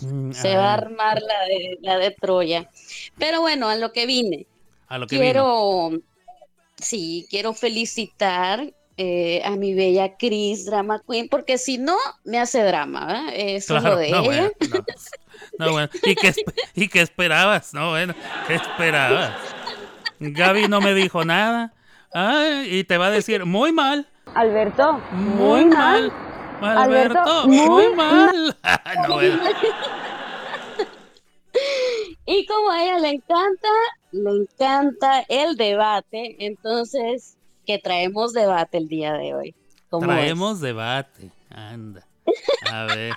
Mm, 0.00 0.32
Se 0.32 0.56
va 0.56 0.70
a 0.70 0.74
armar 0.74 1.20
la 1.20 1.44
de, 1.46 1.78
la 1.80 1.98
de 1.98 2.10
Troya. 2.10 2.68
Pero 3.18 3.40
bueno, 3.40 3.68
a 3.68 3.76
lo 3.76 3.92
que 3.92 4.06
vine. 4.06 4.46
A 4.88 4.98
lo 4.98 5.06
que 5.06 5.16
vino. 5.16 5.24
Quiero, 5.24 5.90
sí, 6.76 7.26
quiero 7.30 7.54
felicitar 7.54 8.72
eh, 8.96 9.42
a 9.44 9.50
mi 9.52 9.74
bella 9.74 10.16
Cris 10.16 10.66
Drama 10.66 11.00
Queen, 11.08 11.28
porque 11.28 11.56
si 11.58 11.78
no, 11.78 11.96
me 12.24 12.38
hace 12.38 12.62
drama, 12.62 13.30
es 13.34 13.68
lo 13.70 13.96
de 13.96 14.10
no, 14.10 14.20
ella. 14.20 14.22
bueno, 14.24 14.50
no. 14.70 14.84
No, 15.58 15.72
bueno. 15.72 15.88
¿Y 16.04 16.14
qué, 16.14 16.34
¿Y 16.74 16.88
qué 16.88 17.00
esperabas? 17.00 17.74
No, 17.74 17.90
bueno, 17.90 18.14
¿qué 18.46 18.54
esperabas? 18.54 19.32
Gaby 20.20 20.68
no 20.68 20.80
me 20.80 20.94
dijo 20.94 21.24
nada. 21.24 21.72
Ay, 22.12 22.78
y 22.78 22.84
te 22.84 22.98
va 22.98 23.06
a 23.06 23.10
decir, 23.10 23.44
muy 23.46 23.72
mal. 23.72 24.06
Alberto, 24.34 25.00
Muy 25.10 25.64
mal. 25.64 26.12
Alberto, 26.62 27.48
muy 27.48 27.94
mal. 27.94 28.56
no, 29.08 29.14
bueno. 29.14 29.42
Y 32.26 32.46
como 32.46 32.70
a 32.70 32.82
ella 32.82 32.98
le 32.98 33.10
encanta, 33.10 33.68
le 34.12 34.30
encanta 34.30 35.24
el 35.28 35.56
debate, 35.56 36.36
entonces, 36.46 37.36
que 37.66 37.78
traemos 37.78 38.32
debate 38.32 38.78
el 38.78 38.88
día 38.88 39.12
de 39.14 39.34
hoy. 39.34 39.54
Traemos 40.00 40.60
debate. 40.60 41.30
Anda. 41.50 42.06
A 42.70 42.84
ver. 42.84 43.14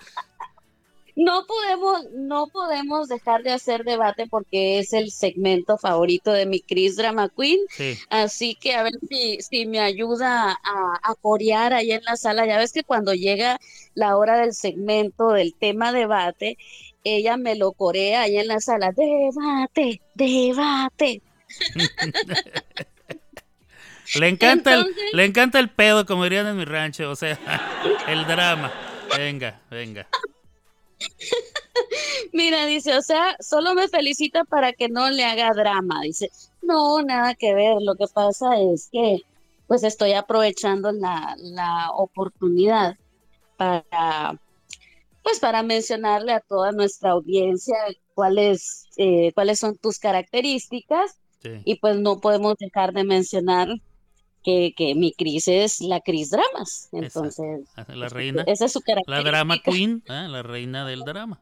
No 1.15 1.45
podemos, 1.45 2.11
no 2.13 2.47
podemos 2.47 3.07
dejar 3.07 3.43
de 3.43 3.51
hacer 3.51 3.85
debate 3.85 4.27
porque 4.27 4.79
es 4.79 4.91
el 4.91 5.11
segmento 5.11 5.77
favorito 5.77 6.31
de 6.31 6.45
mi 6.45 6.59
Chris 6.59 6.97
Drama 6.97 7.29
Queen. 7.29 7.59
Sí. 7.69 7.97
Así 8.09 8.55
que 8.55 8.75
a 8.75 8.83
ver 8.83 8.93
si, 9.09 9.39
si 9.41 9.65
me 9.65 9.79
ayuda 9.79 10.51
a, 10.51 10.99
a 11.01 11.15
corear 11.15 11.73
ahí 11.73 11.91
en 11.91 12.03
la 12.03 12.17
sala. 12.17 12.45
Ya 12.45 12.57
ves 12.57 12.73
que 12.73 12.83
cuando 12.83 13.13
llega 13.13 13.59
la 13.93 14.17
hora 14.17 14.37
del 14.37 14.53
segmento 14.53 15.29
del 15.29 15.55
tema 15.55 15.93
debate, 15.93 16.57
ella 17.05 17.37
me 17.37 17.55
lo 17.55 17.71
corea 17.71 18.21
ahí 18.21 18.37
en 18.37 18.47
la 18.47 18.59
sala. 18.59 18.91
Debate, 18.91 20.01
debate. 20.15 21.21
Le 24.13 24.29
encanta, 24.29 24.75
el, 24.75 24.85
le 25.13 25.25
encanta 25.25 25.59
el 25.59 25.69
pedo, 25.69 26.05
como 26.05 26.23
dirían 26.25 26.45
en 26.47 26.57
mi 26.57 26.65
rancho. 26.65 27.09
O 27.09 27.15
sea, 27.15 27.39
el 28.07 28.25
drama. 28.27 28.71
Venga, 29.17 29.61
venga. 29.71 30.07
Mira, 32.34 32.65
dice, 32.65 32.97
o 32.97 33.01
sea, 33.01 33.35
solo 33.39 33.73
me 33.73 33.88
felicita 33.88 34.43
para 34.43 34.73
que 34.73 34.89
no 34.89 35.09
le 35.09 35.23
haga 35.26 35.53
drama. 35.53 36.01
Dice, 36.01 36.30
no, 36.61 37.01
nada 37.01 37.35
que 37.35 37.53
ver. 37.53 37.77
Lo 37.81 37.95
que 37.95 38.05
pasa 38.13 38.59
es 38.59 38.89
que, 38.91 39.22
pues, 39.67 39.84
estoy 39.84 40.13
aprovechando 40.13 40.91
la, 40.91 41.35
la 41.38 41.91
oportunidad 41.91 42.97
para, 43.57 44.39
pues, 45.23 45.39
para 45.39 45.63
mencionarle 45.63 46.34
a 46.34 46.39
toda 46.41 46.72
nuestra 46.72 47.11
audiencia 47.11 47.76
cuáles, 48.13 48.88
eh, 48.97 49.31
cuáles 49.34 49.59
son 49.59 49.77
tus 49.77 49.99
características. 49.99 51.19
Sí. 51.41 51.61
Y 51.63 51.76
pues 51.76 51.99
no 51.99 52.19
podemos 52.22 52.55
dejar 52.57 52.91
de 52.93 53.03
mencionar 53.03 53.67
que, 54.45 54.73
que 54.77 54.93
mi 54.95 55.11
Cris 55.11 55.47
es 55.47 55.81
la 55.81 55.99
Cris 56.01 56.30
Dramas. 56.30 56.88
Entonces, 56.91 57.61
La 57.88 58.07
reina. 58.09 58.43
esa 58.47 58.65
es 58.65 58.72
su 58.73 58.80
La 58.80 58.85
característica. 58.85 59.30
drama 59.31 59.57
queen, 59.59 60.03
¿eh? 60.07 60.27
la 60.30 60.43
reina 60.43 60.85
del 60.85 61.01
drama. 61.01 61.39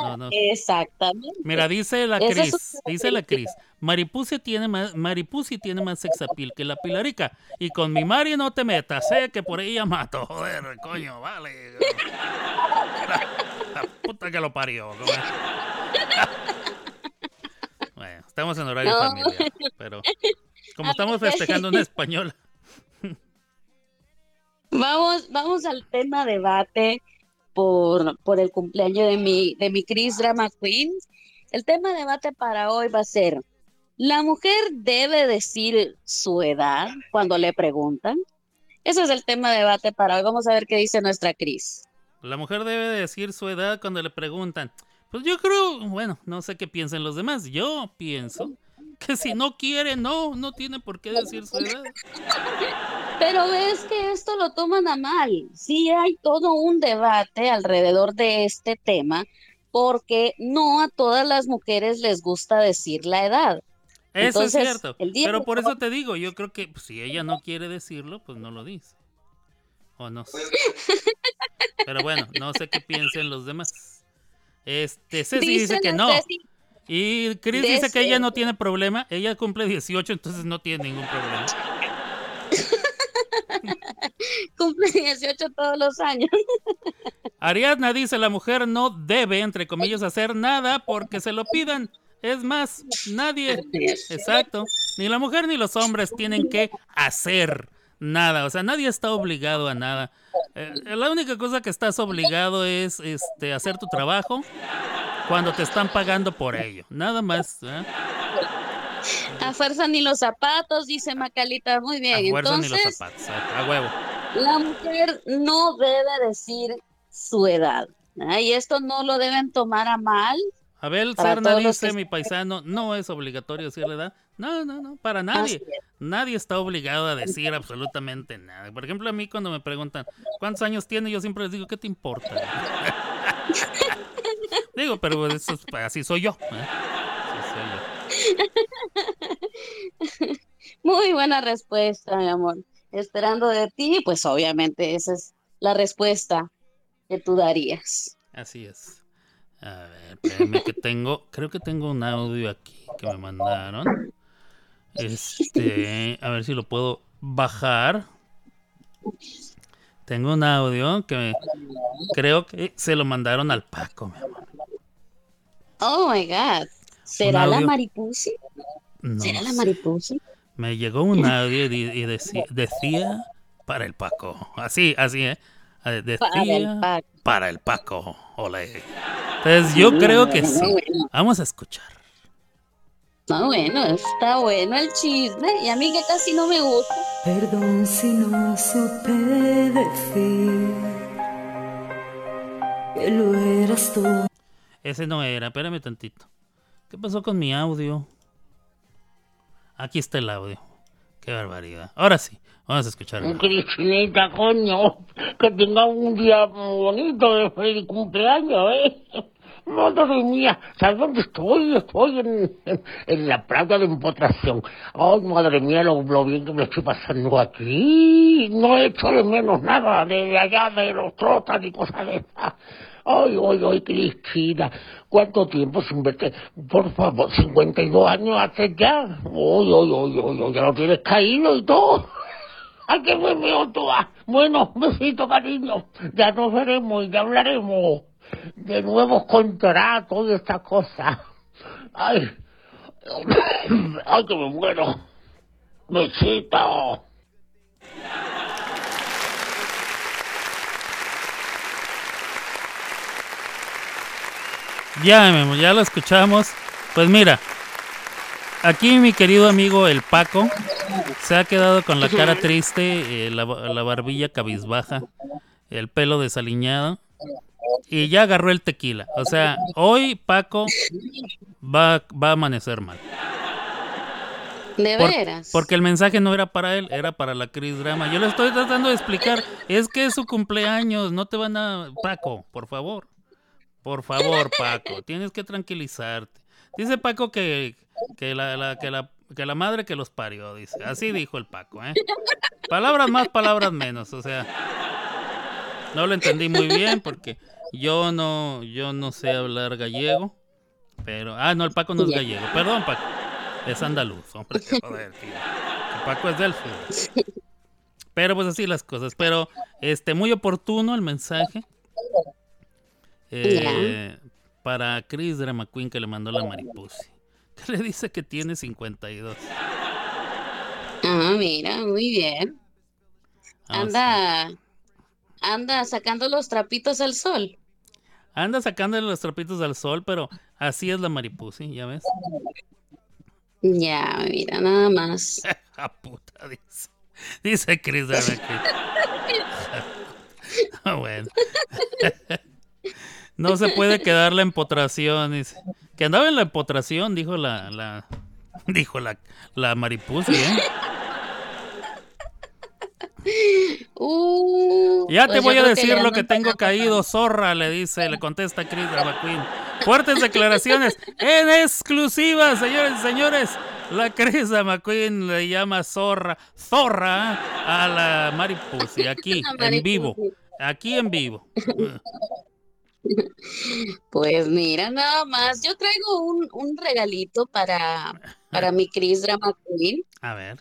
La- 0.00 0.08
No, 0.10 0.16
no. 0.16 0.28
Exactamente. 0.30 1.38
Mira, 1.44 1.66
dice 1.68 2.06
la 2.06 2.18
Cris, 2.20 2.78
dice 2.86 3.10
la 3.10 3.22
Cris, 3.22 3.50
Maripusi 3.80 4.38
tiene 4.38 4.68
más, 4.68 4.94
Maripusi 4.94 5.58
tiene 5.58 5.82
más 5.82 5.98
sexapil 5.98 6.52
que 6.56 6.64
la 6.64 6.76
Pilarica. 6.76 7.36
Y 7.58 7.70
con 7.70 7.92
mi 7.92 8.04
Mari 8.04 8.36
no 8.36 8.52
te 8.52 8.64
metas, 8.64 9.08
sé 9.08 9.28
que 9.30 9.42
por 9.42 9.60
ella 9.60 9.84
mato. 9.84 10.24
Joder, 10.26 10.62
coño, 10.82 11.20
vale. 11.20 11.72
La, 13.08 13.20
la 13.74 13.82
puta 14.02 14.30
que 14.30 14.40
lo 14.40 14.52
parió. 14.52 14.92
Bueno, 17.94 18.22
estamos 18.26 18.58
en 18.58 18.66
horario 18.68 18.92
No. 18.92 18.98
familiar, 18.98 19.52
pero 19.78 20.02
como 20.76 20.90
estamos 20.90 21.18
festejando 21.20 21.68
una 21.68 21.80
española. 21.80 22.34
Vamos, 24.70 25.28
vamos 25.30 25.64
al 25.64 25.86
tema 25.88 26.26
debate 26.26 27.00
por, 27.54 28.18
por 28.18 28.40
el 28.40 28.50
cumpleaños 28.50 29.08
de 29.08 29.16
mi, 29.16 29.54
de 29.54 29.70
mi 29.70 29.84
Chris 29.84 30.18
Drama 30.18 30.50
Queen. 30.60 30.92
El 31.52 31.64
tema 31.64 31.94
debate 31.94 32.32
para 32.32 32.70
hoy 32.72 32.88
va 32.88 33.00
a 33.00 33.04
ser, 33.04 33.40
¿la 33.96 34.22
mujer 34.22 34.56
debe 34.72 35.26
decir 35.26 35.96
su 36.04 36.42
edad 36.42 36.88
cuando 37.12 37.38
le 37.38 37.52
preguntan? 37.52 38.18
Ese 38.84 39.02
es 39.02 39.08
el 39.08 39.24
tema 39.24 39.52
debate 39.52 39.92
para 39.92 40.16
hoy. 40.16 40.22
Vamos 40.24 40.46
a 40.46 40.52
ver 40.52 40.66
qué 40.66 40.76
dice 40.76 41.00
nuestra 41.00 41.32
Cris. 41.32 41.84
La 42.20 42.36
mujer 42.36 42.64
debe 42.64 42.88
decir 42.88 43.32
su 43.32 43.48
edad 43.48 43.80
cuando 43.80 44.02
le 44.02 44.10
preguntan. 44.10 44.72
Pues 45.10 45.22
yo 45.24 45.38
creo, 45.38 45.88
bueno, 45.88 46.18
no 46.26 46.42
sé 46.42 46.56
qué 46.56 46.66
piensan 46.66 47.04
los 47.04 47.14
demás. 47.14 47.44
Yo 47.46 47.94
pienso 47.96 48.52
que 48.98 49.16
si 49.16 49.34
no 49.34 49.56
quiere, 49.56 49.96
no, 49.96 50.34
no 50.34 50.52
tiene 50.52 50.80
por 50.80 51.00
qué 51.00 51.12
decir 51.12 51.46
su 51.46 51.58
edad. 51.58 51.82
Pero 53.18 53.48
ves 53.48 53.80
que 53.84 54.12
esto 54.12 54.36
lo 54.36 54.52
toman 54.52 54.88
a 54.88 54.96
mal. 54.96 55.30
Sí 55.54 55.90
hay 55.90 56.16
todo 56.22 56.54
un 56.54 56.80
debate 56.80 57.50
alrededor 57.50 58.14
de 58.14 58.44
este 58.44 58.76
tema 58.76 59.24
porque 59.70 60.34
no 60.38 60.80
a 60.82 60.88
todas 60.88 61.26
las 61.26 61.46
mujeres 61.46 62.00
les 62.00 62.22
gusta 62.22 62.58
decir 62.58 63.06
la 63.06 63.26
edad. 63.26 63.62
Eso 64.14 64.40
Entonces, 64.40 64.54
es 64.54 64.80
cierto. 64.80 64.96
Pero 64.98 65.44
por 65.44 65.58
eso 65.58 65.76
te 65.76 65.90
digo, 65.90 66.16
yo 66.16 66.34
creo 66.34 66.52
que 66.52 66.68
pues, 66.68 66.86
si 66.86 67.02
ella 67.02 67.22
no 67.22 67.40
quiere 67.40 67.68
decirlo, 67.68 68.22
pues 68.24 68.38
no 68.38 68.50
lo 68.50 68.64
dice. 68.64 68.96
O 69.98 70.10
no 70.10 70.24
sé. 70.24 70.38
Pero 71.86 72.02
bueno, 72.02 72.26
no 72.40 72.52
sé 72.54 72.68
qué 72.68 72.80
piensen 72.80 73.28
los 73.28 73.44
demás. 73.44 74.02
Este, 74.64 75.24
Ceci 75.24 75.46
dice 75.46 75.74
Dice 75.74 75.80
que 75.80 75.92
no. 75.92 76.08
Ceci- 76.08 76.40
Y 76.88 77.36
Chris 77.36 77.62
dice 77.62 77.90
que 77.90 78.00
ella 78.00 78.18
no 78.18 78.32
tiene 78.32 78.54
problema. 78.54 79.06
Ella 79.10 79.34
cumple 79.34 79.66
18, 79.66 80.12
entonces 80.12 80.44
no 80.44 80.60
tiene 80.60 80.84
ningún 80.84 81.06
problema. 81.06 81.46
Cumple 84.56 84.90
18 84.90 85.50
todos 85.50 85.78
los 85.78 86.00
años. 86.00 86.30
Ariadna 87.40 87.92
dice, 87.92 88.18
la 88.18 88.28
mujer 88.28 88.66
no 88.66 88.90
debe, 88.90 89.40
entre 89.40 89.66
comillas, 89.66 90.02
hacer 90.02 90.34
nada 90.34 90.80
porque 90.80 91.20
se 91.20 91.32
lo 91.32 91.44
pidan. 91.44 91.90
Es 92.22 92.42
más, 92.42 92.84
nadie, 93.10 93.62
exacto, 94.10 94.64
ni 94.98 95.08
la 95.08 95.18
mujer 95.18 95.46
ni 95.46 95.56
los 95.56 95.76
hombres 95.76 96.10
tienen 96.16 96.48
que 96.48 96.70
hacer 96.88 97.68
nada. 97.98 98.44
O 98.44 98.50
sea, 98.50 98.62
nadie 98.62 98.88
está 98.88 99.12
obligado 99.12 99.68
a 99.68 99.74
nada. 99.74 100.10
Eh, 100.54 100.74
la 100.84 101.10
única 101.10 101.36
cosa 101.38 101.60
que 101.60 101.70
estás 101.70 101.98
obligado 101.98 102.64
es 102.64 103.00
este, 103.00 103.52
hacer 103.52 103.78
tu 103.78 103.86
trabajo 103.86 104.42
cuando 105.28 105.52
te 105.52 105.62
están 105.62 105.88
pagando 105.88 106.32
por 106.32 106.56
ello. 106.56 106.84
Nada 106.90 107.22
más. 107.22 107.58
¿eh? 107.62 107.84
A 109.40 109.52
fuerza 109.52 109.86
ni 109.86 110.00
los 110.00 110.18
zapatos, 110.18 110.86
dice 110.86 111.14
Macalita. 111.14 111.80
Muy 111.80 111.96
A 111.96 112.18
bien. 112.18 112.30
fuerza 112.30 112.56
ni 112.56 112.68
los 112.68 112.78
Entonces, 112.78 112.96
zapatos. 112.96 113.28
A, 113.28 113.60
a 113.60 113.68
huevo. 113.68 113.86
la 114.34 114.58
mujer 114.58 115.22
no 115.26 115.76
debe 115.76 116.26
decir 116.28 116.74
su 117.10 117.46
edad. 117.46 117.88
¿ah? 118.20 118.40
Y 118.40 118.52
esto 118.52 118.80
no 118.80 119.02
lo 119.04 119.18
deben 119.18 119.52
tomar 119.52 119.86
a 119.88 119.96
mal. 119.96 120.36
Abel 120.80 121.14
Serna 121.16 121.56
dice, 121.56 121.88
que- 121.88 121.92
mi 121.94 122.04
paisano, 122.04 122.60
no 122.62 122.94
es 122.94 123.08
obligatorio 123.10 123.66
decir 123.66 123.86
la 123.86 123.94
edad. 123.94 124.14
No, 124.38 124.64
no, 124.64 124.80
no, 124.82 124.96
para 124.96 125.22
nadie. 125.22 125.62
Nadie 125.98 126.36
está 126.36 126.58
obligado 126.58 127.06
a 127.06 127.16
decir 127.16 127.54
absolutamente 127.54 128.36
nada. 128.38 128.70
Por 128.72 128.84
ejemplo, 128.84 129.08
a 129.08 129.12
mí 129.12 129.28
cuando 129.28 129.50
me 129.50 129.60
preguntan, 129.60 130.04
¿cuántos 130.38 130.62
años 130.62 130.86
tiene? 130.86 131.10
Yo 131.10 131.20
siempre 131.20 131.44
les 131.44 131.52
digo, 131.52 131.66
¿qué 131.66 131.76
te 131.78 131.86
importa? 131.86 132.28
digo, 134.76 134.98
pero 134.98 135.26
eso 135.28 135.54
es- 135.54 135.64
así 135.74 136.04
soy 136.04 136.20
yo. 136.20 136.36
¿eh? 136.52 136.66
Así 137.32 137.54
soy 137.54 137.62
yo. 140.28 140.34
Muy 140.82 141.12
buena 141.12 141.40
respuesta, 141.40 142.16
mi 142.16 142.28
amor. 142.28 142.58
Esperando 142.92 143.48
de 143.48 143.68
ti, 143.68 144.00
pues 144.04 144.24
obviamente 144.26 144.94
esa 144.94 145.14
es 145.14 145.34
la 145.60 145.74
respuesta 145.74 146.50
que 147.08 147.18
tú 147.18 147.36
darías. 147.36 148.16
Así 148.32 148.66
es. 148.66 149.02
A 149.62 149.84
ver, 149.86 150.18
espérame 150.22 150.62
que 150.62 150.72
tengo, 150.74 151.26
creo 151.30 151.48
que 151.48 151.58
tengo 151.60 151.90
un 151.90 152.02
audio 152.02 152.50
aquí 152.50 152.84
que 152.98 153.06
me 153.06 153.16
mandaron. 153.16 154.12
Este, 154.98 156.18
a 156.20 156.30
ver 156.30 156.44
si 156.44 156.54
lo 156.54 156.62
puedo 156.62 157.00
bajar. 157.20 158.04
Tengo 160.04 160.34
un 160.34 160.42
audio 160.44 161.04
que 161.06 161.16
me- 161.16 161.34
creo 162.14 162.46
que 162.46 162.72
se 162.76 162.94
lo 162.96 163.04
mandaron 163.04 163.50
al 163.50 163.64
Paco, 163.64 164.08
mi 164.08 164.16
amor. 164.18 164.46
Oh 165.80 166.08
my 166.12 166.26
God. 166.26 166.68
¿Será 167.04 167.46
la 167.46 167.60
maripusi? 167.60 168.34
No 169.02 169.20
¿Será 169.20 169.42
la 169.42 169.52
maripusi? 169.52 170.20
Me 170.56 170.76
llegó 170.76 171.02
un 171.02 171.24
audio 171.26 171.66
y, 171.66 172.04
decía 172.04 173.24
para 173.64 173.84
el 173.84 173.94
Paco. 173.94 174.52
Así, 174.56 174.94
así, 174.96 175.22
¿eh? 175.22 175.38
Eh, 175.84 176.16
Para 176.18 176.42
el 176.42 176.58
Decía 176.58 176.78
Paco. 176.80 177.06
para 177.22 177.48
el 177.48 177.58
Paco. 177.58 178.16
Ole. 178.36 178.82
Entonces 179.38 179.74
yo 179.76 179.96
creo 179.98 180.28
que 180.28 180.44
sí. 180.44 180.76
Vamos 181.12 181.38
a 181.40 181.42
escuchar. 181.44 181.84
No, 183.28 183.46
bueno, 183.46 183.84
está 183.86 184.38
bueno 184.38 184.76
el 184.76 184.92
chisme. 184.92 185.48
Y 185.64 185.68
a 185.68 185.74
mí 185.74 185.92
que 185.92 185.98
casi 186.06 186.32
no 186.32 186.46
me 186.46 186.60
gusta. 186.60 186.94
Perdón 187.24 187.84
si 187.84 188.06
no 188.06 188.56
supe 188.56 189.10
decir 189.10 190.70
que 192.94 193.10
lo 193.10 193.34
eras 193.34 193.92
tú. 193.92 194.04
Ese 194.84 195.08
no 195.08 195.24
era, 195.24 195.48
espérame 195.48 195.80
tantito. 195.80 196.26
¿Qué 196.88 196.96
pasó 196.96 197.20
con 197.20 197.36
mi 197.36 197.52
audio? 197.52 198.06
Aquí 199.76 199.98
está 199.98 200.18
el 200.18 200.30
audio. 200.30 200.60
Qué 201.20 201.32
barbaridad. 201.32 201.90
Ahora 201.96 202.18
sí, 202.18 202.38
vamos 202.68 202.86
a 202.86 202.90
escucharlo. 202.90 203.36
Cristinita, 203.38 204.30
coño, 204.30 204.98
que 205.40 205.50
tenga 205.50 205.84
un 205.84 206.14
día 206.14 206.44
bonito 206.44 207.34
de 207.34 207.50
feliz 207.50 207.86
cumpleaños, 207.88 208.70
¿eh? 208.72 209.04
Madre 209.66 210.22
mía, 210.22 210.60
¿sabes 210.78 210.96
dónde 210.96 211.22
estoy? 211.22 211.76
Estoy 211.76 212.20
en, 212.20 213.28
la 213.28 213.44
playa 213.44 213.78
de 213.78 213.86
empotración. 213.86 214.62
Ay, 214.94 215.20
madre 215.22 215.60
mía, 215.60 215.82
lo, 215.82 216.02
lo 216.02 216.24
bien 216.24 216.44
que 216.44 216.52
me 216.52 216.62
estoy 216.62 216.84
pasando 216.84 217.36
aquí. 217.36 218.48
No 218.52 218.78
he 218.78 218.86
hecho 218.86 219.08
de 219.08 219.24
menos 219.24 219.60
nada 219.62 220.04
de 220.04 220.38
allá 220.38 220.70
de 220.70 220.92
los 220.92 221.16
trotas 221.16 221.60
ni 221.60 221.72
cosas 221.72 222.06
de 222.06 222.16
esas. 222.16 222.54
Ay, 223.04 223.36
ay, 223.36 223.60
ay, 223.68 223.80
Cristina, 223.80 224.70
¿cuánto 225.08 225.46
tiempo 225.48 225.82
sin 225.82 226.00
verte? 226.00 226.32
Por 226.68 226.90
favor, 226.92 227.28
52 227.32 228.08
años 228.08 228.36
hace 228.38 228.72
ya. 228.76 229.02
Ay, 229.02 229.72
ay, 229.74 229.92
ay, 229.92 230.42
ay, 230.44 230.52
ya 230.52 230.62
lo 230.62 230.74
tienes 230.74 231.00
caído 231.00 231.56
y 231.56 231.62
todo. 231.64 232.06
Ay, 232.88 233.02
qué 233.02 233.16
me 233.16 233.34
veo 233.34 233.68
toda. 233.72 234.10
Bueno, 234.26 234.72
besito, 234.76 235.26
cariño. 235.26 235.86
Ya 236.14 236.30
nos 236.30 236.52
veremos 236.52 237.04
y 237.04 237.10
ya 237.10 237.22
hablaremos 237.22 238.02
de 238.54 238.82
nuevos 238.82 239.24
contratos 239.24 240.28
y 240.28 240.32
estas 240.32 240.60
cosas. 240.60 241.18
Ay, 241.92 242.36
ay, 244.04 244.26
que 244.26 244.34
me 244.34 244.50
muero. 244.50 244.96
Besito. 245.88 247.04
Ya, 255.04 255.30
ya 255.56 255.74
lo 255.74 255.80
escuchamos. 255.82 256.48
Pues 256.94 257.08
mira, 257.08 257.38
aquí 258.62 258.98
mi 258.98 259.12
querido 259.12 259.48
amigo 259.48 259.86
el 259.86 260.02
Paco 260.02 260.48
se 261.20 261.36
ha 261.36 261.44
quedado 261.44 261.82
con 261.82 262.00
la 262.00 262.08
cara 262.08 262.36
triste, 262.36 263.26
eh, 263.26 263.30
la 263.30 263.44
barbilla 263.82 264.30
cabizbaja, 264.30 265.02
el 265.68 265.88
pelo 265.88 266.18
desaliñado 266.18 266.98
y 267.88 268.08
ya 268.08 268.22
agarró 268.22 268.50
el 268.50 268.60
tequila. 268.62 269.06
O 269.16 269.24
sea, 269.24 269.56
hoy 269.74 270.14
Paco 270.14 270.66
va, 271.62 272.02
va 272.22 272.28
a 272.30 272.32
amanecer 272.32 272.80
mal. 272.80 272.98
De 274.76 274.98
Por- 274.98 275.08
veras. 275.10 275.48
porque 275.52 275.74
el 275.74 275.80
mensaje 275.80 276.20
no 276.20 276.34
era 276.34 276.46
para 276.46 276.76
él, 276.76 276.86
era 276.90 277.12
para 277.12 277.34
la 277.34 277.46
Cris 277.46 277.78
Drama. 277.78 278.12
Yo 278.12 278.18
le 278.18 278.26
estoy 278.26 278.50
tratando 278.52 278.88
de 278.90 278.94
explicar, 278.94 279.42
es 279.68 279.88
que 279.88 280.04
es 280.04 280.14
su 280.14 280.26
cumpleaños, 280.26 281.12
no 281.12 281.24
te 281.24 281.38
van 281.38 281.56
a... 281.56 281.88
Paco, 282.02 282.44
por 282.50 282.66
favor. 282.66 283.08
Por 283.82 284.02
favor, 284.02 284.50
Paco, 284.58 285.00
tienes 285.02 285.30
que 285.30 285.44
tranquilizarte. 285.44 286.40
Dice 286.76 286.98
Paco 286.98 287.30
que, 287.32 287.74
que, 288.18 288.34
la, 288.34 288.56
la- 288.58 288.76
que, 288.78 288.90
la, 288.90 289.10
que 289.34 289.46
la 289.46 289.54
madre 289.54 289.86
que 289.86 289.96
los 289.96 290.10
parió, 290.10 290.54
dice. 290.54 290.76
Así 290.84 291.10
dijo 291.10 291.38
el 291.38 291.46
Paco, 291.46 291.82
¿eh? 291.82 291.94
Palabras 292.68 293.08
más, 293.08 293.28
palabras 293.28 293.72
menos, 293.72 294.12
o 294.12 294.20
sea... 294.20 294.46
No 295.94 296.06
lo 296.06 296.12
entendí 296.12 296.50
muy 296.50 296.66
bien 296.68 297.00
porque 297.00 297.38
yo 297.72 298.12
no, 298.12 298.62
yo 298.62 298.92
no 298.92 299.12
sé 299.12 299.30
hablar 299.30 299.76
gallego, 299.76 300.34
pero... 301.04 301.34
Ah, 301.36 301.54
no, 301.54 301.64
el 301.64 301.72
Paco 301.72 301.94
no 301.94 302.04
es 302.04 302.10
gallego, 302.10 302.46
perdón, 302.52 302.84
Paco. 302.84 303.02
Es 303.66 303.82
andaluz, 303.82 304.34
hombre, 304.34 304.60
qué 304.60 304.78
joder, 304.82 305.12
tío. 305.12 305.30
Que 305.30 306.04
Paco 306.04 306.28
es 306.28 306.38
del 306.38 306.54
fútbol. 306.54 307.24
Pero 308.14 308.34
pues 308.34 308.46
así 308.48 308.66
las 308.66 308.82
cosas. 308.82 309.14
Pero 309.16 309.48
este 309.80 310.14
muy 310.14 310.32
oportuno 310.32 310.94
el 310.94 311.02
mensaje. 311.02 311.64
eh, 313.30 314.16
para 314.62 315.02
Chris 315.02 315.38
Drama 315.38 315.66
Queen 315.66 315.90
que 315.90 316.00
le 316.00 316.06
mandó 316.06 316.30
la 316.32 316.44
mariposa. 316.44 317.04
Que 317.66 317.72
le 317.72 317.78
dice 317.78 318.10
que 318.10 318.22
tiene 318.22 318.54
52. 318.54 319.34
Ah, 321.04 321.34
mira, 321.38 321.78
muy 321.78 322.10
bien. 322.10 322.60
Ah, 323.68 323.80
Anda, 323.80 324.50
anda 325.52 325.84
sacando 325.84 326.28
los 326.28 326.48
trapitos 326.48 327.00
al 327.00 327.14
sol. 327.14 327.58
Anda 328.34 328.60
sacándole 328.60 329.06
los 329.06 329.20
trapitos 329.20 329.60
al 329.62 329.74
sol, 329.74 330.04
pero 330.04 330.28
así 330.58 330.90
es 330.90 331.00
la 331.00 331.08
mariposa, 331.08 331.64
¿ya 331.64 331.86
ves? 331.86 332.02
Ya, 333.62 334.24
mira, 334.28 334.60
nada 334.60 334.90
más. 334.90 335.40
A 335.76 335.92
puta, 335.92 336.48
dice. 336.48 336.88
Dice 337.42 337.80
Chris. 337.80 338.06
Ah, 340.84 340.94
bueno. 340.94 341.26
No 343.36 343.56
se 343.56 343.68
puede 343.70 344.00
quedar 344.00 344.32
la 344.32 344.42
empotración. 344.42 345.32
dice. 345.32 345.56
Que 345.96 346.04
andaba 346.04 346.28
en 346.28 346.36
la 346.36 346.42
empotración, 346.42 347.14
dijo 347.14 347.36
la, 347.36 347.70
la 347.70 348.06
dijo 348.66 349.00
la, 349.00 349.18
la 349.54 349.74
mariposa, 349.74 350.32
¿eh? 350.32 350.58
Uh, 353.94 355.06
Ya 355.10 355.26
te 355.26 355.34
pues 355.34 355.44
voy 355.44 355.54
yo 355.56 355.64
a 355.64 355.68
decir 355.68 355.98
lo 356.00 356.12
que 356.12 356.24
tengo 356.24 356.52
caído, 356.54 357.02
zorra, 357.02 357.54
le 357.54 357.70
dice, 357.70 358.08
le 358.08 358.18
contesta 358.18 358.68
Chris 358.68 358.90
Drama 358.90 359.20
Queen. 359.20 359.42
Fuertes 359.84 360.20
declaraciones 360.20 360.98
en 361.18 361.48
exclusiva, 361.48 362.56
señores 362.56 362.92
y 362.98 363.02
señores. 363.02 363.50
La 363.90 364.12
Chris 364.12 364.48
Drama 364.48 364.80
Queen 364.80 365.26
le 365.26 365.48
llama 365.48 365.84
zorra, 365.84 366.36
zorra 366.56 367.34
a 367.66 367.88
la 367.88 368.36
mariposa. 368.36 369.10
Aquí, 369.10 369.42
en 369.60 369.82
vivo. 369.82 370.16
Aquí 370.58 370.94
en 370.94 371.10
vivo. 371.10 371.48
Pues 374.10 374.48
mira, 374.48 374.90
nada 374.90 375.24
más. 375.24 375.62
Yo 375.62 375.76
traigo 375.76 376.24
un, 376.24 376.48
un 376.52 376.76
regalito 376.76 377.46
para, 377.46 378.20
para 378.50 378.72
mi 378.72 378.88
Chris 378.88 379.22
Drama 379.22 379.56
Queen. 379.64 380.02
A 380.20 380.34
ver. 380.34 380.58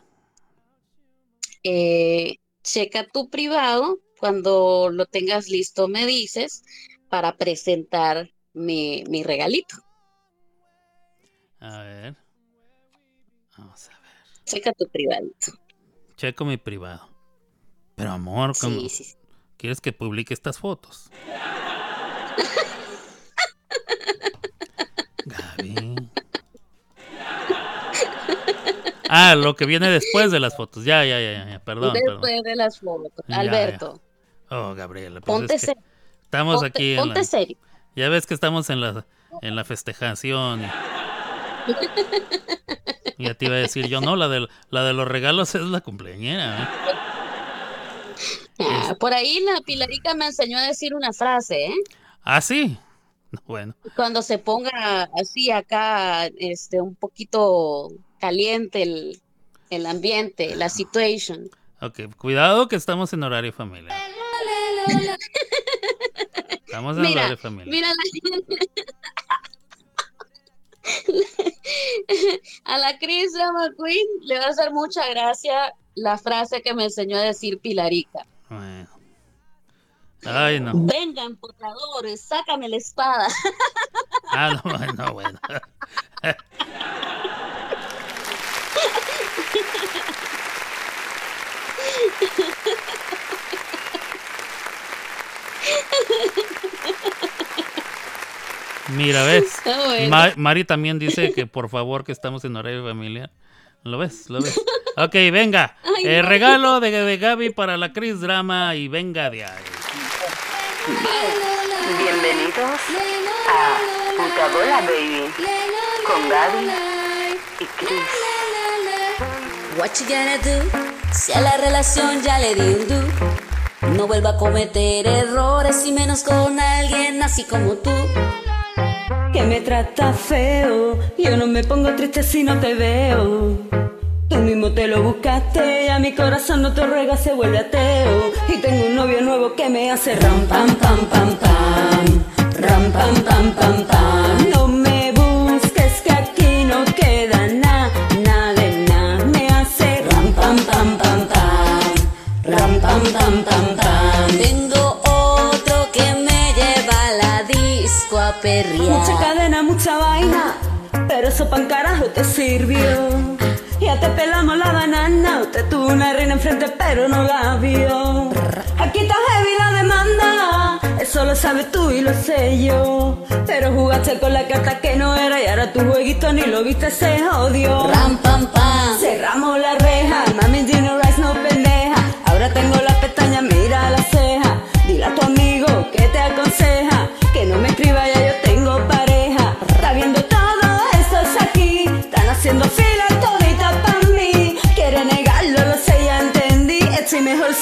Eh, 1.63 2.35
checa 2.65 3.07
tu 3.07 3.29
privado. 3.29 3.99
Cuando 4.19 4.89
lo 4.91 5.05
tengas 5.05 5.47
listo, 5.49 5.87
me 5.87 6.05
dices 6.05 6.65
para 7.09 7.37
presentar 7.37 8.29
mi, 8.53 9.05
mi 9.07 9.23
regalito. 9.23 9.77
A 11.59 11.83
ver. 11.83 12.17
Vamos 13.57 13.87
a 13.87 13.91
ver. 13.91 13.99
Checa 14.45 14.73
tu 14.73 14.89
privadito. 14.89 15.53
Checo 16.17 16.43
mi 16.45 16.57
privado. 16.57 17.09
Pero 17.95 18.11
amor, 18.11 18.53
¿cómo? 18.59 18.81
Sí, 18.81 18.89
sí. 18.89 19.15
¿Quieres 19.57 19.79
que 19.81 19.93
publique 19.93 20.33
estas 20.33 20.59
fotos? 20.59 21.09
Gaby. 25.25 26.09
Ah, 29.09 29.35
lo 29.35 29.55
que 29.55 29.65
viene 29.65 29.89
después 29.89 30.31
de 30.31 30.39
las 30.39 30.55
fotos. 30.55 30.83
Ya, 30.85 31.03
ya, 31.05 31.19
ya, 31.19 31.45
ya. 31.49 31.59
Perdón, 31.59 31.93
perdón. 31.93 32.21
Después 32.21 32.43
de 32.43 32.55
las 32.55 32.79
fotos. 32.79 33.25
Alberto, 33.29 34.01
ya. 34.49 34.57
Oh, 34.57 34.75
Gabriela, 34.75 35.21
pues 35.21 35.25
ponte 35.25 35.55
es 35.55 35.61
que 35.61 35.67
serio. 35.67 35.83
estamos 36.23 36.55
ponte- 36.55 36.67
aquí 36.67 36.93
en 36.93 36.99
ponte 36.99 37.19
la... 37.19 37.23
serio. 37.23 37.57
Ya 37.95 38.09
ves 38.09 38.25
que 38.25 38.33
estamos 38.33 38.69
en 38.69 38.81
la 38.81 39.05
en 39.41 39.55
la 39.55 39.63
festejación. 39.65 40.61
Y, 43.17 43.23
ya 43.25 43.33
te 43.33 43.45
iba 43.45 43.55
a 43.55 43.59
decir 43.59 43.87
yo, 43.87 44.01
no, 44.01 44.15
la 44.15 44.27
de, 44.27 44.47
la 44.69 44.83
de 44.83 44.93
los 44.93 45.07
regalos 45.07 45.55
es 45.55 45.61
la 45.61 45.81
cumpleañera. 45.81 46.63
¿eh? 46.63 46.67
Ah, 48.59 48.95
por 48.99 49.13
ahí 49.13 49.39
la 49.41 49.61
Pilarica 49.61 50.13
me 50.13 50.27
enseñó 50.27 50.57
a 50.57 50.61
decir 50.67 50.93
una 50.95 51.11
frase, 51.13 51.65
¿eh? 51.67 51.73
Ah, 52.23 52.41
sí. 52.41 52.77
Bueno, 53.45 53.75
Cuando 53.97 54.21
se 54.21 54.37
ponga 54.37 55.09
así 55.19 55.51
acá, 55.51 56.27
este, 56.37 56.79
un 56.79 56.95
poquito 56.95 57.89
caliente 58.25 58.81
el, 58.83 59.21
el 59.69 59.85
ambiente, 59.85 60.55
la 60.55 60.69
situation. 60.69 61.49
ok, 61.81 62.15
cuidado 62.17 62.67
que 62.67 62.75
estamos 62.75 63.13
en 63.13 63.23
horario 63.23 63.53
familiar. 63.53 63.95
Estamos 66.65 66.97
en 66.97 67.03
Mira, 67.03 67.21
horario 67.21 67.37
familiar. 67.37 67.67
mira 67.69 67.87
la- 67.87 67.95
a 72.73 72.77
la 72.77 72.97
Chris 72.99 73.33
Drama 73.33 73.69
Queen 73.77 74.05
le 74.21 74.37
va 74.39 74.45
a 74.45 74.49
hacer 74.49 74.71
mucha 74.71 75.07
gracia 75.09 75.73
la 75.95 76.17
frase 76.17 76.61
que 76.61 76.73
me 76.73 76.83
enseñó 76.85 77.17
a 77.17 77.21
decir 77.21 77.59
Pilarica. 77.59 78.25
Bueno. 78.49 78.87
Ay, 80.25 80.59
no. 80.59 80.71
Venga, 80.75 81.23
empotradores, 81.23 82.21
sácame 82.21 82.67
la 82.69 82.77
espada. 82.77 83.27
Ah, 84.31 84.59
no, 84.63 84.93
no, 85.05 85.13
bueno. 85.13 85.39
Mira, 98.89 99.23
¿ves? 99.23 99.61
Bueno. 99.63 100.09
Ma- 100.09 100.33
Mari 100.35 100.63
también 100.63 100.99
dice 100.99 101.33
que 101.33 101.47
por 101.47 101.69
favor 101.69 102.03
que 102.03 102.11
estamos 102.11 102.43
en 102.45 102.55
horario 102.55 102.83
familiar. 102.83 103.31
¿Lo 103.83 103.97
ves? 103.97 104.29
¿Lo 104.29 104.41
ves? 104.41 104.59
Ok, 104.97 105.13
venga. 105.31 105.75
Ay, 105.83 106.03
Eh, 106.05 106.21
no. 106.21 106.29
regalo 106.29 106.79
de, 106.79 106.91
de 106.91 107.17
Gaby 107.17 107.49
para 107.51 107.77
la 107.77 107.93
Chris 107.93 108.21
Drama 108.21 108.75
y 108.75 108.87
venga 108.87 109.29
de 109.29 109.43
ahí. 109.45 109.63
Bienvenidos 111.97 112.79
a 113.49 113.77
Puta 114.17 114.47
Bola 114.53 114.81
Baby 114.81 115.31
con 116.05 116.29
Gaby 116.29 116.67
y 117.59 117.65
Chris. 117.65 118.24
What 119.77 119.99
you 119.99 120.07
gonna 120.07 120.37
do? 120.37 120.69
Si 121.11 121.33
a 121.33 121.41
la 121.41 121.57
relación 121.57 122.21
ya 122.23 122.39
le 122.39 122.55
di 122.55 122.61
un 122.61 122.87
do. 122.87 123.97
No 123.97 124.07
vuelva 124.07 124.29
a 124.29 124.37
cometer 124.37 125.05
errores 125.05 125.85
y 125.85 125.91
menos 125.91 126.23
con 126.23 126.57
alguien 126.57 127.21
así 127.21 127.43
como 127.43 127.73
tú. 127.73 127.91
que 129.33 129.41
me 129.43 129.59
trata 129.59 130.13
feo. 130.13 130.97
Yo 131.17 131.35
no 131.35 131.45
me 131.47 131.61
pongo 131.65 131.93
triste 131.93 132.23
si 132.23 132.43
no 132.43 132.57
te 132.57 132.73
veo. 132.73 133.57
Tú 134.29 134.37
mismo 134.37 134.71
te 134.71 134.87
lo 134.87 135.03
buscaste, 135.03 135.91
a 135.91 135.99
mi 135.99 136.15
corazón 136.15 136.61
no 136.61 136.73
te 136.73 136.87
ruega, 136.87 137.17
se 137.17 137.33
vuelve 137.33 137.59
ateo. 137.59 138.31
Y 138.47 138.57
tengo 138.61 138.85
un 138.87 138.95
novio 138.95 139.19
nuevo 139.19 139.55
que 139.55 139.67
me 139.67 139.91
hace 139.91 140.15
ram, 140.15 140.47
pam, 140.47 140.73
pam, 140.75 141.05
pam, 141.07 141.35
pam. 141.35 141.75
tam, 152.95 153.13
tam, 153.13 153.43
tam, 153.43 153.75
tam. 153.75 154.37
Tengo 154.37 155.01
otro 155.03 155.87
que 155.91 156.07
me 156.25 156.53
lleva 156.59 156.97
a 157.07 157.11
la 157.21 157.43
disco 157.43 158.17
a 158.17 158.31
perrear. 158.41 158.89
Mucha 158.89 159.17
cadena, 159.17 159.63
mucha 159.63 159.97
vaina, 159.97 160.55
pero 161.07 161.27
eso 161.27 161.49
pan 161.49 161.65
carajo 161.65 162.05
te 162.05 162.23
sirvió. 162.23 163.35
Ya 163.81 163.99
te 163.99 164.07
pelamos 164.09 164.57
la 164.57 164.71
banana, 164.71 165.41
usted 165.41 165.67
tuvo 165.69 165.87
una 165.87 166.13
reina 166.13 166.33
enfrente 166.33 166.67
pero 166.77 167.07
no 167.09 167.23
la 167.23 167.57
vio. 167.57 168.31
Aquí 168.79 168.99
está 168.99 169.15
heavy 169.27 169.53
la 169.59 169.77
demanda, 169.77 170.79
eso 171.01 171.25
lo 171.25 171.35
sabes 171.35 171.71
tú 171.71 171.91
y 171.91 172.01
lo 172.01 172.13
sé 172.13 172.63
yo. 172.63 173.23
Pero 173.45 173.73
jugaste 173.73 174.17
con 174.19 174.33
la 174.33 174.47
carta 174.47 174.79
que 174.79 174.95
no 174.95 175.15
era 175.15 175.41
y 175.41 175.47
ahora 175.47 175.73
tu 175.73 175.81
jueguito 175.81 176.31
ni 176.31 176.43
lo 176.43 176.63
viste, 176.63 176.89
se 176.89 177.19
jodió. 177.19 177.87
Ram, 177.87 178.17
pam, 178.19 178.47
pam. 178.47 178.97
Cerramos 178.99 179.59
la 179.59 179.75
reja, 179.75 180.23
mami, 180.41 180.64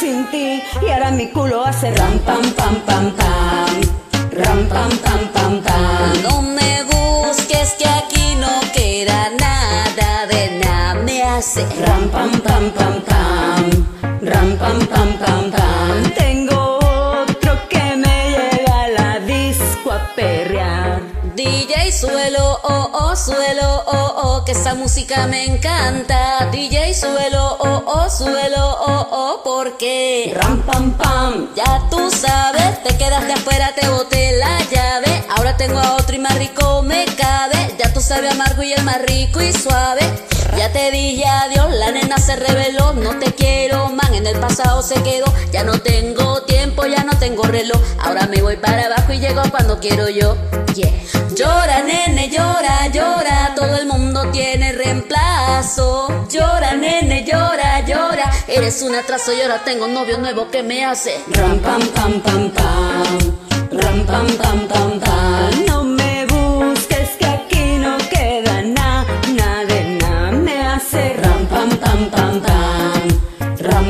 sin 0.03 0.25
ti 0.31 0.61
y 0.85 0.89
ahora 0.91 1.11
mi 1.11 1.27
culo 1.31 1.63
hace 1.65 1.89
ram 1.95 2.19
pam 2.25 2.43
pam 2.57 2.75
pam 2.87 3.05
pam. 3.19 3.73
Ram 4.41 4.59
pam 4.71 4.91
pam 5.03 5.21
pam 5.33 5.53
pam. 5.65 6.11
No 6.25 6.41
me 6.57 6.71
busques 6.91 7.69
que 7.79 7.87
aquí 7.99 8.25
no 8.43 8.53
queda 8.75 9.19
nada 9.45 10.09
de 10.31 10.41
nada 10.63 11.01
me 11.05 11.17
hace 11.23 11.63
Ram 11.85 12.03
pam 12.13 12.31
pam 12.45 12.65
pam 12.77 12.95
pam. 13.09 13.62
Esa 24.53 24.75
música 24.75 25.25
me 25.25 25.45
encanta. 25.45 26.49
DJ 26.51 26.93
suelo, 26.93 27.57
oh, 27.59 27.83
oh, 27.87 28.09
suelo, 28.09 28.77
oh, 28.87 29.07
oh, 29.11 29.41
porque 29.43 30.31
Ram 30.35 30.61
pam 30.61 30.91
pam. 30.91 31.49
ya 31.55 31.81
tú 31.89 32.11
sabes, 32.11 32.83
te 32.83 32.95
quedaste 32.95 33.33
afuera, 33.33 33.73
te 33.73 33.87
boté 33.89 34.37
la 34.37 34.59
llave. 34.71 35.25
Ahora 35.35 35.57
tengo 35.57 35.79
a 35.79 35.95
otro 35.95 36.15
y 36.15 36.19
más 36.19 36.37
rico 36.37 36.83
me 36.83 37.05
cabe. 37.17 37.75
Ya 37.79 37.91
tú 37.93 37.99
sabes 37.99 38.31
amargo 38.31 38.61
y 38.61 38.73
el 38.73 38.83
más 38.83 39.01
rico 39.01 39.41
y 39.41 39.51
suave. 39.51 40.03
Ya 40.57 40.71
te 40.71 40.91
dije 40.91 41.25
adiós, 41.25 41.71
la 41.71 41.91
nena 41.91 42.17
se 42.17 42.35
reveló. 42.35 42.93
No 42.93 43.17
te 43.19 43.33
quiero, 43.33 43.89
man, 43.89 44.13
en 44.13 44.27
el 44.27 44.39
pasado 44.39 44.81
se 44.81 45.01
quedó. 45.03 45.25
Ya 45.51 45.63
no 45.63 45.79
tengo 45.79 46.43
tiempo, 46.43 46.85
ya 46.85 47.03
no 47.03 47.17
tengo 47.17 47.43
reloj. 47.43 47.81
Ahora 47.99 48.27
me 48.27 48.41
voy 48.41 48.57
para 48.57 48.85
abajo 48.85 49.13
y 49.13 49.19
llego 49.19 49.41
cuando 49.51 49.79
quiero 49.79 50.09
yo. 50.09 50.37
Yeah. 50.75 50.91
Llora, 51.35 51.81
nene, 51.81 52.29
llora, 52.29 52.87
llora. 52.87 53.53
Todo 53.55 53.75
el 53.77 53.87
mundo 53.87 54.29
tiene 54.31 54.71
reemplazo. 54.71 56.25
Llora, 56.29 56.73
nene, 56.73 57.25
llora, 57.25 57.81
llora. 57.85 58.31
Eres 58.47 58.81
un 58.81 58.95
atraso 58.95 59.33
y 59.33 59.41
ahora 59.41 59.63
tengo 59.63 59.85
un 59.85 59.93
novio 59.93 60.17
nuevo 60.17 60.49
que 60.51 60.63
me 60.63 60.85
hace. 60.85 61.19
Ram 61.31 61.59
pam 61.59 61.81
pam 61.89 62.21
pam 62.21 62.51
pam. 62.51 63.37
Ram 63.71 64.05
pam 64.05 64.27
pam 64.37 64.67
pam 64.67 64.99
pam. 64.99 65.65
No 65.67 65.83
me 65.83 66.02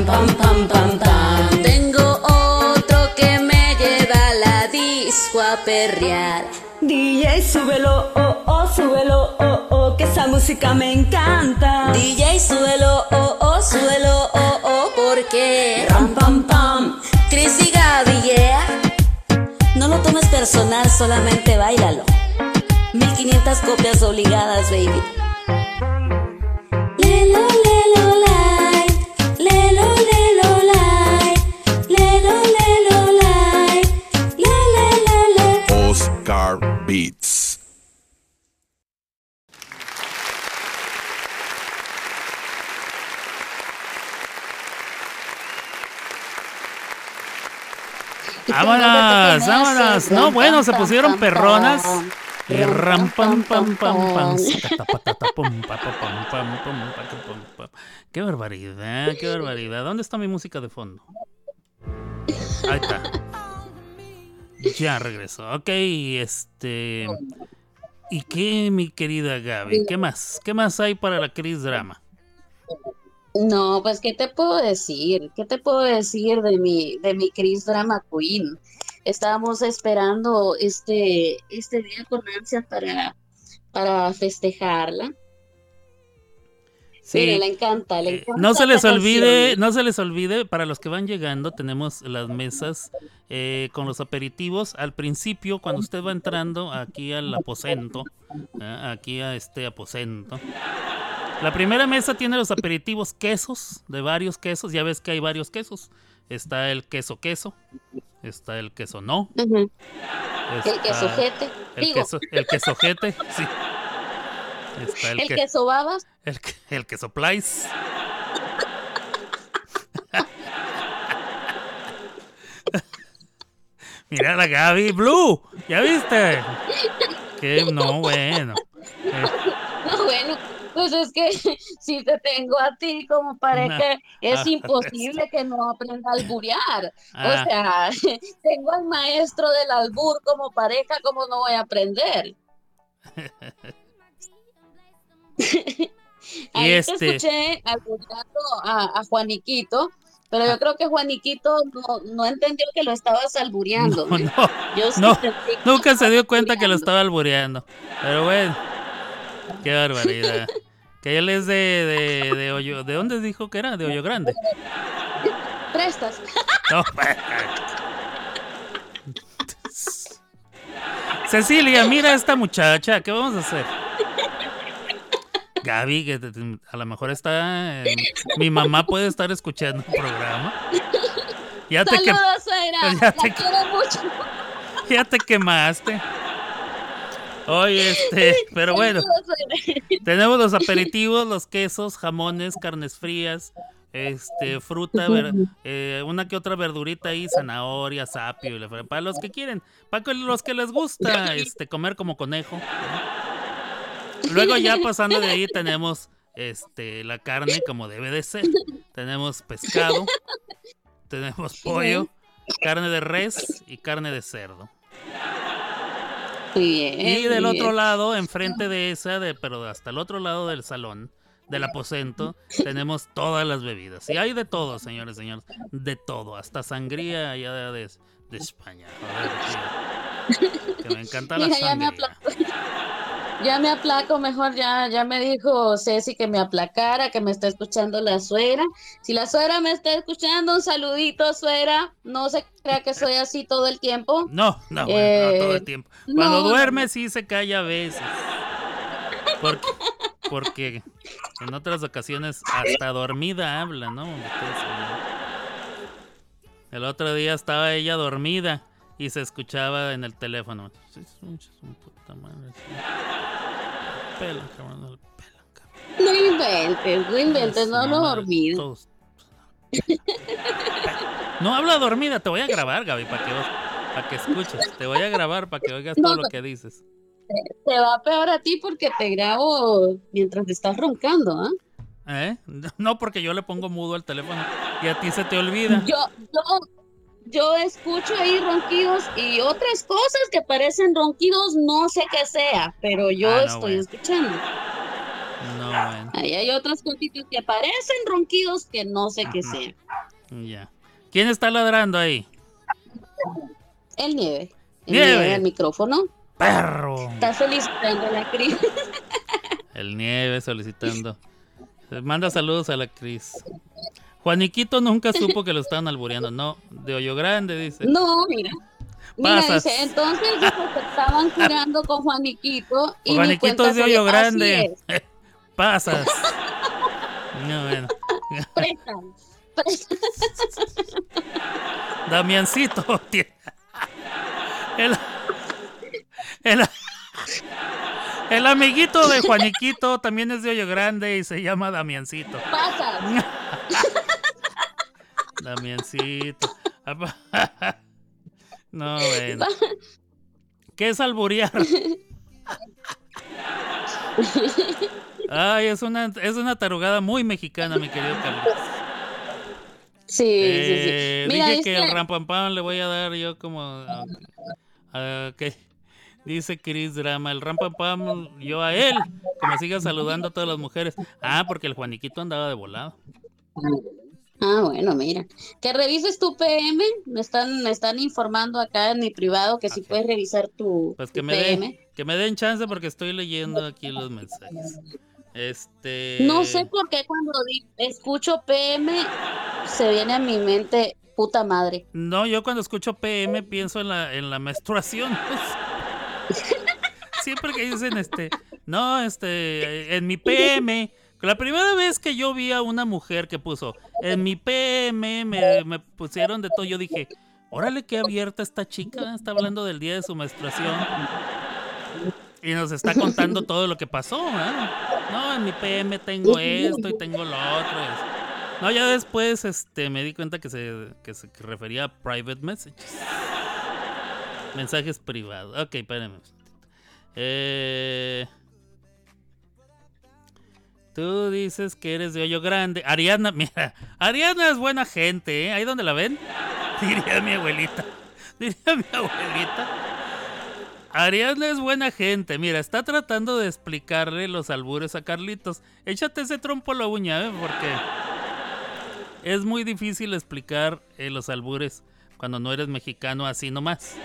pam. 0.05 0.25
Pam 0.27 0.35
pam 0.35 0.67
pam 0.67 0.99
pam. 0.99 1.61
Tengo 1.61 2.19
otro 2.23 2.97
que 3.15 3.39
me 3.39 3.75
lleva 3.79 4.27
a 4.27 4.33
la 4.35 4.67
disco 4.67 5.39
a 5.41 5.57
perrear. 5.63 6.43
DJ, 6.81 7.41
súbelo, 7.41 8.11
oh, 8.15 8.35
oh, 8.45 8.67
súbelo, 8.67 9.35
oh, 9.39 9.59
oh, 9.69 9.97
que 9.97 10.03
esa 10.03 10.27
música 10.27 10.73
me 10.73 10.91
encanta. 10.91 11.91
DJ, 11.93 12.39
suelo, 12.39 13.05
oh, 13.11 13.37
oh, 13.39 13.61
suelo, 13.61 14.29
oh, 14.33 14.59
oh, 14.63 14.89
porque 14.95 15.85
Ram 15.89 16.13
pam 16.13 16.43
pam. 16.43 16.99
Chris 17.29 17.57
y 17.61 17.71
Gaby, 17.71 18.21
yeah. 18.27 18.81
No 19.75 19.87
lo 19.87 19.97
tomes 19.99 20.25
personal, 20.27 20.89
solamente 20.89 21.57
bailalo. 21.57 22.03
1500 22.93 23.59
copias 23.59 24.03
obligadas, 24.03 24.69
baby. 24.69 25.01
Lelo, 26.97 27.47
lelo, 27.65 28.25
lai. 28.25 28.32
Oscar 36.23 36.85
Beats. 36.87 37.59
Vámonos, 48.47 49.47
vámonos. 49.47 50.11
No, 50.11 50.31
bueno, 50.31 50.63
se 50.63 50.71
pusieron 50.71 51.19
perronas. 51.19 51.83
Y 52.47 52.55
ram, 52.63 53.09
pam, 53.09 53.43
pam, 53.43 53.75
pam, 53.75 54.13
pam. 54.13 54.37
Qué 58.13 58.21
barbaridad, 58.21 59.09
qué 59.19 59.27
barbaridad. 59.27 59.83
¿Dónde 59.83 60.01
está 60.01 60.17
mi 60.17 60.29
música 60.29 60.61
de 60.61 60.69
fondo? 60.69 61.03
Ahí 62.69 62.79
está. 62.81 63.22
Ya 64.77 64.99
regresó. 64.99 65.51
Ok, 65.53 65.69
este. 65.69 67.07
¿Y 68.09 68.21
qué, 68.21 68.69
mi 68.71 68.89
querida 68.89 69.39
Gaby? 69.39 69.85
¿Qué 69.85 69.97
más? 69.97 70.39
¿Qué 70.43 70.53
más 70.53 70.79
hay 70.79 70.95
para 70.95 71.19
la 71.19 71.33
Cris 71.33 71.63
Drama? 71.63 72.01
No, 73.33 73.81
pues, 73.81 73.99
¿qué 73.99 74.13
te 74.13 74.27
puedo 74.27 74.57
decir? 74.57 75.31
¿Qué 75.35 75.45
te 75.45 75.57
puedo 75.57 75.79
decir 75.79 76.41
de 76.41 76.59
mi, 76.59 76.97
de 76.99 77.15
mi 77.15 77.31
Chris 77.31 77.65
Drama 77.65 78.03
Queen? 78.11 78.59
Estábamos 79.05 79.61
esperando 79.61 80.55
este, 80.59 81.37
este 81.49 81.81
día 81.81 82.05
con 82.07 82.21
ansia 82.37 82.61
para, 82.61 83.15
para 83.71 84.13
festejarla. 84.13 85.13
Sí. 87.03 87.17
Mire, 87.19 87.37
le 87.39 87.47
encanta, 87.47 88.01
le 88.01 88.09
Eh, 88.09 88.13
encanta. 88.21 88.41
No 88.41 88.53
se 88.53 88.65
les 88.65 88.85
olvide, 88.85 89.49
canción. 89.49 89.59
no 89.59 89.71
se 89.73 89.83
les 89.83 89.99
olvide, 89.99 90.45
para 90.45 90.65
los 90.65 90.79
que 90.79 90.87
van 90.87 91.05
llegando, 91.05 91.51
tenemos 91.51 92.01
las 92.03 92.29
mesas 92.29 92.91
eh, 93.29 93.67
con 93.73 93.85
los 93.85 93.99
aperitivos. 93.99 94.73
Al 94.75 94.93
principio, 94.93 95.59
cuando 95.59 95.81
usted 95.81 96.01
va 96.01 96.13
entrando 96.13 96.71
aquí 96.71 97.11
al 97.11 97.33
aposento, 97.33 98.03
¿eh? 98.59 98.79
aquí 98.85 99.19
a 99.19 99.35
este 99.35 99.65
aposento. 99.65 100.39
La 101.41 101.51
primera 101.51 101.87
mesa 101.87 102.13
tiene 102.13 102.37
los 102.37 102.51
aperitivos 102.51 103.13
quesos, 103.13 103.83
de 103.89 103.99
varios 103.99 104.37
quesos. 104.37 104.71
Ya 104.71 104.83
ves 104.83 105.01
que 105.01 105.11
hay 105.11 105.19
varios 105.19 105.51
quesos. 105.51 105.91
Está 106.29 106.71
el 106.71 106.85
queso 106.85 107.17
queso, 107.19 107.53
está 108.23 108.57
el 108.59 108.71
queso 108.71 109.01
no. 109.01 109.29
El 109.35 109.69
está 110.65 110.81
quesojete, 110.81 111.49
El 111.75 111.83
digo. 111.85 111.95
queso, 111.95 112.19
el 112.31 112.47
quesojete, 112.47 113.11
sí. 113.35 113.43
Está 114.81 115.11
el, 115.11 115.19
El 115.21 115.27
que- 115.27 115.35
queso 115.35 115.65
babas. 115.65 116.05
el, 116.25 116.39
que- 116.39 116.53
el 116.69 116.85
plies. 117.09 117.67
Mira 124.09 124.35
la 124.35 124.47
Gaby 124.47 124.91
Blue, 124.91 125.41
¿ya 125.67 125.81
viste? 125.81 126.43
Que 127.41 127.65
no, 127.71 127.99
bueno. 128.01 128.53
Eh, 129.05 129.25
No, 129.85 130.05
bueno, 130.05 130.37
pues 130.73 130.93
es 130.93 131.11
que 131.11 131.29
si 131.81 132.03
te 132.05 132.17
tengo 132.19 132.57
a 132.59 132.75
ti 132.77 133.05
como 133.05 133.37
pareja, 133.37 133.77
No. 133.77 133.99
es 134.21 134.39
Ah, 134.39 134.43
imposible 134.47 135.29
que 135.29 135.43
no 135.43 135.69
aprenda 135.71 136.09
a 136.11 136.13
alburear. 136.13 136.93
Ah. 137.13 137.89
O 137.91 137.93
sea, 137.93 138.11
tengo 138.41 138.71
al 138.71 138.85
maestro 138.85 139.49
del 139.49 139.71
albur 139.71 140.21
como 140.23 140.51
pareja, 140.51 140.95
¿cómo 141.03 141.27
no 141.27 141.39
voy 141.39 141.53
a 141.53 141.61
aprender? 141.61 142.35
Ahí 146.53 146.69
te 146.69 146.77
este- 146.77 147.15
escuché 147.15 147.63
a, 147.65 148.99
a 148.99 149.03
Juaniquito, 149.03 149.91
pero 150.29 150.45
yo 150.47 150.57
creo 150.57 150.75
que 150.75 150.87
Juaniquito 150.87 151.57
no, 151.73 151.99
no 152.13 152.25
entendió 152.25 152.65
que 152.73 152.83
lo 152.83 152.91
estabas 152.91 153.35
albureando. 153.35 154.07
No, 154.07 154.17
Yo 154.75 154.91
sí 154.91 155.01
nunca 155.63 155.95
se 155.95 156.09
dio 156.09 156.25
cuenta 156.25 156.57
que 156.57 156.67
lo 156.67 156.73
estaba 156.73 157.01
albureando. 157.01 157.65
Pero 158.01 158.23
bueno, 158.23 158.55
qué 159.63 159.75
barbaridad. 159.75 160.47
Que 161.03 161.17
él 161.17 161.29
es 161.29 161.45
de, 161.45 161.53
de, 161.53 162.35
de 162.35 162.51
Hoyo. 162.53 162.83
¿De 162.83 162.93
dónde 162.93 163.19
dijo 163.19 163.49
que 163.49 163.59
era? 163.59 163.77
De 163.77 163.85
Hoyo 163.85 164.01
Grande. 164.01 164.33
Prestas. 165.73 166.21
No, 166.71 166.83
Cecilia, 171.27 171.83
mira 171.85 172.09
a 172.09 172.13
esta 172.13 172.35
muchacha, 172.35 173.01
¿qué 173.01 173.11
vamos 173.11 173.35
a 173.35 173.39
hacer? 173.39 173.65
Gaby, 175.63 176.05
que 176.05 176.19
a 176.71 176.77
lo 176.77 176.85
mejor 176.85 177.09
está. 177.11 177.83
mi 178.37 178.49
mamá 178.49 178.85
puede 178.85 179.07
estar 179.07 179.31
escuchando 179.31 179.83
el 179.87 179.93
programa. 179.99 180.53
Ya 181.69 181.85
te, 181.85 181.95
Zaira. 181.97 182.79
ya 182.93 182.99
La 183.01 183.11
te- 183.13 183.33
quiero 183.33 183.57
mucho. 183.71 183.99
ya 184.89 185.05
te 185.05 185.17
quemaste. 185.17 186.01
Oye, 187.47 187.91
este, 187.91 188.35
pero 188.53 188.73
bueno, 188.73 189.01
tenemos 190.05 190.37
los 190.39 190.53
aperitivos, 190.53 191.27
los 191.27 191.45
quesos, 191.45 191.97
jamones, 191.97 192.55
carnes 192.61 192.97
frías, 192.97 193.53
este, 193.91 194.61
fruta, 194.61 195.09
ver- 195.09 195.33
eh, 195.65 196.03
una 196.05 196.27
que 196.27 196.37
otra 196.37 196.55
verdurita 196.55 197.09
ahí, 197.09 197.27
zanahoria, 197.27 198.05
sapio, 198.05 198.57
la 198.59 198.69
para 198.85 199.01
los 199.01 199.17
que 199.19 199.29
quieren, 199.29 199.61
para 199.89 200.13
los 200.13 200.41
que 200.41 200.53
les 200.53 200.71
gusta, 200.71 201.35
este, 201.35 201.67
comer 201.67 201.95
como 201.97 202.15
conejo. 202.15 202.55
¿no? 202.57 203.22
Luego 204.31 204.57
ya 204.57 204.77
pasando 204.83 205.19
de 205.19 205.27
ahí 205.27 205.47
tenemos, 205.47 206.09
este, 206.35 207.03
la 207.03 207.19
carne 207.19 207.61
como 207.65 207.87
debe 207.87 208.11
de 208.11 208.23
ser. 208.23 208.45
Tenemos 208.93 209.41
pescado, 209.41 210.05
tenemos 211.07 211.59
pollo, 211.61 212.07
carne 212.61 212.89
de 212.89 212.99
res 212.99 213.63
y 213.67 213.77
carne 213.77 214.11
de 214.11 214.21
cerdo. 214.21 214.69
Muy 216.55 216.63
bien. 216.63 216.99
Y 216.99 217.23
del 217.23 217.45
otro 217.45 217.65
bien. 217.65 217.75
lado, 217.77 218.15
enfrente 218.15 218.67
de 218.67 218.91
esa, 218.91 219.19
de, 219.19 219.33
pero 219.33 219.65
hasta 219.65 219.89
el 219.89 219.97
otro 219.97 220.19
lado 220.19 220.47
del 220.47 220.63
salón, 220.63 221.11
del 221.49 221.63
aposento, 221.63 222.35
tenemos 222.63 223.09
todas 223.13 223.45
las 223.45 223.63
bebidas. 223.63 224.09
Y 224.09 224.17
hay 224.17 224.33
de 224.33 224.45
todo, 224.45 224.79
señores, 224.79 225.17
señores. 225.17 225.43
De 225.71 225.95
todo. 225.95 226.35
Hasta 226.35 226.63
sangría 226.63 227.31
allá 227.31 227.53
de, 227.53 227.71
de, 227.71 227.91
de 228.29 228.37
España. 228.37 228.87
Joder. 228.99 230.51
Que 230.81 230.89
me 230.89 231.01
encanta 231.01 231.37
la 231.37 231.47
Mira, 231.47 231.59
ya 231.59 231.75
me 231.75 231.85
sangría. 231.85 232.17
Ya 233.43 233.59
me 233.59 233.69
aplaco 233.69 234.19
mejor, 234.19 234.55
ya, 234.55 234.87
ya 234.87 235.03
me 235.03 235.19
dijo 235.19 235.77
Ceci 235.77 236.15
que 236.15 236.27
me 236.27 236.39
aplacara, 236.39 237.09
que 237.09 237.19
me 237.19 237.31
está 237.31 237.47
escuchando 237.47 237.99
la 237.99 238.19
suegra. 238.19 238.63
Si 239.01 239.13
la 239.13 239.27
suegra 239.27 239.59
me 239.59 239.71
está 239.71 239.93
escuchando, 239.93 240.55
un 240.55 240.61
saludito, 240.61 241.33
suegra. 241.33 241.93
No 242.03 242.29
se 242.29 242.45
crea 242.63 242.83
que 242.83 242.93
soy 242.93 243.15
así 243.15 243.43
todo 243.43 243.67
el 243.67 243.79
tiempo. 243.79 244.27
No, 244.29 244.59
no, 244.69 244.85
bueno, 244.85 245.25
no 245.25 245.31
Eh, 245.31 245.39
todo 245.39 245.55
el 245.55 245.63
tiempo. 245.63 245.89
Cuando 246.05 246.41
no, 246.41 246.49
duerme 246.49 246.87
sí 246.87 247.09
se 247.09 247.25
calla 247.25 247.59
a 247.59 247.63
veces. 247.63 248.01
Porque, 249.41 249.67
porque 250.29 250.83
en 251.41 251.53
otras 251.53 251.83
ocasiones 251.83 252.41
hasta 252.53 252.87
dormida 252.87 253.59
habla, 253.61 253.89
¿no? 253.89 254.07
El 256.71 256.85
otro 256.85 257.13
día 257.13 257.33
estaba 257.33 257.73
ella 257.73 257.95
dormida 257.95 258.63
y 258.97 259.09
se 259.09 259.21
escuchaba 259.21 259.93
en 259.93 260.03
el 260.03 260.15
teléfono. 260.15 260.71
Puta 262.13 262.27
madre. 262.27 262.51
Pelan, 264.19 264.47
cabrón, 264.57 264.81
no 264.81 264.89
le 264.91 266.03
No 266.03 266.33
inventes, 266.33 267.09
no 267.09 267.19
inventes, 267.19 267.67
no 267.67 267.87
lo 267.87 268.01
madre, 268.01 268.15
dormido. 268.21 268.57
todos. 268.63 268.87
No 271.41 271.55
habla 271.55 271.77
dormida, 271.79 272.19
te 272.19 272.29
voy 272.29 272.41
a 272.41 272.47
grabar, 272.47 272.85
Gaby, 272.85 273.05
para 273.05 273.25
que, 273.25 273.31
para 273.93 274.09
que 274.09 274.15
escuches. 274.15 274.77
Te 274.77 274.85
voy 274.85 275.01
a 275.01 275.09
grabar 275.09 275.49
para 275.49 275.61
que 275.61 275.73
oigas 275.73 275.97
todo 276.01 276.15
lo 276.15 276.23
que 276.29 276.41
dices. 276.41 276.83
Te 277.65 277.79
va 277.79 278.01
peor 278.03 278.29
a 278.29 278.39
ti 278.39 278.59
porque 278.61 278.89
te 278.97 279.09
grabo 279.09 279.97
mientras 280.11 280.47
estás 280.49 280.77
roncando, 280.77 281.31
¿ah? 281.41 281.49
¿Eh? 282.05 282.37
No, 282.77 282.99
porque 282.99 283.21
yo 283.21 283.33
le 283.33 283.43
pongo 283.43 283.69
mudo 283.69 283.95
al 283.95 284.03
teléfono 284.03 284.43
y 284.81 284.87
a 284.87 284.99
ti 284.99 285.09
se 285.09 285.23
te 285.23 285.37
olvida. 285.37 285.81
Yo, 285.85 285.95
yo, 286.19 286.59
yo 287.25 287.55
escucho 287.57 288.13
ahí 288.19 288.39
ronquidos 288.39 289.03
y 289.15 289.39
otras 289.41 289.83
cosas 289.83 290.21
que 290.31 290.41
parecen 290.41 290.93
ronquidos, 290.95 291.55
no 291.55 291.89
sé 291.89 292.03
qué 292.11 292.25
sea, 292.25 292.75
pero 292.81 293.09
yo 293.11 293.29
Ah, 293.29 293.35
no, 293.37 293.41
estoy 293.45 293.59
bueno. 293.61 293.81
escuchando. 293.81 294.37
No, 295.57 295.67
bueno, 295.67 296.11
Ahí 296.13 296.33
hay 296.33 296.49
otras 296.51 296.81
cositas 296.83 297.25
que 297.29 297.41
parecen 297.41 297.97
ronquidos 298.05 298.65
que 298.65 298.85
no 298.85 299.09
sé 299.09 299.23
qué 299.31 299.41
sea. 299.41 299.73
ya. 300.45 300.69
¿Quién 301.11 301.27
está 301.27 301.51
ladrando 301.51 301.97
ahí? 301.97 302.27
El 303.97 304.15
nieve. 304.15 304.51
El 304.85 304.93
Nieve. 304.93 305.07
nieve 305.17 305.33
al 305.35 305.41
micrófono. 305.41 306.03
Perro. 306.37 307.09
Está 307.11 307.33
felicitando 307.33 308.07
a 308.07 308.11
la 308.11 308.31
Cris. 308.31 308.57
El 309.75 309.95
nieve 309.97 310.41
solicitando. 310.41 311.17
Manda 312.01 312.29
saludos 312.31 312.69
a 312.69 312.77
la 312.77 312.87
Cris. 312.87 313.33
Juaniquito 314.23 314.81
nunca 314.81 315.11
supo 315.13 315.43
que 315.43 315.53
lo 315.53 315.59
estaban 315.59 315.87
albureando. 315.87 316.31
No, 316.31 316.57
de 316.69 316.95
hoyo 316.95 317.15
grande, 317.15 317.57
dice. 317.57 317.85
No, 317.85 318.25
mira. 318.27 318.51
Mira, 319.15 319.35
Pasas. 319.41 319.63
dice, 319.63 319.83
entonces 319.83 320.27
estaban 320.89 321.29
curando 321.29 321.83
con 321.83 322.01
Juaniquito 322.01 322.95
y 323.03 323.11
ni 323.11 323.15
Juaniquito 323.17 323.67
es 323.67 323.75
de 323.75 323.83
hoyo 323.83 324.03
grande. 324.05 324.75
es. 324.87 325.01
Pasas. 325.55 326.07
No, 327.47 327.63
bueno. 327.63 327.87
Prestan, 328.53 329.13
prestan. 329.55 329.97
Damiancito. 332.09 333.01
El, 334.77 334.95
el, 336.43 336.69
el 338.29 338.47
amiguito 338.47 339.07
de 339.09 339.21
Juaniquito 339.21 339.99
también 339.99 340.29
es 340.31 340.43
de 340.43 340.51
hoyo 340.51 340.67
grande 340.67 341.17
y 341.17 341.23
se 341.23 341.41
llama 341.41 341.71
Damiancito. 341.71 342.39
Pasas. 342.51 343.25
Damiancito. 345.43 346.49
Apa- 346.85 347.15
No, 348.71 348.95
bueno. 348.97 349.45
¿Qué 350.75 350.89
es 350.89 350.99
alburear? 350.99 351.51
Ay, 355.29 355.67
es 355.67 355.81
una, 355.83 356.11
es 356.21 356.35
una 356.37 356.55
tarugada 356.55 357.01
muy 357.01 357.23
mexicana, 357.23 357.77
mi 357.77 357.87
querido 357.89 358.15
Carlos. 358.23 358.43
Sí, 360.07 360.23
Eh, 360.27 361.25
sí, 361.27 361.31
sí. 361.31 361.33
Mira, 361.35 361.49
dije 361.49 361.61
que 361.63 361.75
el 361.77 361.91
rampampam 361.91 362.51
le 362.53 362.61
voy 362.61 362.79
a 362.79 362.87
dar 362.87 363.13
yo 363.13 363.37
como... 363.37 363.85
Dice 366.25 366.57
Chris 366.57 366.95
Drama, 366.95 367.31
el 367.31 367.41
rampampam 367.41 368.39
yo 368.39 368.61
a 368.61 368.73
él, 368.73 368.95
que 369.41 369.47
me 369.47 369.57
siga 369.57 369.81
saludando 369.81 370.29
a 370.29 370.31
todas 370.31 370.47
las 370.47 370.57
mujeres. 370.57 370.95
Ah, 371.21 371.43
porque 371.47 371.67
el 371.67 371.73
Juaniquito 371.73 372.21
andaba 372.21 372.47
de 372.47 372.53
volado. 372.53 372.95
Ah, 374.39 374.61
bueno, 374.63 374.93
mira. 374.95 375.25
Que 375.61 375.73
revises 375.73 376.19
tu 376.19 376.35
PM. 376.35 376.83
Me 377.05 377.21
están, 377.21 377.63
me 377.63 377.69
están 377.69 377.99
informando 377.99 378.59
acá 378.59 378.91
en 378.91 378.99
mi 378.99 379.09
privado 379.09 379.59
que 379.59 379.69
si 379.69 379.81
puedes 379.81 380.05
revisar 380.05 380.49
tu, 380.49 380.93
Pues 380.97 381.11
tu 381.11 381.23
me, 381.23 381.33
PM. 381.33 381.67
den, 381.67 381.79
que 381.95 382.03
me 382.05 382.15
den 382.17 382.35
chance 382.35 382.67
porque 382.67 382.87
estoy 382.87 383.13
leyendo 383.13 383.65
aquí 383.65 383.89
los 383.89 384.09
mensajes. 384.09 384.79
Este... 385.33 386.19
No 386.21 386.45
sé 386.45 386.65
por 386.65 386.89
qué 386.89 387.05
cuando 387.07 387.31
escucho 387.77 388.43
PM 388.45 388.91
se 389.65 389.89
viene 389.91 390.13
a 390.13 390.19
mi 390.19 390.37
mente 390.37 390.97
puta 391.15 391.43
madre. 391.43 391.85
No, 391.93 392.25
yo 392.25 392.43
cuando 392.43 392.61
escucho 392.61 392.95
PM 392.95 393.43
pienso 393.43 393.79
en 393.79 393.89
la, 393.89 394.13
en 394.13 394.29
la 394.29 394.39
menstruación. 394.39 395.17
Siempre 397.23 397.53
que 397.53 397.69
dicen 397.71 397.97
este, 397.97 398.29
no, 398.65 398.99
este, 399.01 399.95
en 399.95 400.05
mi 400.07 400.17
PM. 400.17 400.91
La 401.23 401.35
primera 401.35 401.73
vez 401.75 401.99
que 401.99 402.17
yo 402.17 402.33
vi 402.33 402.51
a 402.51 402.61
una 402.61 402.83
mujer 402.83 403.29
que 403.29 403.39
puso, 403.39 403.77
en 404.01 404.23
mi 404.23 404.35
PM 404.35 405.23
me, 405.23 405.63
me 405.63 405.79
pusieron 405.79 406.41
de 406.41 406.49
todo, 406.53 406.65
yo 406.65 406.77
dije, 406.77 407.07
órale, 407.49 407.85
qué 407.85 407.99
abierta 407.99 408.43
esta 408.43 408.67
chica, 408.67 409.15
está 409.15 409.31
hablando 409.31 409.63
del 409.63 409.79
día 409.79 409.95
de 409.95 410.03
su 410.03 410.15
menstruación. 410.15 410.75
Y 412.41 412.53
nos 412.53 412.73
está 412.73 412.93
contando 412.93 413.43
todo 413.43 413.67
lo 413.67 413.77
que 413.77 413.87
pasó, 413.87 414.25
¿verdad? 414.25 414.69
No, 415.13 415.33
en 415.35 415.45
mi 415.45 415.53
PM 415.53 415.97
tengo 415.99 416.37
esto 416.37 416.89
y 416.89 416.97
tengo 416.97 417.23
lo 417.23 417.37
otro. 417.37 417.79
No, 418.61 418.69
ya 418.69 418.87
después 418.87 419.45
este, 419.45 419.89
me 419.89 420.03
di 420.03 420.13
cuenta 420.13 420.39
que 420.39 420.49
se, 420.49 420.89
que 421.03 421.13
se 421.13 421.29
refería 421.39 421.85
a 421.85 421.87
private 421.87 422.41
messages. 422.41 422.99
Mensajes 424.57 424.99
privados. 424.99 425.57
Ok, 425.57 425.75
espérenme. 425.75 426.17
Eh, 427.15 428.27
tú 430.93 431.31
dices 431.31 431.75
que 431.75 431.95
eres 431.95 432.13
de 432.13 432.23
hoyo 432.23 432.41
grande. 432.41 432.83
Ariana, 432.85 433.31
mira, 433.33 433.73
Ariana 433.99 434.49
es 434.49 434.57
buena 434.57 434.85
gente, 434.85 435.47
¿eh? 435.47 435.53
Ahí 435.53 435.65
donde 435.65 435.83
la 435.83 435.93
ven. 435.93 436.17
Diría 436.81 437.21
mi 437.21 437.33
abuelita. 437.33 437.85
Diría 438.39 438.75
mi 438.75 438.85
abuelita. 438.91 439.67
Ariana 440.91 441.47
es 441.47 441.59
buena 441.59 441.91
gente. 441.91 442.37
Mira, 442.37 442.59
está 442.59 442.83
tratando 442.83 443.37
de 443.37 443.47
explicarle 443.47 444.27
los 444.27 444.49
albures 444.49 444.95
a 444.95 445.01
Carlitos. 445.01 445.61
Échate 445.85 446.21
ese 446.21 446.37
trompo 446.37 446.71
a 446.71 446.75
la 446.75 446.87
uña, 446.87 447.25
¿eh? 447.25 447.31
Porque 447.39 447.67
es 449.23 449.43
muy 449.43 449.63
difícil 449.63 450.13
explicar 450.13 450.81
eh, 450.97 451.09
los 451.09 451.29
albures 451.29 451.83
cuando 452.17 452.39
no 452.39 452.53
eres 452.53 452.67
mexicano 452.67 453.25
así 453.25 453.49
nomás. 453.49 453.95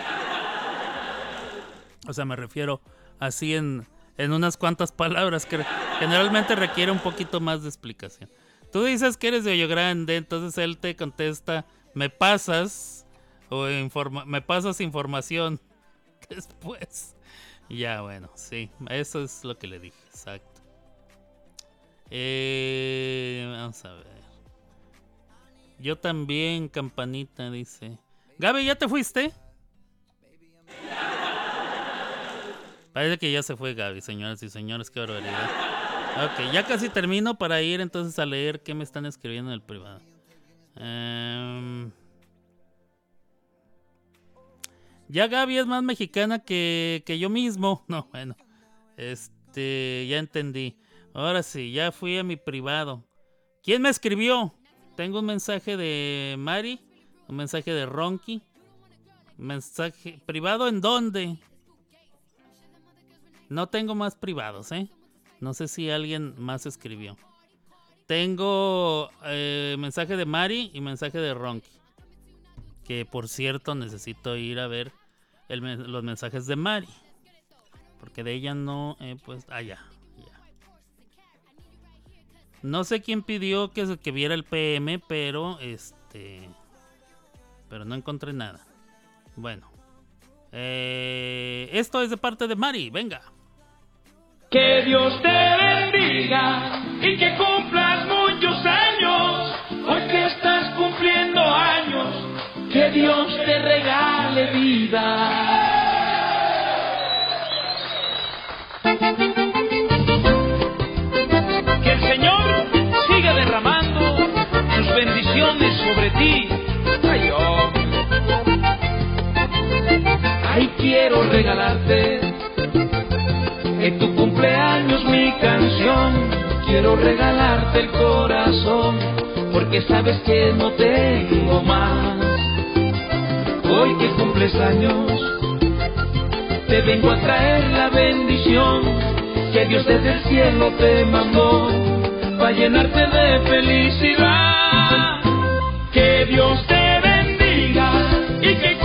O 2.07 2.15
sea, 2.15 2.25
me 2.25 2.37
refiero 2.37 2.81
así 3.19 3.55
en, 3.55 3.87
en 4.19 4.33
unas 4.33 4.57
cuantas 4.57 4.93
palabras 4.93 5.47
que 5.47 5.65
generalmente 5.99 6.55
requiere 6.55 6.93
un 6.93 6.99
poquito 6.99 7.41
más 7.41 7.63
de 7.63 7.69
explicación. 7.69 8.29
Tú 8.73 8.85
dices 8.85 9.17
que 9.17 9.29
eres 9.29 9.45
de 9.45 9.53
Hoyo 9.53 9.69
Grande, 9.69 10.17
entonces 10.17 10.59
él 10.59 10.77
te 10.77 10.95
contesta, 10.95 11.65
me 11.95 12.11
pasas 12.11 13.07
o 13.49 13.69
informa 13.71 14.27
me 14.27 14.43
pasas 14.43 14.81
información 14.81 15.61
después. 16.29 17.15
Ya, 17.71 18.03
bueno, 18.03 18.31
sí, 18.35 18.71
eso 18.91 19.23
es 19.23 19.45
lo 19.45 19.57
que 19.59 19.69
le 19.69 19.79
dije, 19.79 19.99
exacto. 20.11 20.61
Eh, 22.11 23.47
vamos 23.51 23.85
a 23.85 23.93
ver. 23.93 24.19
Yo 25.79 25.97
también, 25.97 26.69
campanita, 26.69 27.51
dice. 27.51 27.99
Gaby, 28.39 28.65
¿ya 28.65 28.75
te 28.75 28.89
fuiste? 28.89 29.33
Parece 32.93 33.19
que 33.19 33.31
ya 33.31 33.43
se 33.43 33.57
fue 33.57 33.75
Gaby, 33.75 34.01
señoras 34.01 34.43
y 34.43 34.51
señores, 34.51 34.91
qué 34.91 35.01
barbaridad. 35.01 35.51
Ok, 36.25 36.53
ya 36.53 36.67
casi 36.67 36.89
termino 36.89 37.39
para 37.39 37.63
ir 37.63 37.81
entonces 37.81 38.19
a 38.19 38.27
leer 38.27 38.63
qué 38.63 38.75
me 38.75 38.83
están 38.83 39.07
escribiendo 39.07 39.51
en 39.51 39.55
el 39.55 39.63
privado. 39.63 40.01
Em, 40.75 41.91
ya 45.09 45.29
Gaby 45.29 45.59
es 45.59 45.67
más 45.67 45.83
mexicana 45.83 46.41
que, 46.41 47.03
que 47.07 47.19
yo 47.19 47.31
mismo. 47.31 47.85
No, 47.89 48.09
bueno. 48.13 48.37
Este, 48.97 50.07
ya 50.09 50.19
entendí. 50.19 50.77
Ahora 51.15 51.43
sí, 51.43 51.73
ya 51.73 51.93
fui 51.93 52.19
a 52.19 52.25
mi 52.25 52.37
privado. 52.37 53.05
¿Quién 53.63 53.83
me 53.83 53.89
escribió? 53.89 54.55
Tengo 54.97 55.21
un 55.21 55.27
mensaje 55.27 55.77
de 55.77 56.35
Mari, 56.37 56.81
un 57.29 57.37
mensaje 57.37 57.73
de 57.73 57.87
Ronky. 57.87 58.43
Mensaje 59.37 60.21
privado 60.27 60.67
en 60.67 60.81
dónde? 60.81 61.39
No 63.49 63.69
tengo 63.69 63.95
más 63.95 64.15
privados, 64.15 64.73
¿eh? 64.73 64.89
No 65.41 65.55
sé 65.55 65.69
si 65.69 65.91
alguien 65.91 66.35
más 66.39 66.67
escribió. 66.67 67.17
Tengo 68.07 69.11
eh, 69.25 69.77
mensaje 69.79 70.17
de 70.17 70.25
Mari 70.25 70.71
y 70.73 70.81
mensaje 70.81 71.19
de 71.19 71.35
Ronky. 71.35 71.71
Que 72.85 73.05
por 73.05 73.29
cierto 73.29 73.75
necesito 73.75 74.37
ir 74.37 74.61
a 74.61 74.67
ver 74.67 74.93
los 75.49 76.03
mensajes 76.03 76.47
de 76.47 76.57
Mari. 76.57 76.89
Porque 78.01 78.25
de 78.25 78.33
ella 78.33 78.55
no, 78.55 78.97
eh, 79.01 79.17
pues, 79.25 79.47
ah, 79.51 79.63
ya. 79.63 79.79
No 82.63 82.83
sé 82.85 83.03
quién 83.03 83.23
pidió 83.23 83.71
que, 83.71 83.99
que 83.99 84.11
viera 84.11 84.35
el 84.35 84.45
PM, 84.45 84.99
pero 85.07 85.59
este. 85.61 86.49
Pero 87.69 87.85
no 87.85 87.95
encontré 87.95 88.33
nada. 88.33 88.67
Bueno. 89.37 89.71
Eh, 90.51 91.69
esto 91.73 92.03
es 92.03 92.11
de 92.11 92.17
parte 92.17 92.49
de 92.49 92.57
Mari, 92.57 92.91
venga. 92.91 93.23
Que 94.51 94.83
Dios 94.87 95.21
te 95.21 95.29
bendiga 95.29 96.81
y 97.03 97.19
que 97.19 97.35
cumplas 97.37 98.07
muchos 98.07 98.65
años. 98.65 99.55
Hoy 99.87 100.01
que 100.09 100.25
estás 100.25 100.71
cumpliendo 100.75 101.39
años, 101.39 102.07
que 102.73 102.91
Dios 102.91 103.37
te 103.45 103.59
regale 103.59 104.47
vida. 104.53 105.05
Que 111.83 111.93
el 111.93 112.01
Señor 112.01 112.67
siga 113.07 113.35
derramando 113.35 114.17
sus 114.77 114.95
bendiciones 114.95 115.77
sobre 115.77 116.11
ti. 116.13 116.49
Ay, 117.07 117.31
oh. 117.35 117.71
Ay, 120.55 120.73
quiero 120.79 121.23
regalarte 121.25 122.28
en 123.81 123.99
tu 123.99 124.15
cumpleaños 124.15 125.05
mi 125.05 125.33
canción. 125.41 126.31
Quiero 126.67 126.97
regalarte 126.97 127.81
el 127.81 127.91
corazón, 127.91 128.97
porque 129.53 129.83
sabes 129.83 130.19
que 130.21 130.53
no 130.53 130.71
tengo 130.73 131.63
más. 131.63 132.17
Hoy 133.71 133.95
que 133.99 134.09
cumples 134.11 134.55
años, 134.55 135.21
te 136.69 136.83
vengo 136.83 137.11
a 137.11 137.21
traer 137.21 137.71
la 137.71 137.89
bendición 137.89 138.83
que 139.53 139.65
Dios 139.67 139.87
desde 139.87 140.13
el 140.13 140.21
cielo 140.25 140.73
te 140.79 141.05
mandó 141.07 141.69
para 142.39 142.53
llenarte 142.53 143.07
de 143.07 143.39
felicidad. 143.49 145.21
Que 145.93 146.27
Dios 146.27 146.67
te 146.67 147.01
bendiga 147.01 147.91
y 148.43 148.55
que 148.57 148.78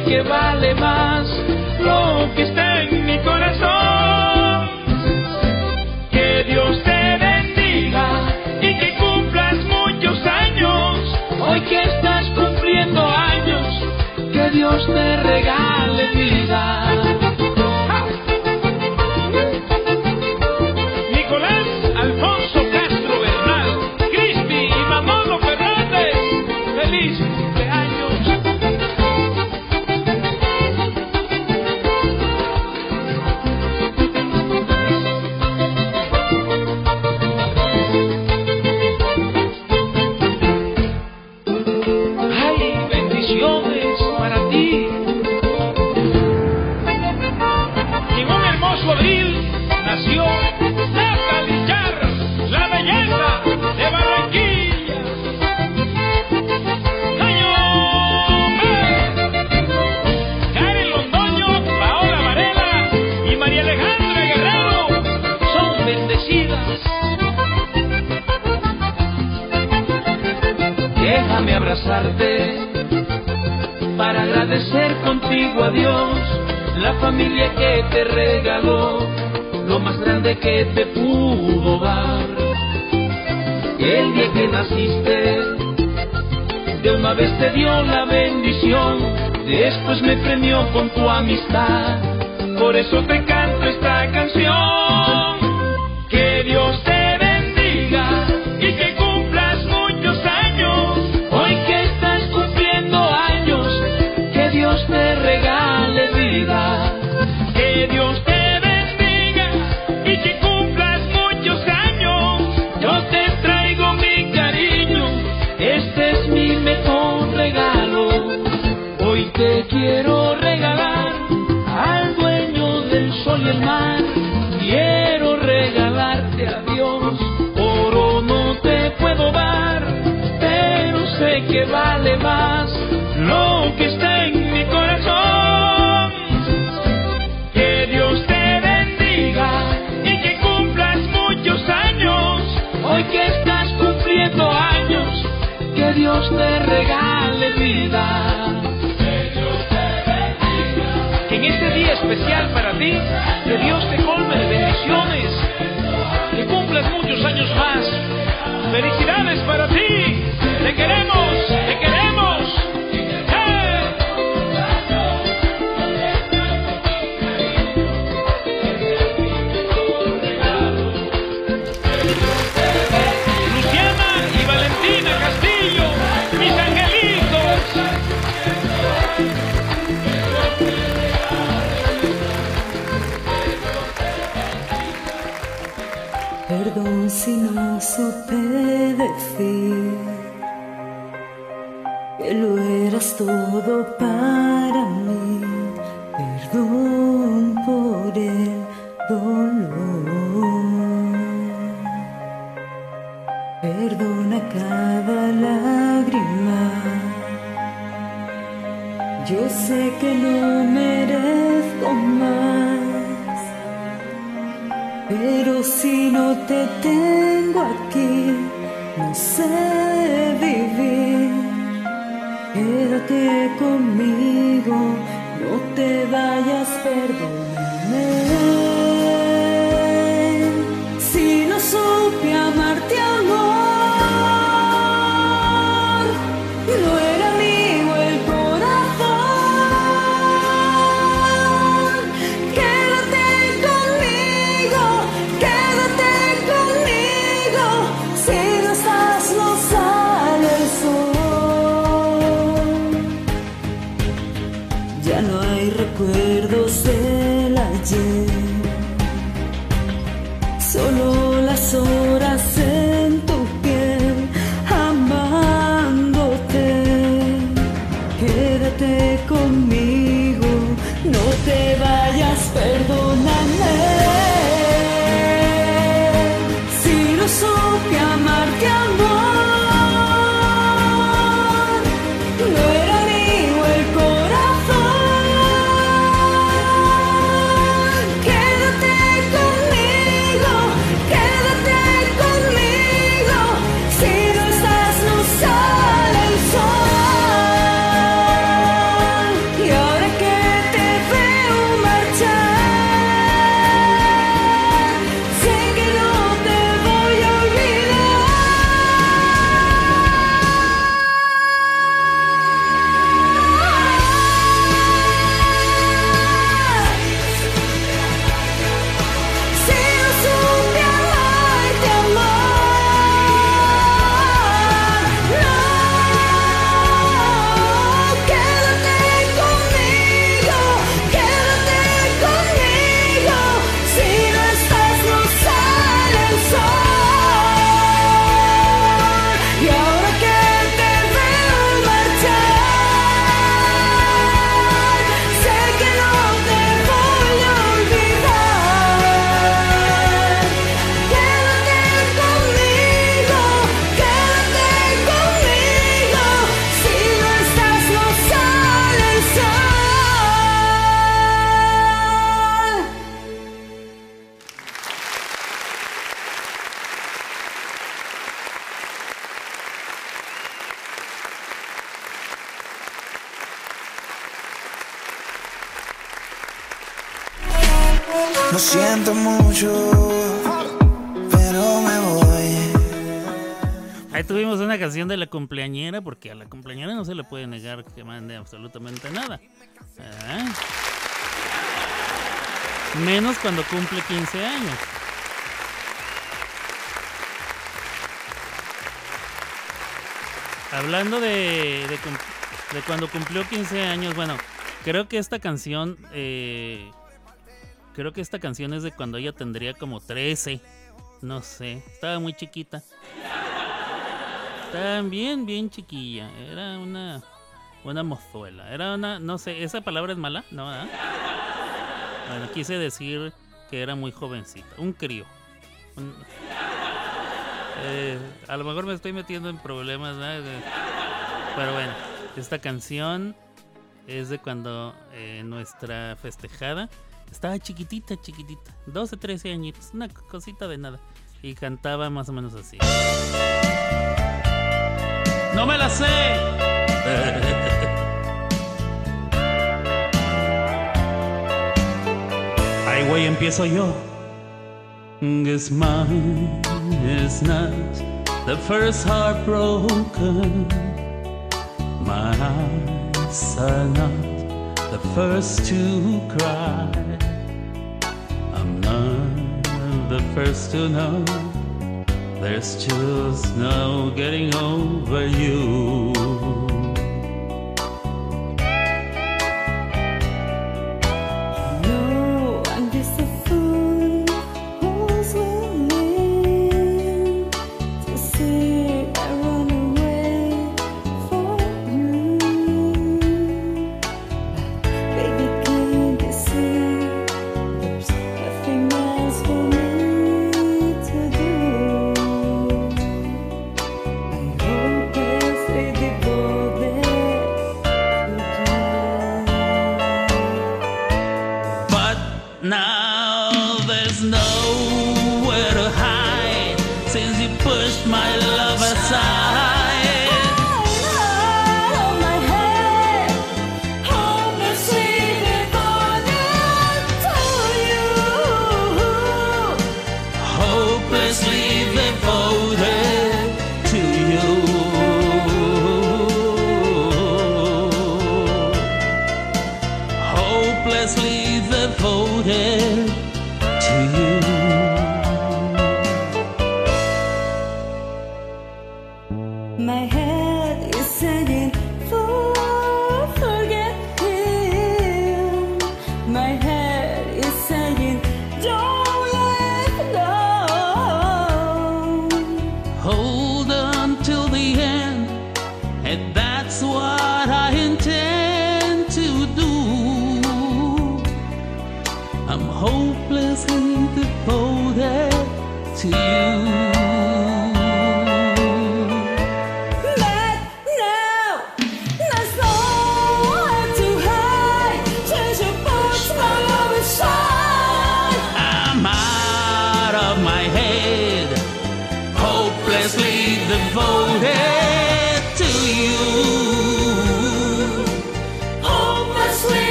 que 0.00 0.22
vale 0.22 0.74
más 0.74 1.26
lo 1.80 2.34
que 2.34 2.44
está 2.44 2.82
en 2.82 3.04
mi 3.04 3.18
corazón. 3.18 4.70
Que 6.10 6.44
Dios 6.44 6.82
te 6.82 7.18
bendiga 7.18 8.08
y 8.62 8.78
que 8.78 8.94
cumplas 8.96 9.56
muchos 9.66 10.18
años. 10.26 10.98
Hoy 11.40 11.60
que 11.62 11.82
estás 11.82 12.26
cumpliendo 12.30 13.06
años, 13.06 13.66
que 14.32 14.50
Dios 14.50 14.86
te 14.86 15.16
regale 15.16 16.10
vida. 16.14 17.21
Dio 87.54 87.82
la 87.82 88.04
bendición, 88.04 88.98
después 89.46 90.02
me 90.02 90.16
premió 90.18 90.68
con 90.72 90.90
tu 90.90 91.08
amistad, 91.08 91.98
por 92.58 92.76
eso 92.76 93.02
te 93.04 93.24
canto 93.24 93.68
especial 152.12 152.50
para 152.50 152.72
ti. 152.78 152.92
Que 153.44 153.58
Dios 153.58 153.88
te 153.90 153.96
colme 154.04 154.36
de 154.36 154.46
bendiciones. 154.46 155.32
Que 156.34 156.44
cumplas 156.46 156.90
muchos 156.90 157.24
años 157.24 157.48
más. 157.56 157.86
Felicidades 158.70 159.40
para 159.40 159.68
ti. 159.68 160.01
Perdón 187.24 187.38
si 187.38 187.71
porque 386.00 386.30
a 386.30 386.34
la 386.34 386.46
cumpleañera 386.46 386.94
no 386.94 387.04
se 387.04 387.14
le 387.14 387.24
puede 387.24 387.46
negar 387.46 387.84
que 387.84 388.04
mande 388.04 388.36
absolutamente 388.36 389.10
nada. 389.10 389.40
¿verdad? 389.98 390.46
Menos 393.04 393.36
cuando 393.38 393.62
cumple 393.64 394.00
15 394.02 394.46
años. 394.46 394.78
Hablando 400.70 401.20
de, 401.20 401.86
de 402.72 402.82
cuando 402.86 403.08
cumplió 403.08 403.46
15 403.46 403.82
años, 403.82 404.14
bueno, 404.14 404.38
creo 404.84 405.08
que 405.08 405.18
esta 405.18 405.38
canción, 405.38 405.98
eh, 406.12 406.90
creo 407.94 408.12
que 408.12 408.20
esta 408.20 408.38
canción 408.38 408.72
es 408.72 408.82
de 408.82 408.92
cuando 408.92 409.18
ella 409.18 409.32
tendría 409.32 409.74
como 409.74 410.00
13, 410.00 410.60
no 411.20 411.42
sé, 411.42 411.82
estaba 411.92 412.18
muy 412.18 412.34
chiquita. 412.34 412.82
Estaba 414.72 415.02
bien, 415.02 415.44
bien 415.44 415.68
chiquilla, 415.68 416.30
era 416.50 416.78
una, 416.78 417.22
una 417.84 418.02
mozuela, 418.02 418.72
era 418.72 418.94
una, 418.94 419.18
no 419.18 419.36
sé, 419.36 419.62
¿esa 419.62 419.82
palabra 419.82 420.12
es 420.12 420.18
mala? 420.18 420.46
No, 420.50 420.66
¿verdad? 420.66 420.88
Bueno, 422.30 422.50
quise 422.54 422.78
decir 422.78 423.34
que 423.70 423.82
era 423.82 423.94
muy 423.96 424.12
jovencita, 424.12 424.66
un 424.78 424.94
crío. 424.94 425.26
eh, 427.82 428.18
a 428.48 428.56
lo 428.56 428.64
mejor 428.64 428.86
me 428.86 428.94
estoy 428.94 429.12
metiendo 429.12 429.50
en 429.50 429.58
problemas, 429.58 430.16
¿verdad? 430.16 430.40
Pero 431.54 431.74
bueno, 431.74 431.92
esta 432.38 432.58
canción 432.58 433.36
es 434.06 434.30
de 434.30 434.38
cuando 434.38 434.94
eh, 435.12 435.42
nuestra 435.44 436.16
festejada 436.16 436.88
estaba 437.30 437.58
chiquitita, 437.58 438.18
chiquitita, 438.18 438.74
12, 438.86 439.18
13 439.18 439.52
añitos, 439.52 439.90
una 439.92 440.08
cosita 440.08 440.66
de 440.66 440.78
nada. 440.78 440.98
Y 441.42 441.54
cantaba 441.56 442.08
más 442.08 442.30
o 442.30 442.32
menos 442.32 442.54
así. 442.54 442.78
No 445.54 445.66
me 445.66 445.76
la 445.76 445.88
sé. 445.88 446.52
Güey, 453.12 453.26
empiezo 453.26 453.66
yo. 453.66 453.92
Guess 455.20 455.70
mine 455.70 456.48
is 457.04 457.42
not 457.42 457.70
the 458.46 458.56
first 458.66 459.06
heart 459.06 459.44
broken. 459.44 460.66
My 462.00 462.34
eyes 462.40 463.58
are 463.58 463.84
not 463.84 464.76
the 464.90 464.98
first 465.14 465.66
to 465.66 466.22
cry. 466.38 466.88
I'm 468.54 468.80
not 468.80 470.08
the 470.08 470.22
first 470.34 470.70
to 470.70 470.88
know. 470.88 471.51
There's 472.42 472.84
just 472.84 473.56
no 473.56 474.10
getting 474.16 474.52
over 474.56 475.28
you. 475.28 476.21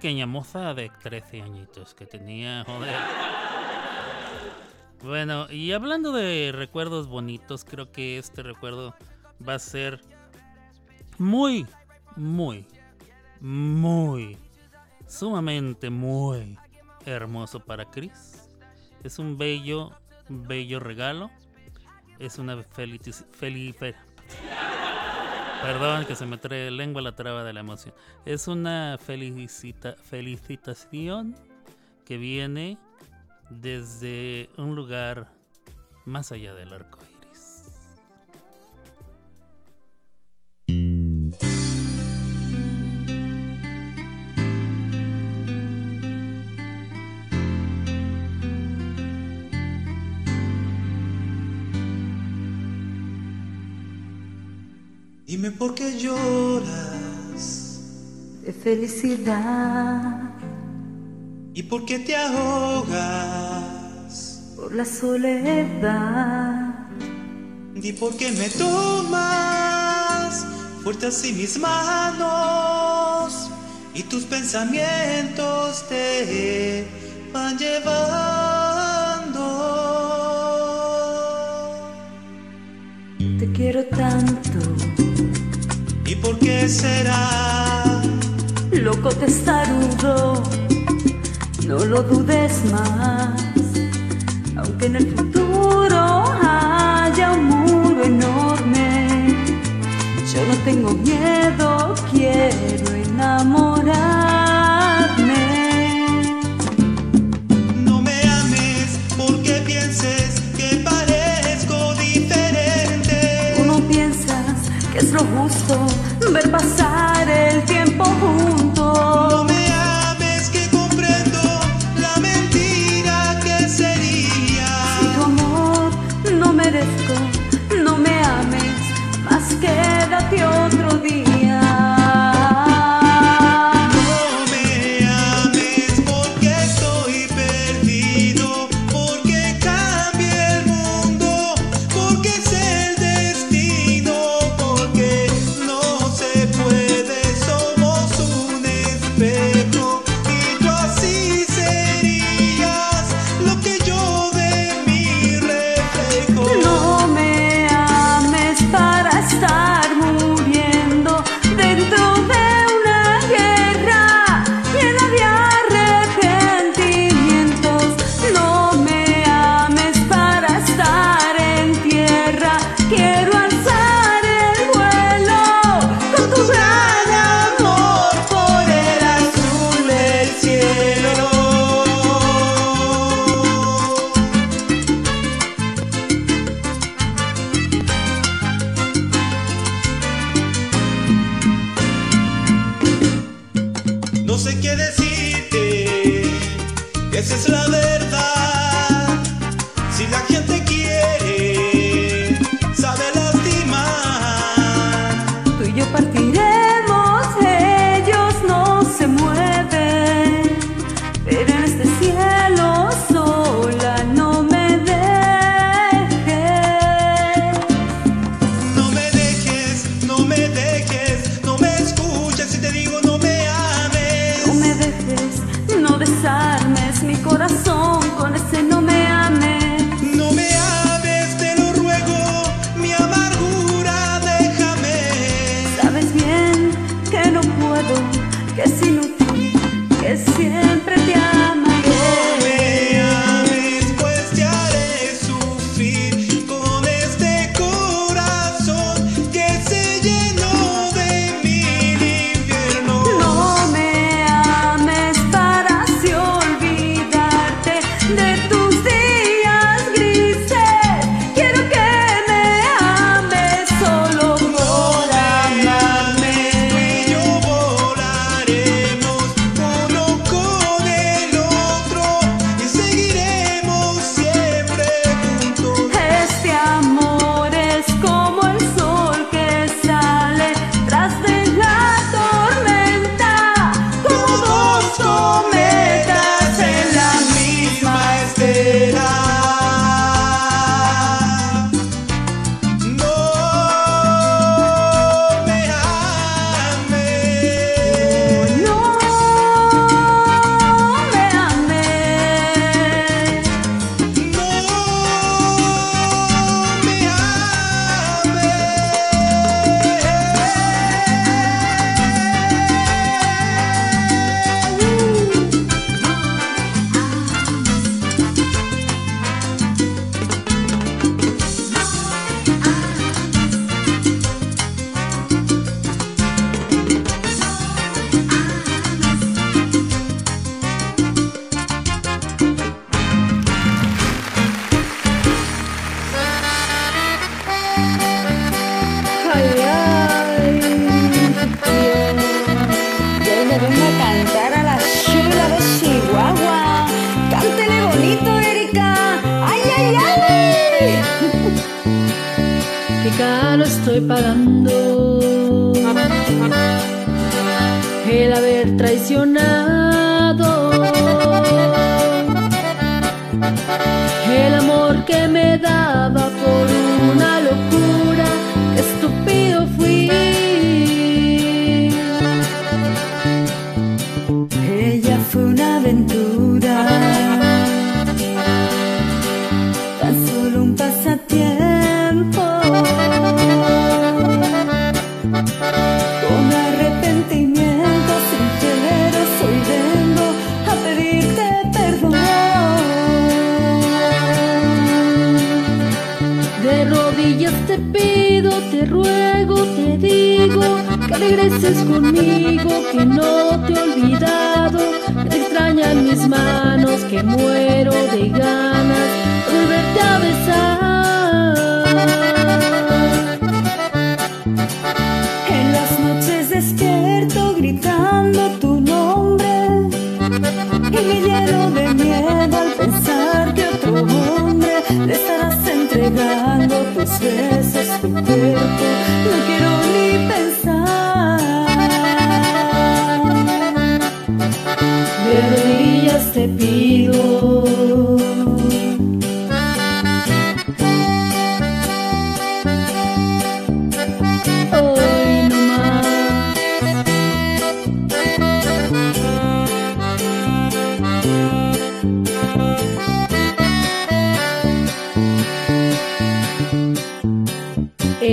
Pequeña 0.00 0.24
moza 0.26 0.72
de 0.72 0.88
13 1.02 1.42
añitos 1.42 1.92
que 1.94 2.06
tenía, 2.06 2.64
joder. 2.66 2.96
Bueno, 5.02 5.46
y 5.50 5.72
hablando 5.72 6.10
de 6.12 6.52
recuerdos 6.54 7.06
bonitos, 7.06 7.66
creo 7.66 7.92
que 7.92 8.16
este 8.16 8.42
recuerdo 8.42 8.94
va 9.46 9.56
a 9.56 9.58
ser 9.58 10.00
muy, 11.18 11.66
muy, 12.16 12.66
muy, 13.42 14.38
sumamente 15.06 15.90
muy 15.90 16.58
hermoso 17.04 17.60
para 17.60 17.84
Chris. 17.90 18.48
Es 19.04 19.18
un 19.18 19.36
bello, 19.36 19.90
bello 20.30 20.80
regalo. 20.80 21.30
Es 22.18 22.38
una 22.38 22.56
felici- 22.56 23.26
feli- 23.38 23.74
fe- 23.74 23.94
Perdón, 25.62 26.06
que 26.06 26.16
se 26.16 26.24
me 26.24 26.38
trae 26.38 26.70
lengua 26.70 27.02
la 27.02 27.14
traba 27.14 27.44
de 27.44 27.52
la 27.52 27.60
emoción. 27.60 27.94
Es 28.24 28.48
una 28.48 28.96
felicita, 28.98 29.94
felicitación 30.02 31.36
que 32.06 32.16
viene 32.16 32.78
desde 33.50 34.48
un 34.56 34.74
lugar 34.74 35.28
más 36.06 36.32
allá 36.32 36.54
del 36.54 36.72
arco 36.72 36.99
Dime 55.30 55.50
por 55.52 55.74
qué 55.76 55.96
lloras 55.96 57.44
de 58.42 58.52
felicidad 58.52 60.34
y 61.54 61.62
por 61.62 61.84
qué 61.86 62.00
te 62.00 62.16
ahogas. 62.16 63.36
por 64.56 64.74
la 64.74 64.84
soledad. 64.84 66.74
Di 67.76 67.92
por 67.92 68.16
qué 68.16 68.32
me 68.32 68.48
tomas 68.48 69.24
fuerte 70.82 71.06
así 71.06 71.32
mis 71.32 71.56
manos 71.60 73.52
y 73.94 74.02
tus 74.02 74.24
pensamientos 74.24 75.88
te 75.88 76.88
van 77.32 77.56
llevando. 77.56 78.89
Te 83.40 83.50
quiero 83.52 83.82
tanto, 83.84 84.58
¿Y 86.04 86.14
por 86.16 86.38
qué 86.38 86.68
será? 86.68 88.02
loco 88.70 89.08
testarudo, 89.08 90.42
no 91.66 91.78
lo 91.86 92.02
dudes 92.02 92.62
más. 92.70 93.40
Aunque 94.56 94.86
en 94.86 94.96
el 94.96 95.06
futuro 95.16 96.24
haya 96.42 97.32
un 97.32 97.44
muro 97.46 98.04
enorme, 98.04 99.34
yo 100.34 100.46
no 100.46 100.54
tengo 100.66 100.90
miedo, 100.92 101.94
quiero 102.12 102.90
enamorarme. 102.92 104.29
Justo 115.50 115.86
ver 116.32 116.50
pasar 116.50 117.28
el 117.28 117.64
tiempo 117.64 118.04
juntos. 118.04 118.59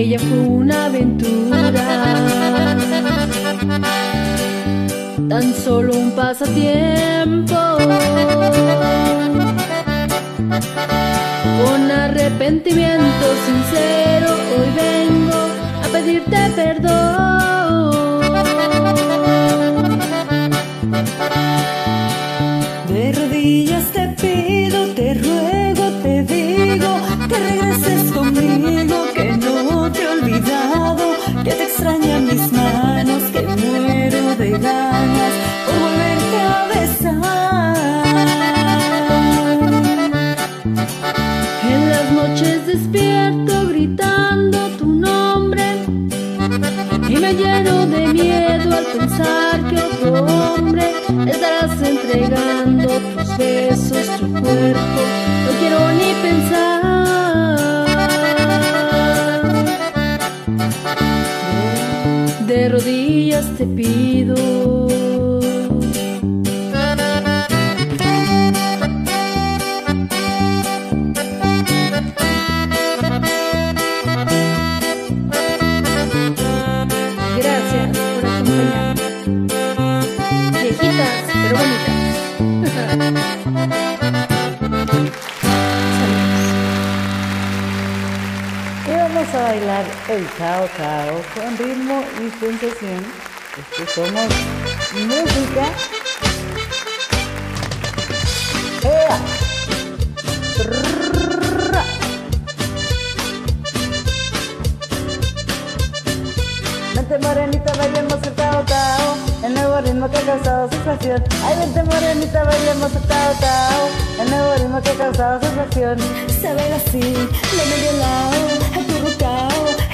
ella 0.07 0.19
fue 0.19 0.39
una 0.39 0.85
aventura. 0.85 1.69
Tan 5.27 5.53
solo 5.53 5.97
un 5.97 6.11
pasatiempo. 6.11 7.55
Con 11.61 11.91
arrepentimiento 11.91 13.25
sincero 13.47 14.29
hoy 14.55 14.69
vengo 14.75 15.39
a 15.83 15.87
pedirte 15.91 16.51
perdón. 16.55 17.36
no 54.73 55.51
quiero 55.59 55.79
ni 55.93 56.13
pensar. 56.25 56.81
De 62.47 62.69
rodillas 62.69 63.45
te 63.57 63.65
pido. 63.65 64.56
pasado 90.77 91.21
con 91.33 91.57
ritmo 91.57 92.03
y 92.19 92.39
sensación. 92.39 93.03
Es 93.57 93.77
que 93.77 93.93
somos 93.93 94.27
música. 94.93 95.65
¡Ea! 98.83 99.19
Vente 106.93 107.17
morenita, 107.19 107.73
bailemos 107.73 108.13
el 108.23 108.33
tao 108.33 108.63
tao 108.63 109.17
El 109.43 109.53
nuevo 109.53 109.81
ritmo 109.81 110.09
que 110.09 110.17
ha 110.17 110.21
causado 110.21 110.69
sensación 110.69 111.23
Ay, 111.43 111.55
vente 111.59 111.83
morenita, 111.83 112.43
bailemos 112.43 112.95
el 112.95 113.03
tao 113.03 113.33
tao 113.39 113.89
El 114.19 114.29
nuevo 114.29 114.53
ritmo 114.55 114.81
que 114.81 114.89
ha 114.89 114.95
causado 114.95 115.39
sensación 115.41 115.97
Se 116.41 116.53
baila 116.53 116.75
así, 116.75 116.99
de 116.99 117.65
medio 117.69 117.91
lado, 117.99 118.47
equivocado 118.79 119.86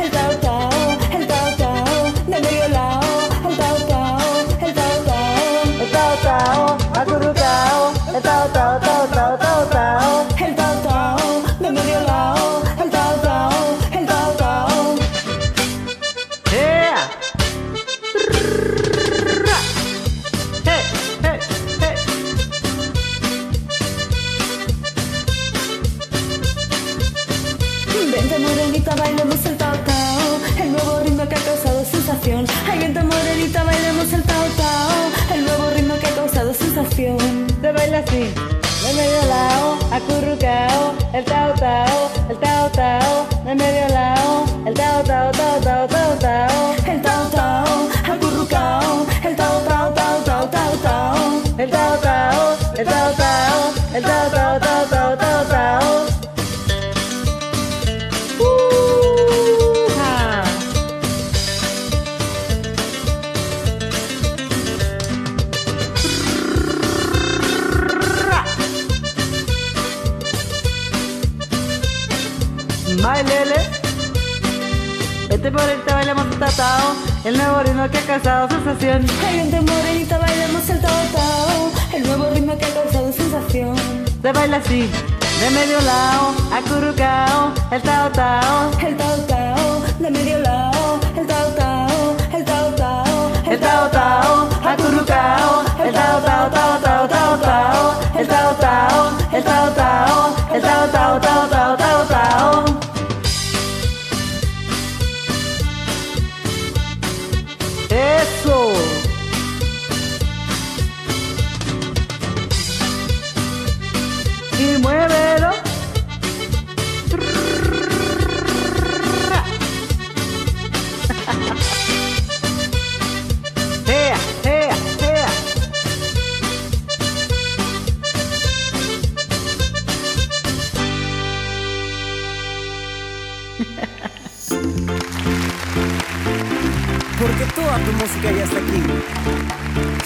tu 137.86 137.92
música 137.94 138.32
ya 138.32 138.44
está 138.44 138.58
aquí. 138.58 138.82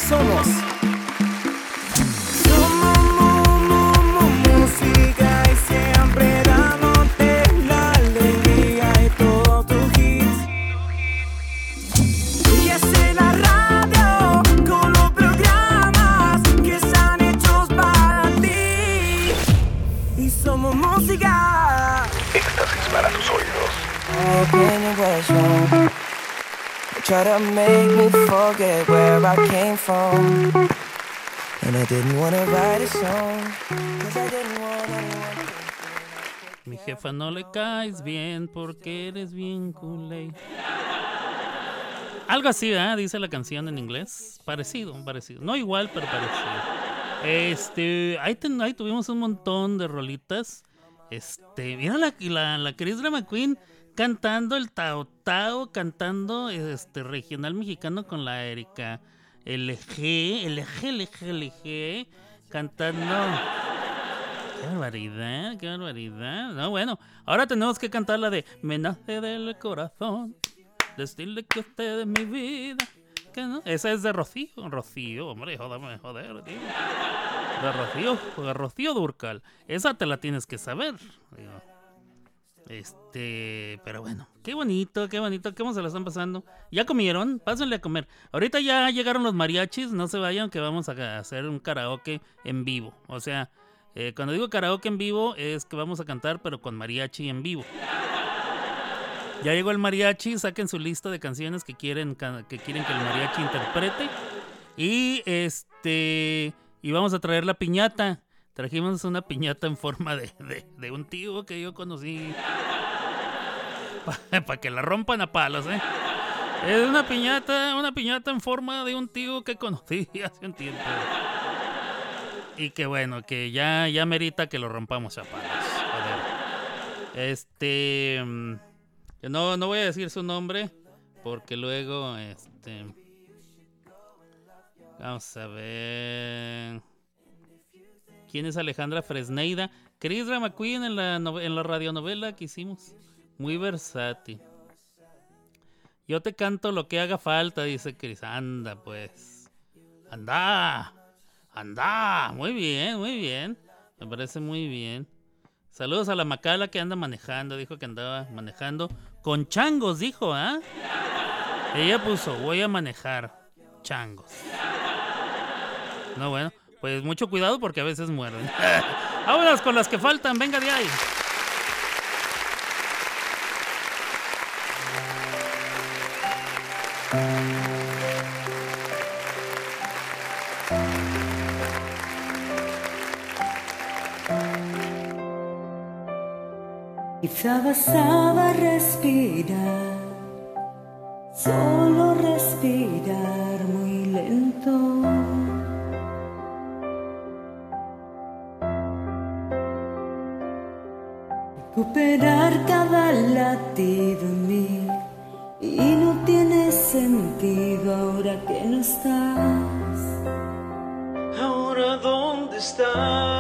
Somos 0.08 0.67
Mi 36.64 36.78
jefa 36.78 37.12
no 37.12 37.30
le 37.32 37.46
caes 37.52 38.04
bien 38.04 38.48
porque 38.48 39.10
eres 39.10 39.34
bien 39.34 39.74
culé. 39.74 40.32
Algo 42.30 42.48
así, 42.48 42.72
¿eh? 42.72 42.96
Dice 42.96 43.20
la 43.20 43.28
canción 43.28 43.68
en 43.68 43.78
inglés. 43.78 44.40
Parecido, 44.46 44.94
parecido. 45.04 45.42
No 45.42 45.58
igual, 45.58 45.92
pero 45.94 46.06
parecido. 46.06 46.88
Este, 47.26 48.18
ahí, 48.22 48.36
tuvimos 48.36 49.10
un 49.10 49.20
montón 49.20 49.78
de 49.78 49.90
rolitas. 49.90 50.64
Este, 51.12 51.76
mira 51.76 51.98
la, 51.98 52.14
la, 52.20 52.58
la 52.58 52.74
Chris 52.78 52.98
Drama 53.00 53.28
Queen 53.28 53.60
cantando 53.94 54.56
el 54.56 54.72
Tao 54.72 55.06
Tao, 55.24 55.72
cantando 55.74 56.50
este 56.50 57.04
regional 57.04 57.56
mexicano 57.56 58.08
con 58.08 58.24
la 58.24 58.46
Erika 58.46 59.02
LG, 59.48 60.44
LG, 60.46 60.92
LG, 60.92 61.32
LG, 61.32 62.08
cantando. 62.50 63.16
Qué 64.60 64.68
barbaridad, 64.68 65.58
qué 65.58 65.68
barbaridad. 65.70 66.52
No, 66.52 66.70
bueno, 66.70 67.00
ahora 67.26 67.48
tenemos 67.48 67.80
que 67.80 67.90
cantar 67.90 68.20
la 68.20 68.30
de 68.30 68.44
Me 68.62 68.78
nace 68.78 69.22
del 69.22 69.58
corazón, 69.58 70.36
decirle 70.98 71.46
que 71.46 71.62
usted 71.62 72.02
es 72.02 72.08
mi 72.08 72.26
vida. 72.26 72.86
Que 73.34 73.44
no, 73.44 73.62
esa 73.64 73.94
es 73.94 74.04
de 74.04 74.12
Rocío, 74.12 74.68
Rocío, 74.68 75.28
hombre, 75.28 75.58
jódame, 75.58 75.98
joder, 76.00 76.44
tío. 76.44 76.60
De 77.62 77.72
Rocío, 77.72 78.44
de 78.44 78.54
Rocío 78.54 78.94
Durcal. 78.94 79.44
Esa 79.70 79.94
te 79.94 80.06
la 80.06 80.18
tienes 80.18 80.46
que 80.46 80.58
saber. 80.58 80.96
Este, 82.70 83.80
pero 83.86 84.02
bueno, 84.02 84.28
qué 84.44 84.54
bonito, 84.54 85.08
qué 85.08 85.20
bonito, 85.20 85.56
cómo 85.56 85.74
se 85.74 85.82
la 85.82 85.88
están 85.88 86.04
pasando. 86.04 86.44
¿Ya 86.72 86.86
comieron? 86.86 87.40
Pásenle 87.40 87.78
a 87.78 87.82
comer. 87.82 88.08
Ahorita 88.32 88.60
ya 88.60 88.90
llegaron 88.90 89.24
los 89.24 89.34
mariachis, 89.34 89.92
no 89.92 90.08
se 90.08 90.18
vayan 90.18 90.50
que 90.50 90.60
vamos 90.60 90.90
a 90.90 91.20
hacer 91.20 91.46
un 91.46 91.60
karaoke 91.60 92.22
en 92.44 92.66
vivo. 92.66 92.94
O 93.08 93.20
sea, 93.20 93.50
eh, 93.96 94.14
cuando 94.16 94.34
digo 94.34 94.50
karaoke 94.50 94.90
en 94.90 94.98
vivo 94.98 95.36
es 95.36 95.66
que 95.66 95.76
vamos 95.76 96.00
a 96.00 96.06
cantar 96.06 96.42
pero 96.42 96.62
con 96.62 96.76
mariachi 96.76 97.30
en 97.30 97.42
vivo. 97.42 97.64
Ya 99.44 99.54
llegó 99.54 99.72
el 99.72 99.78
mariachi, 99.78 100.38
saquen 100.38 100.68
su 100.68 100.80
lista 100.80 101.10
de 101.10 101.20
canciones 101.20 101.64
que 101.64 101.74
quieren 101.74 102.16
que 102.16 102.58
quieren 102.58 102.84
que 102.84 102.92
el 102.92 103.00
mariachi 103.00 103.42
interprete. 103.42 104.10
Y 104.76 105.22
este 105.26 106.54
y 106.82 106.92
vamos 106.92 107.14
a 107.14 107.20
traer 107.20 107.46
la 107.46 107.54
piñata. 107.54 108.22
Trajimos 108.58 109.04
una 109.06 109.22
piñata 109.22 109.68
en 109.68 109.78
forma 109.78 110.16
de, 110.16 110.32
de- 110.78 110.92
un 110.92 111.06
tío 111.06 111.46
que 111.46 111.62
yo 111.62 111.74
conocí. 111.74 112.34
Para 114.32 114.58
que 114.60 114.70
la 114.72 114.82
rompan 114.82 115.22
a 115.22 115.32
palos, 115.32 115.68
¿eh? 115.68 115.80
Es 116.66 116.88
una 116.90 117.08
piñata, 117.08 117.76
una 117.76 117.92
piñata 117.92 118.32
en 118.32 118.42
forma 118.42 118.84
de 118.84 118.96
un 118.96 119.08
tío 119.10 119.44
que 119.44 119.58
conocí 119.58 120.10
hace 120.26 120.46
un 120.46 120.54
tiempo. 120.54 120.82
Y 122.58 122.72
que 122.72 122.88
bueno, 122.88 123.22
que 123.22 123.52
ya, 123.52 123.88
ya 123.90 124.08
merita 124.08 124.48
que 124.48 124.58
lo 124.58 124.68
rompamos 124.70 125.20
a 125.20 125.24
palos. 125.24 125.52
Este. 127.14 128.20
mm, 128.26 128.54
No, 129.30 129.56
no 129.56 129.68
voy 129.68 129.80
a 129.80 129.86
decir 129.86 130.10
su 130.10 130.24
nombre. 130.24 130.72
Porque 131.24 131.56
luego, 131.58 132.18
este. 132.18 132.86
Vamos 135.00 135.38
a 135.38 135.46
ver. 135.48 136.82
¿Quién 138.30 138.46
es 138.46 138.58
Alejandra 138.58 139.02
Fresneida? 139.02 139.72
Chris 140.00 140.26
McQueen 140.26 140.84
en 140.84 140.96
la, 140.96 141.16
en 141.16 141.56
la 141.56 141.64
radionovela 141.64 142.36
que 142.36 142.46
hicimos. 142.46 142.94
Muy 143.38 143.58
versátil. 143.58 144.42
Yo 146.08 146.22
te 146.22 146.34
canto 146.34 146.72
lo 146.72 146.88
que 146.88 147.00
haga 147.00 147.18
falta, 147.18 147.64
dice 147.64 147.96
Chris. 147.96 148.24
Anda, 148.24 148.76
pues. 148.82 149.50
Anda. 150.10 150.94
Anda. 151.52 152.32
Muy 152.34 152.54
bien, 152.54 152.98
muy 152.98 153.18
bien. 153.18 153.58
Me 154.00 154.08
parece 154.08 154.40
muy 154.40 154.68
bien. 154.68 155.08
Saludos 155.72 156.10
a 156.10 156.16
la 156.16 156.24
Macala 156.24 156.70
que 156.70 156.80
anda 156.80 156.96
manejando. 156.96 157.58
Dijo 157.58 157.78
que 157.78 157.86
andaba 157.86 158.28
manejando 158.32 158.90
con 159.22 159.48
changos, 159.48 160.00
dijo, 160.00 160.34
¿ah? 160.34 160.60
Ella 161.76 162.04
puso, 162.04 162.34
voy 162.40 162.62
a 162.62 162.68
manejar 162.68 163.50
changos. 163.84 164.32
No, 166.16 166.30
bueno, 166.30 166.52
pues 166.88 167.04
mucho 167.04 167.28
cuidado 167.28 167.60
porque 167.60 167.82
a 167.82 167.84
veces 167.84 168.10
mueren. 168.10 168.50
Vámonos 169.28 169.62
con 169.62 169.76
las 169.76 169.90
que 169.90 170.00
faltan, 170.00 170.38
venga 170.40 170.60
de 170.60 170.72
ahí. 170.72 170.88
Quizá 187.22 187.62
bastaba 187.62 188.54
respirar, 188.54 189.98
solo 191.34 192.14
respirar 192.14 193.57
Cada 202.68 203.12
latido 203.12 204.22
en 204.22 204.48
mí 204.48 204.88
y 205.60 205.96
no 205.96 206.24
tiene 206.26 206.72
sentido 206.72 207.96
ahora 207.96 208.40
que 208.46 208.66
no 208.66 208.82
estás. 208.82 210.00
Ahora 211.42 211.98
dónde 211.98 212.58
estás, 212.58 213.37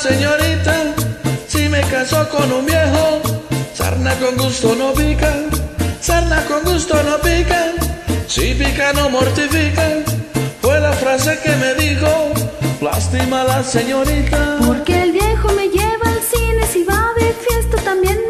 señorita, 0.00 0.94
si 1.46 1.68
me 1.68 1.80
casó 1.82 2.26
con 2.30 2.50
un 2.50 2.64
viejo, 2.64 3.20
sarna 3.74 4.14
con 4.14 4.34
gusto 4.36 4.74
no 4.74 4.94
pica, 4.94 5.30
sarna 6.00 6.42
con 6.46 6.62
gusto 6.64 6.94
no 7.02 7.18
pica, 7.18 7.72
si 8.26 8.54
pica 8.54 8.94
no 8.94 9.10
mortifica, 9.10 9.86
fue 10.62 10.80
la 10.80 10.92
frase 10.92 11.38
que 11.44 11.54
me 11.56 11.74
dijo, 11.74 12.32
lástima 12.80 13.44
la 13.44 13.62
señorita. 13.62 14.56
Porque 14.66 15.02
el 15.02 15.12
viejo 15.12 15.48
me 15.52 15.68
lleva 15.68 16.06
al 16.06 16.22
cine, 16.22 16.66
si 16.72 16.82
va 16.84 17.12
de 17.18 17.34
fiesta 17.34 17.76
también 17.82 18.29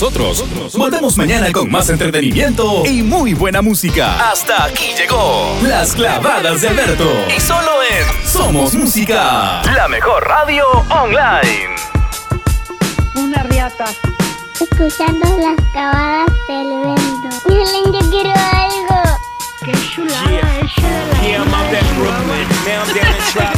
Nosotros 0.00 0.44
volvemos 0.74 1.16
mañana 1.16 1.50
con 1.50 1.68
más 1.72 1.90
entretenimiento 1.90 2.86
y 2.86 3.02
muy 3.02 3.34
buena 3.34 3.62
música. 3.62 4.30
Hasta 4.30 4.66
aquí 4.66 4.94
llegó 4.96 5.58
Las 5.62 5.92
clavadas 5.92 6.60
de 6.60 6.68
Alberto. 6.68 7.10
Y 7.36 7.40
solo 7.40 7.82
en 7.82 8.24
Somos 8.24 8.74
Música. 8.74 9.60
La 9.74 9.88
mejor 9.88 10.22
radio 10.22 10.64
online. 10.88 11.74
Una 13.16 13.42
riata. 13.42 13.86
Escuchando 14.60 15.36
las 15.36 15.68
cavadas 15.72 16.30
del 16.46 16.94
vento. 16.94 17.36
Miren, 17.48 17.92
yo 17.92 18.10
quiero 18.10 18.30
algo. 18.52 19.18
Qué 19.64 19.72
chulada 19.92 20.28
Yeah, 21.24 21.42
I'm 21.42 21.52
out 21.52 21.74
at 21.74 21.82
Brooklyn. 21.96 22.46
Now 22.64 22.84
I'm 22.84 22.94
down 22.94 23.52
in 23.52 23.57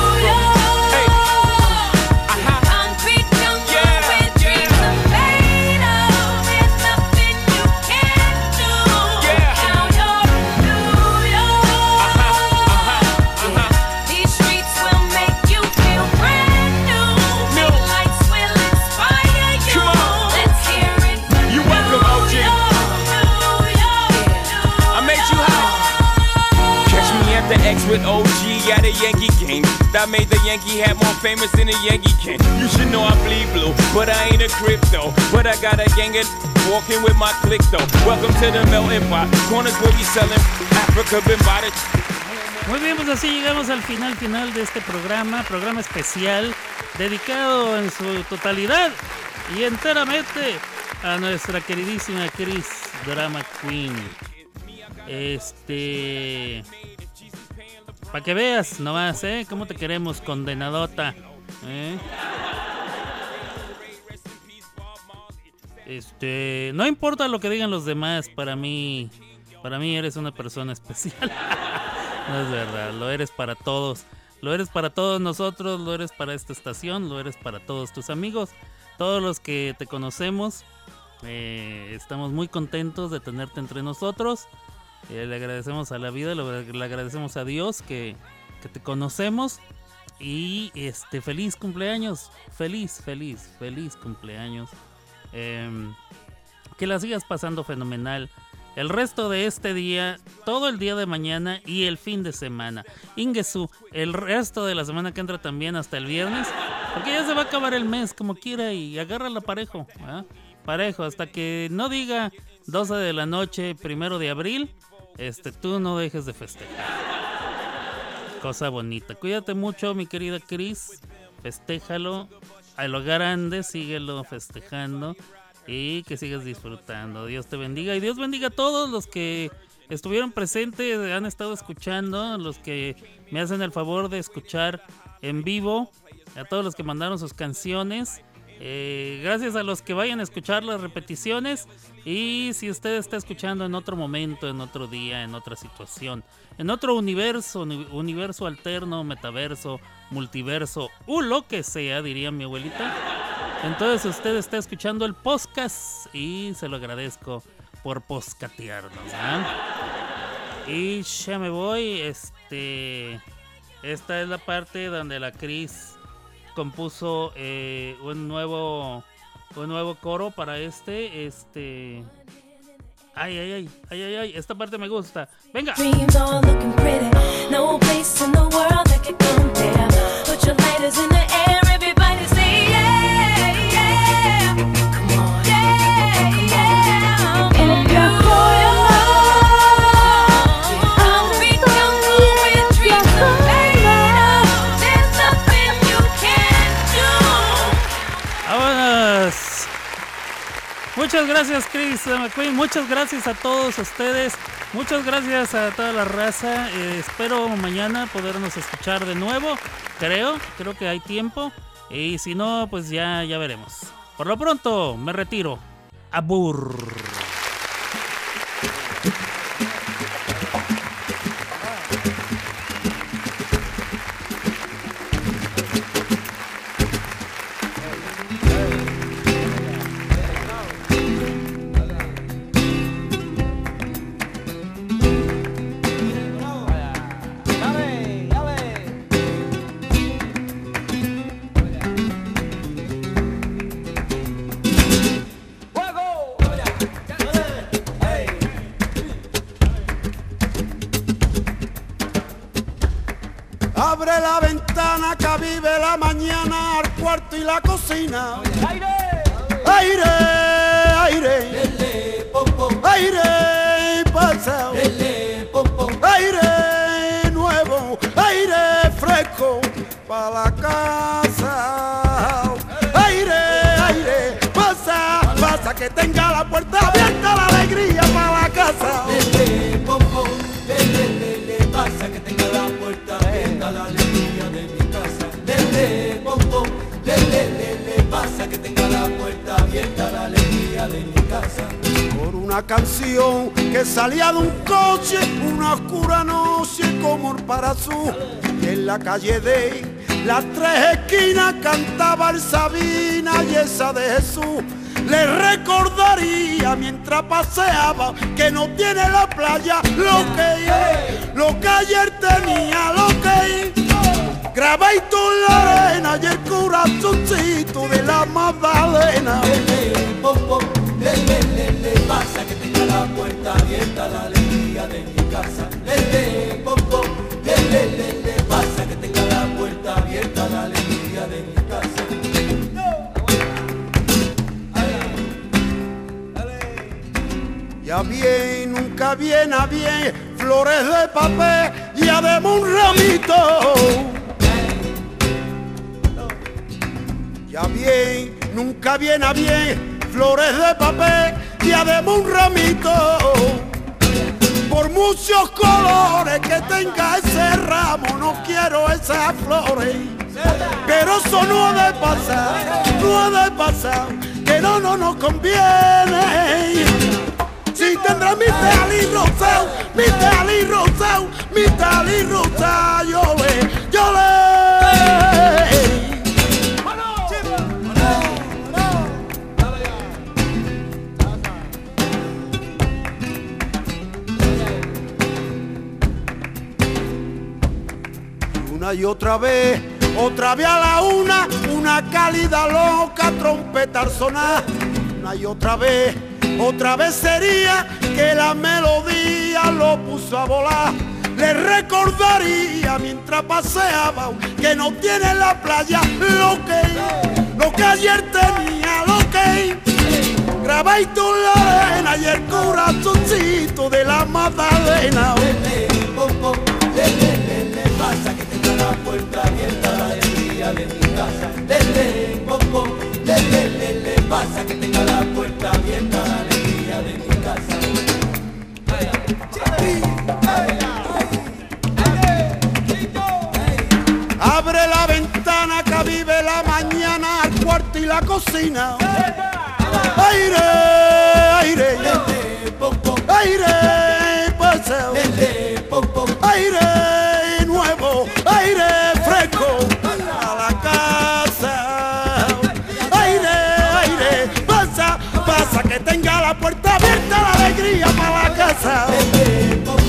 Yankee 28.99 29.31
game. 29.39 29.63
That 29.93 30.09
made 30.09 30.27
the 30.27 30.39
Yankee 30.43 30.79
hat 30.83 30.99
more 30.99 31.15
famous 31.23 31.51
than 31.51 31.69
a 31.69 31.77
Yankee 31.83 32.13
can. 32.19 32.37
You 32.59 32.67
should 32.67 32.91
know 32.91 33.03
I 33.03 33.15
bleed 33.23 33.47
blue, 33.55 33.71
but 33.93 34.09
I 34.09 34.33
ain't 34.33 34.41
a 34.41 34.49
crypto. 34.49 35.13
But 35.31 35.47
I 35.47 35.55
got 35.61 35.79
a 35.79 35.87
gang 35.95 36.17
of 36.17 36.27
walking 36.67 37.01
with 37.03 37.15
my 37.15 37.31
click 37.45 37.61
though. 37.71 37.83
Welcome 38.03 38.33
to 38.43 38.47
the 38.51 38.63
melting 38.67 39.03
pot. 39.07 39.31
Corners 39.47 39.75
where 39.79 39.93
we 39.95 40.03
selling 40.03 40.43
Africa 40.83 41.21
been 41.27 41.39
by 41.47 41.63
the 41.63 41.71
Muy 42.69 42.79
bien, 42.79 42.95
pues 42.95 43.09
así 43.09 43.29
llegamos 43.29 43.69
al 43.69 43.81
final 43.81 44.15
final 44.15 44.53
de 44.53 44.61
este 44.61 44.81
programa, 44.81 45.43
programa 45.43 45.81
especial 45.81 46.53
dedicado 46.97 47.77
en 47.77 47.91
su 47.91 48.23
totalidad 48.29 48.91
y 49.57 49.63
enteramente 49.63 50.55
a 51.03 51.17
nuestra 51.17 51.59
queridísima 51.61 52.29
Chris 52.29 52.67
Drama 53.05 53.41
Queen. 53.61 53.93
Este, 55.07 56.63
para 58.11 58.23
que 58.23 58.33
veas 58.33 58.79
nomás, 58.79 59.23
¿eh? 59.23 59.45
Cómo 59.49 59.65
te 59.65 59.75
queremos, 59.75 60.21
condenadota. 60.21 61.15
¿eh? 61.65 61.97
Este, 65.85 66.71
no 66.73 66.85
importa 66.87 67.27
lo 67.27 67.39
que 67.39 67.49
digan 67.49 67.71
los 67.71 67.85
demás, 67.85 68.29
para 68.29 68.55
mí, 68.55 69.09
para 69.63 69.79
mí 69.79 69.95
eres 69.95 70.15
una 70.15 70.33
persona 70.33 70.73
especial. 70.73 71.31
No 72.29 72.39
es 72.39 72.51
verdad, 72.51 72.93
lo 72.93 73.09
eres 73.09 73.31
para 73.31 73.55
todos. 73.55 74.05
Lo 74.41 74.53
eres 74.53 74.69
para 74.69 74.91
todos 74.91 75.19
nosotros, 75.19 75.81
lo 75.81 75.93
eres 75.93 76.11
para 76.11 76.33
esta 76.33 76.53
estación, 76.53 77.09
lo 77.09 77.19
eres 77.19 77.35
para 77.35 77.59
todos 77.59 77.91
tus 77.91 78.09
amigos, 78.09 78.51
todos 78.97 79.21
los 79.21 79.39
que 79.39 79.75
te 79.77 79.85
conocemos. 79.85 80.63
Eh, 81.23 81.93
estamos 81.95 82.31
muy 82.31 82.47
contentos 82.47 83.11
de 83.11 83.19
tenerte 83.19 83.59
entre 83.59 83.83
nosotros. 83.83 84.47
Le 85.11 85.35
agradecemos 85.35 85.91
a 85.91 85.99
la 85.99 86.09
vida, 86.09 86.33
le, 86.35 86.83
agradecemos 86.83 87.35
a 87.37 87.43
Dios 87.43 87.81
que, 87.81 88.15
que 88.61 88.69
te 88.69 88.79
conocemos. 88.79 89.59
Y 90.19 90.71
este, 90.75 91.19
feliz 91.19 91.55
cumpleaños, 91.55 92.31
feliz, 92.51 93.01
feliz, 93.03 93.49
feliz 93.59 93.95
cumpleaños. 93.95 94.69
Em, 95.33 95.93
que 96.77 96.87
la 96.87 96.99
sigas 96.99 97.25
pasando 97.25 97.63
fenomenal. 97.63 98.29
El 98.75 98.87
resto 98.87 99.29
de 99.29 99.47
este 99.47 99.73
día, 99.73 100.17
todo 100.45 100.69
el 100.69 100.79
día 100.79 100.95
de 100.95 101.05
mañana 101.05 101.59
y 101.65 101.85
el 101.85 101.97
fin 101.97 102.23
de 102.23 102.31
semana. 102.31 102.85
Ingesu, 103.17 103.69
el 103.91 104.13
resto 104.13 104.65
de 104.65 104.75
la 104.75 104.85
semana 104.85 105.13
que 105.13 105.19
entra 105.19 105.41
también 105.41 105.75
hasta 105.75 105.97
el 105.97 106.05
viernes. 106.05 106.47
Porque 106.93 107.11
ya 107.11 107.25
se 107.25 107.33
va 107.33 107.41
a 107.41 107.45
acabar 107.45 107.73
el 107.73 107.85
mes 107.85 108.13
como 108.13 108.35
quiera 108.35 108.71
y 108.73 108.97
agárrala 108.97 109.41
parejo. 109.41 109.87
Parejo, 110.63 111.03
hasta 111.03 111.27
que 111.27 111.67
no 111.71 111.89
diga 111.89 112.31
12 112.67 112.93
de 112.95 113.13
la 113.13 113.25
noche, 113.25 113.75
primero 113.75 114.19
de 114.19 114.29
abril, 114.29 114.71
este, 115.17 115.51
tú 115.51 115.79
no 115.79 115.97
dejes 115.97 116.25
de 116.25 116.33
festejar. 116.33 117.11
Cosa 118.41 118.69
bonita. 118.69 119.15
Cuídate 119.15 119.53
mucho, 119.53 119.93
mi 119.93 120.07
querida 120.07 120.39
Cris. 120.39 121.01
Festéjalo. 121.41 122.27
A 122.77 122.87
lo 122.87 123.03
grande, 123.03 123.63
síguelo 123.63 124.23
festejando. 124.23 125.15
Y 125.67 126.03
que 126.03 126.17
sigas 126.17 126.43
disfrutando. 126.43 127.25
Dios 127.25 127.47
te 127.47 127.57
bendiga. 127.57 127.95
Y 127.95 127.99
Dios 127.99 128.17
bendiga 128.17 128.47
a 128.47 128.51
todos 128.51 128.89
los 128.89 129.05
que 129.07 129.51
estuvieron 129.89 130.31
presentes, 130.31 131.11
han 131.11 131.25
estado 131.25 131.53
escuchando, 131.53 132.37
los 132.37 132.57
que 132.57 132.95
me 133.29 133.41
hacen 133.41 133.61
el 133.61 133.71
favor 133.71 134.09
de 134.09 134.19
escuchar 134.19 134.81
en 135.21 135.43
vivo, 135.43 135.91
a 136.35 136.45
todos 136.45 136.63
los 136.63 136.75
que 136.75 136.83
mandaron 136.83 137.19
sus 137.19 137.33
canciones. 137.33 138.21
Eh, 138.63 139.19
gracias 139.23 139.55
a 139.55 139.63
los 139.63 139.81
que 139.81 139.95
vayan 139.95 140.19
a 140.19 140.23
escuchar 140.23 140.63
las 140.63 140.81
repeticiones. 140.81 141.67
Y 142.05 142.51
si 142.53 142.69
usted 142.69 142.97
está 142.97 143.17
escuchando 143.17 143.65
en 143.65 143.73
otro 143.73 143.95
momento, 143.97 144.47
en 144.47 144.61
otro 144.61 144.85
día, 144.85 145.23
en 145.23 145.33
otra 145.33 145.55
situación, 145.55 146.23
en 146.59 146.69
otro 146.69 146.93
universo, 146.95 147.61
uni- 147.63 147.87
universo 147.91 148.45
alterno, 148.45 149.03
metaverso, 149.03 149.79
multiverso, 150.11 150.91
o 151.07 151.21
lo 151.21 151.47
que 151.47 151.63
sea, 151.63 152.03
diría 152.03 152.29
mi 152.29 152.43
abuelita. 152.43 152.93
Entonces 153.63 154.05
usted 154.05 154.35
está 154.37 154.57
escuchando 154.57 155.05
el 155.05 155.15
podcast 155.15 156.13
y 156.13 156.53
se 156.55 156.67
lo 156.67 156.77
agradezco 156.77 157.43
por 157.83 158.01
poscatearnos. 158.01 159.13
¿ah? 159.15 159.43
Y 160.67 161.01
ya 161.01 161.39
me 161.39 161.49
voy. 161.49 162.01
Este, 162.01 163.19
esta 163.81 164.21
es 164.21 164.27
la 164.29 164.37
parte 164.37 164.85
donde 164.85 165.19
la 165.19 165.31
Cris 165.31 165.95
compuso 166.53 167.31
eh, 167.35 167.95
un 168.03 168.27
nuevo 168.27 169.03
un 169.55 169.67
nuevo 169.67 169.95
coro 169.95 170.31
para 170.31 170.57
este. 170.57 171.25
Este. 171.25 172.03
Ay, 173.13 173.37
ay, 173.37 173.51
ay, 173.51 173.69
ay, 173.89 174.01
ay, 174.01 174.15
ay, 174.15 174.33
esta 174.35 174.55
parte 174.55 174.77
me 174.77 174.87
gusta. 174.87 175.27
Venga. 175.53 175.73
Muchas 201.11 201.27
gracias, 201.27 201.65
Chris 201.69 202.07
McQueen. 202.07 202.55
Muchas 202.55 202.89
gracias 202.89 203.27
a 203.27 203.33
todos 203.33 203.77
ustedes. 203.77 204.33
Muchas 204.71 205.05
gracias 205.05 205.53
a 205.53 205.71
toda 205.71 205.91
la 205.91 206.05
raza. 206.05 206.71
Eh, 206.71 206.99
espero 206.99 207.49
mañana 207.49 208.07
podernos 208.13 208.55
escuchar 208.55 209.05
de 209.05 209.13
nuevo. 209.15 209.57
Creo, 209.99 210.35
creo 210.57 210.73
que 210.73 210.87
hay 210.87 211.01
tiempo. 211.01 211.51
Y 211.89 212.17
si 212.17 212.33
no, 212.33 212.65
pues 212.71 212.89
ya, 212.89 213.25
ya 213.25 213.37
veremos. 213.37 213.91
Por 214.15 214.27
lo 214.27 214.37
pronto, 214.37 214.95
me 214.95 215.11
retiro. 215.11 215.59
Abur. 216.11 216.77
Cocina. 257.91 258.41
Aire, 258.67 258.93
aire, 259.65 260.11
aire, 262.83 264.03
pasado, 264.13 264.73
aire 266.01 267.31
nuevo, 267.31 267.97
aire 268.15 268.91
fresco 268.97 269.59
para 270.07 270.29
la 270.29 270.51
casa. 270.55 272.53
Aire, 272.93 273.41
aire, 273.87 274.39
pasa, 274.53 275.21
pasa 275.39 275.73
que 275.73 275.89
tenga 275.89 276.31
la 276.31 276.49
puerta 276.49 276.79
abierta 276.79 277.00
de 290.87 290.99
mi 291.01 291.21
casa. 291.29 291.67
Por 292.17 292.35
una 292.35 292.65
canción 292.65 293.51
que 293.51 293.85
salía 293.85 294.31
de 294.31 294.39
un 294.39 294.51
coche, 294.65 295.17
una 295.53 295.73
oscura 295.73 296.23
noche 296.23 296.83
como 297.01 297.35
el 297.35 297.43
parazú. 297.43 298.11
Y 298.61 298.67
en 298.67 298.85
la 298.85 298.97
calle 298.99 299.39
de 299.39 299.85
las 300.25 300.43
tres 300.53 300.97
esquinas 300.97 301.55
cantaba 301.61 302.31
el 302.31 302.39
Sabina 302.39 303.43
y 303.43 303.55
esa 303.55 303.93
de 303.93 304.01
Jesús. 304.15 304.63
Le 305.07 305.25
recordaría 305.25 306.75
mientras 306.75 307.23
paseaba 307.23 308.13
que 308.35 308.51
no 308.51 308.67
tiene 308.75 309.09
la 309.09 309.27
playa 309.27 309.81
lo 309.97 310.23
que 310.35 311.31
lo 311.33 311.59
que 311.59 311.67
ayer 311.67 312.19
tenía, 312.19 312.93
lo 312.93 313.07
que 313.21 313.80
grabadito 314.53 315.17
en 315.31 315.41
la 315.47 315.89
arena 315.89 316.19
y 316.21 316.25
el 316.25 316.39
corazoncito 316.39 317.87
de 317.87 318.03
la 318.03 318.25
Magdalena. 318.25 319.41
Lele, 320.99 321.39
lele, 321.55 321.99
pasa 322.07 322.45
que 322.45 322.55
tenga 322.55 322.85
la 322.85 323.05
puerta 323.15 323.53
abierta 323.53 324.07
la 324.07 324.21
alegría 324.23 324.87
de 324.87 324.99
mi 325.01 325.31
casa. 325.31 325.67
Lele, 325.85 326.61
pom, 326.63 326.79
pom, 326.89 327.05
lele, 327.43 327.97
lele, 327.97 328.33
pasa 328.47 328.85
que 328.87 328.95
tenga 328.95 329.25
la 329.25 329.57
puerta 329.57 329.95
abierta 329.95 330.49
la 330.49 330.63
alegría 330.63 331.27
de 331.27 331.41
mi 331.41 331.55
casa. 331.69 332.01
Ya 337.83 338.03
bien, 338.03 338.71
nunca 338.71 339.15
viene 339.15 339.53
a 339.53 339.65
bien, 339.65 340.13
flores 340.37 340.85
de 340.85 341.07
papel 341.09 341.71
y 341.97 342.07
además 342.07 342.59
un 342.59 342.73
ramito. 342.73 344.20
Ya 347.51 347.63
bien, 347.63 348.39
nunca 348.55 348.95
viene 348.95 349.25
a 349.25 349.33
bien, 349.33 349.99
flores 350.13 350.57
de 350.57 350.73
papel 350.75 351.35
y 351.61 351.73
además 351.73 352.19
un 352.19 352.31
ramito. 352.31 353.17
Por 354.69 354.89
muchos 354.91 355.51
colores 355.51 356.39
que 356.39 356.61
tenga 356.69 357.17
ese 357.17 357.57
ramo, 357.57 358.07
no 358.17 358.41
quiero 358.45 358.89
esas 358.89 359.33
flores. 359.45 359.97
Pero 360.87 361.17
eso 361.17 361.43
no 361.43 361.67
ha 361.67 361.73
de 361.73 361.99
pasar, 361.99 362.83
no 363.01 363.19
ha 363.19 363.43
de 363.43 363.51
pasar, 363.51 364.07
que 364.45 364.61
no, 364.61 364.79
no 364.79 364.95
nos 364.95 365.17
conviene. 365.17 366.85
Si 367.73 367.97
tendrá 367.97 368.33
mi 368.33 368.45
tali 368.45 369.01
rosado, 369.13 369.67
mi 369.93 370.05
tali 370.05 370.61
rosado, 370.61 371.27
mi 371.53 371.63
tali 371.77 372.23
rosado, 372.23 373.03
yo 373.03 373.35
le, 373.35 373.91
yo 373.91 374.13
le. 374.13 374.40
Una 388.81 388.95
y 388.95 389.05
otra 389.05 389.37
vez, 389.37 389.79
otra 390.17 390.55
vez 390.55 390.65
a 390.65 390.79
la 390.79 391.01
una, 391.03 391.47
una 391.71 392.03
cálida 392.09 392.65
loca 392.65 393.31
trompeta 393.37 394.09
sonar. 394.09 394.63
Una 395.19 395.35
y 395.35 395.45
otra 395.45 395.75
vez, 395.75 396.15
otra 396.59 396.95
vez 396.95 397.13
sería 397.13 397.87
que 398.15 398.33
la 398.33 398.55
melodía 398.55 399.69
lo 399.69 399.99
puso 399.99 400.35
a 400.35 400.45
volar. 400.45 400.93
Le 401.37 401.53
recordaría 401.53 402.97
mientras 402.97 403.43
paseaba 403.43 404.31
que 404.59 404.75
no 404.75 404.91
tiene 404.93 405.29
en 405.29 405.37
la 405.37 405.61
playa 405.61 406.01
lo 406.19 406.57
que, 406.65 407.63
lo 407.63 407.71
que 407.73 407.83
ayer 407.83 408.31
tenía, 408.31 409.05
lo 409.05 409.19
que 409.29 409.77
grabadito 410.63 411.35
en 411.35 411.43
la 411.43 411.81
arena 411.81 412.17
y 412.17 412.25
el 412.25 412.43
corazoncito 412.45 413.91
de 413.91 414.05
la 414.05 414.25
Magdalena. 414.25 415.35
De 420.73 420.85
mi 420.85 421.15
casa. 421.15 421.49
Lele, 421.67 422.45
pom, 422.71 422.87
lele, 423.25 423.69
lele, 423.69 424.21
pasa 424.29 424.63
que 424.65 424.75
tenga 424.75 425.03
la 425.03 425.21
puerta 425.35 425.71
abierta 425.71 426.17
la 426.27 426.39
alegría 426.41 427.01
de 427.01 427.13
mi 427.13 427.35
casa. 427.45 427.75
Abre 434.39 434.87
la 434.87 435.07
ventana 435.07 435.83
que 435.83 436.03
vive 436.09 436.43
la 436.43 436.63
mañana 436.63 437.43
al 437.43 437.51
cuarto 437.63 437.97
y 437.97 438.05
la 438.05 438.21
cocina. 438.21 438.97
Aire, 440.17 440.67
aire, 441.61 441.97
aire, 443.27 444.51
paseo. 444.57 445.13
Aire 446.41 447.30
alegria 457.81 458.07
para 458.13 458.41
a 458.41 458.49
canção. 458.51 460.00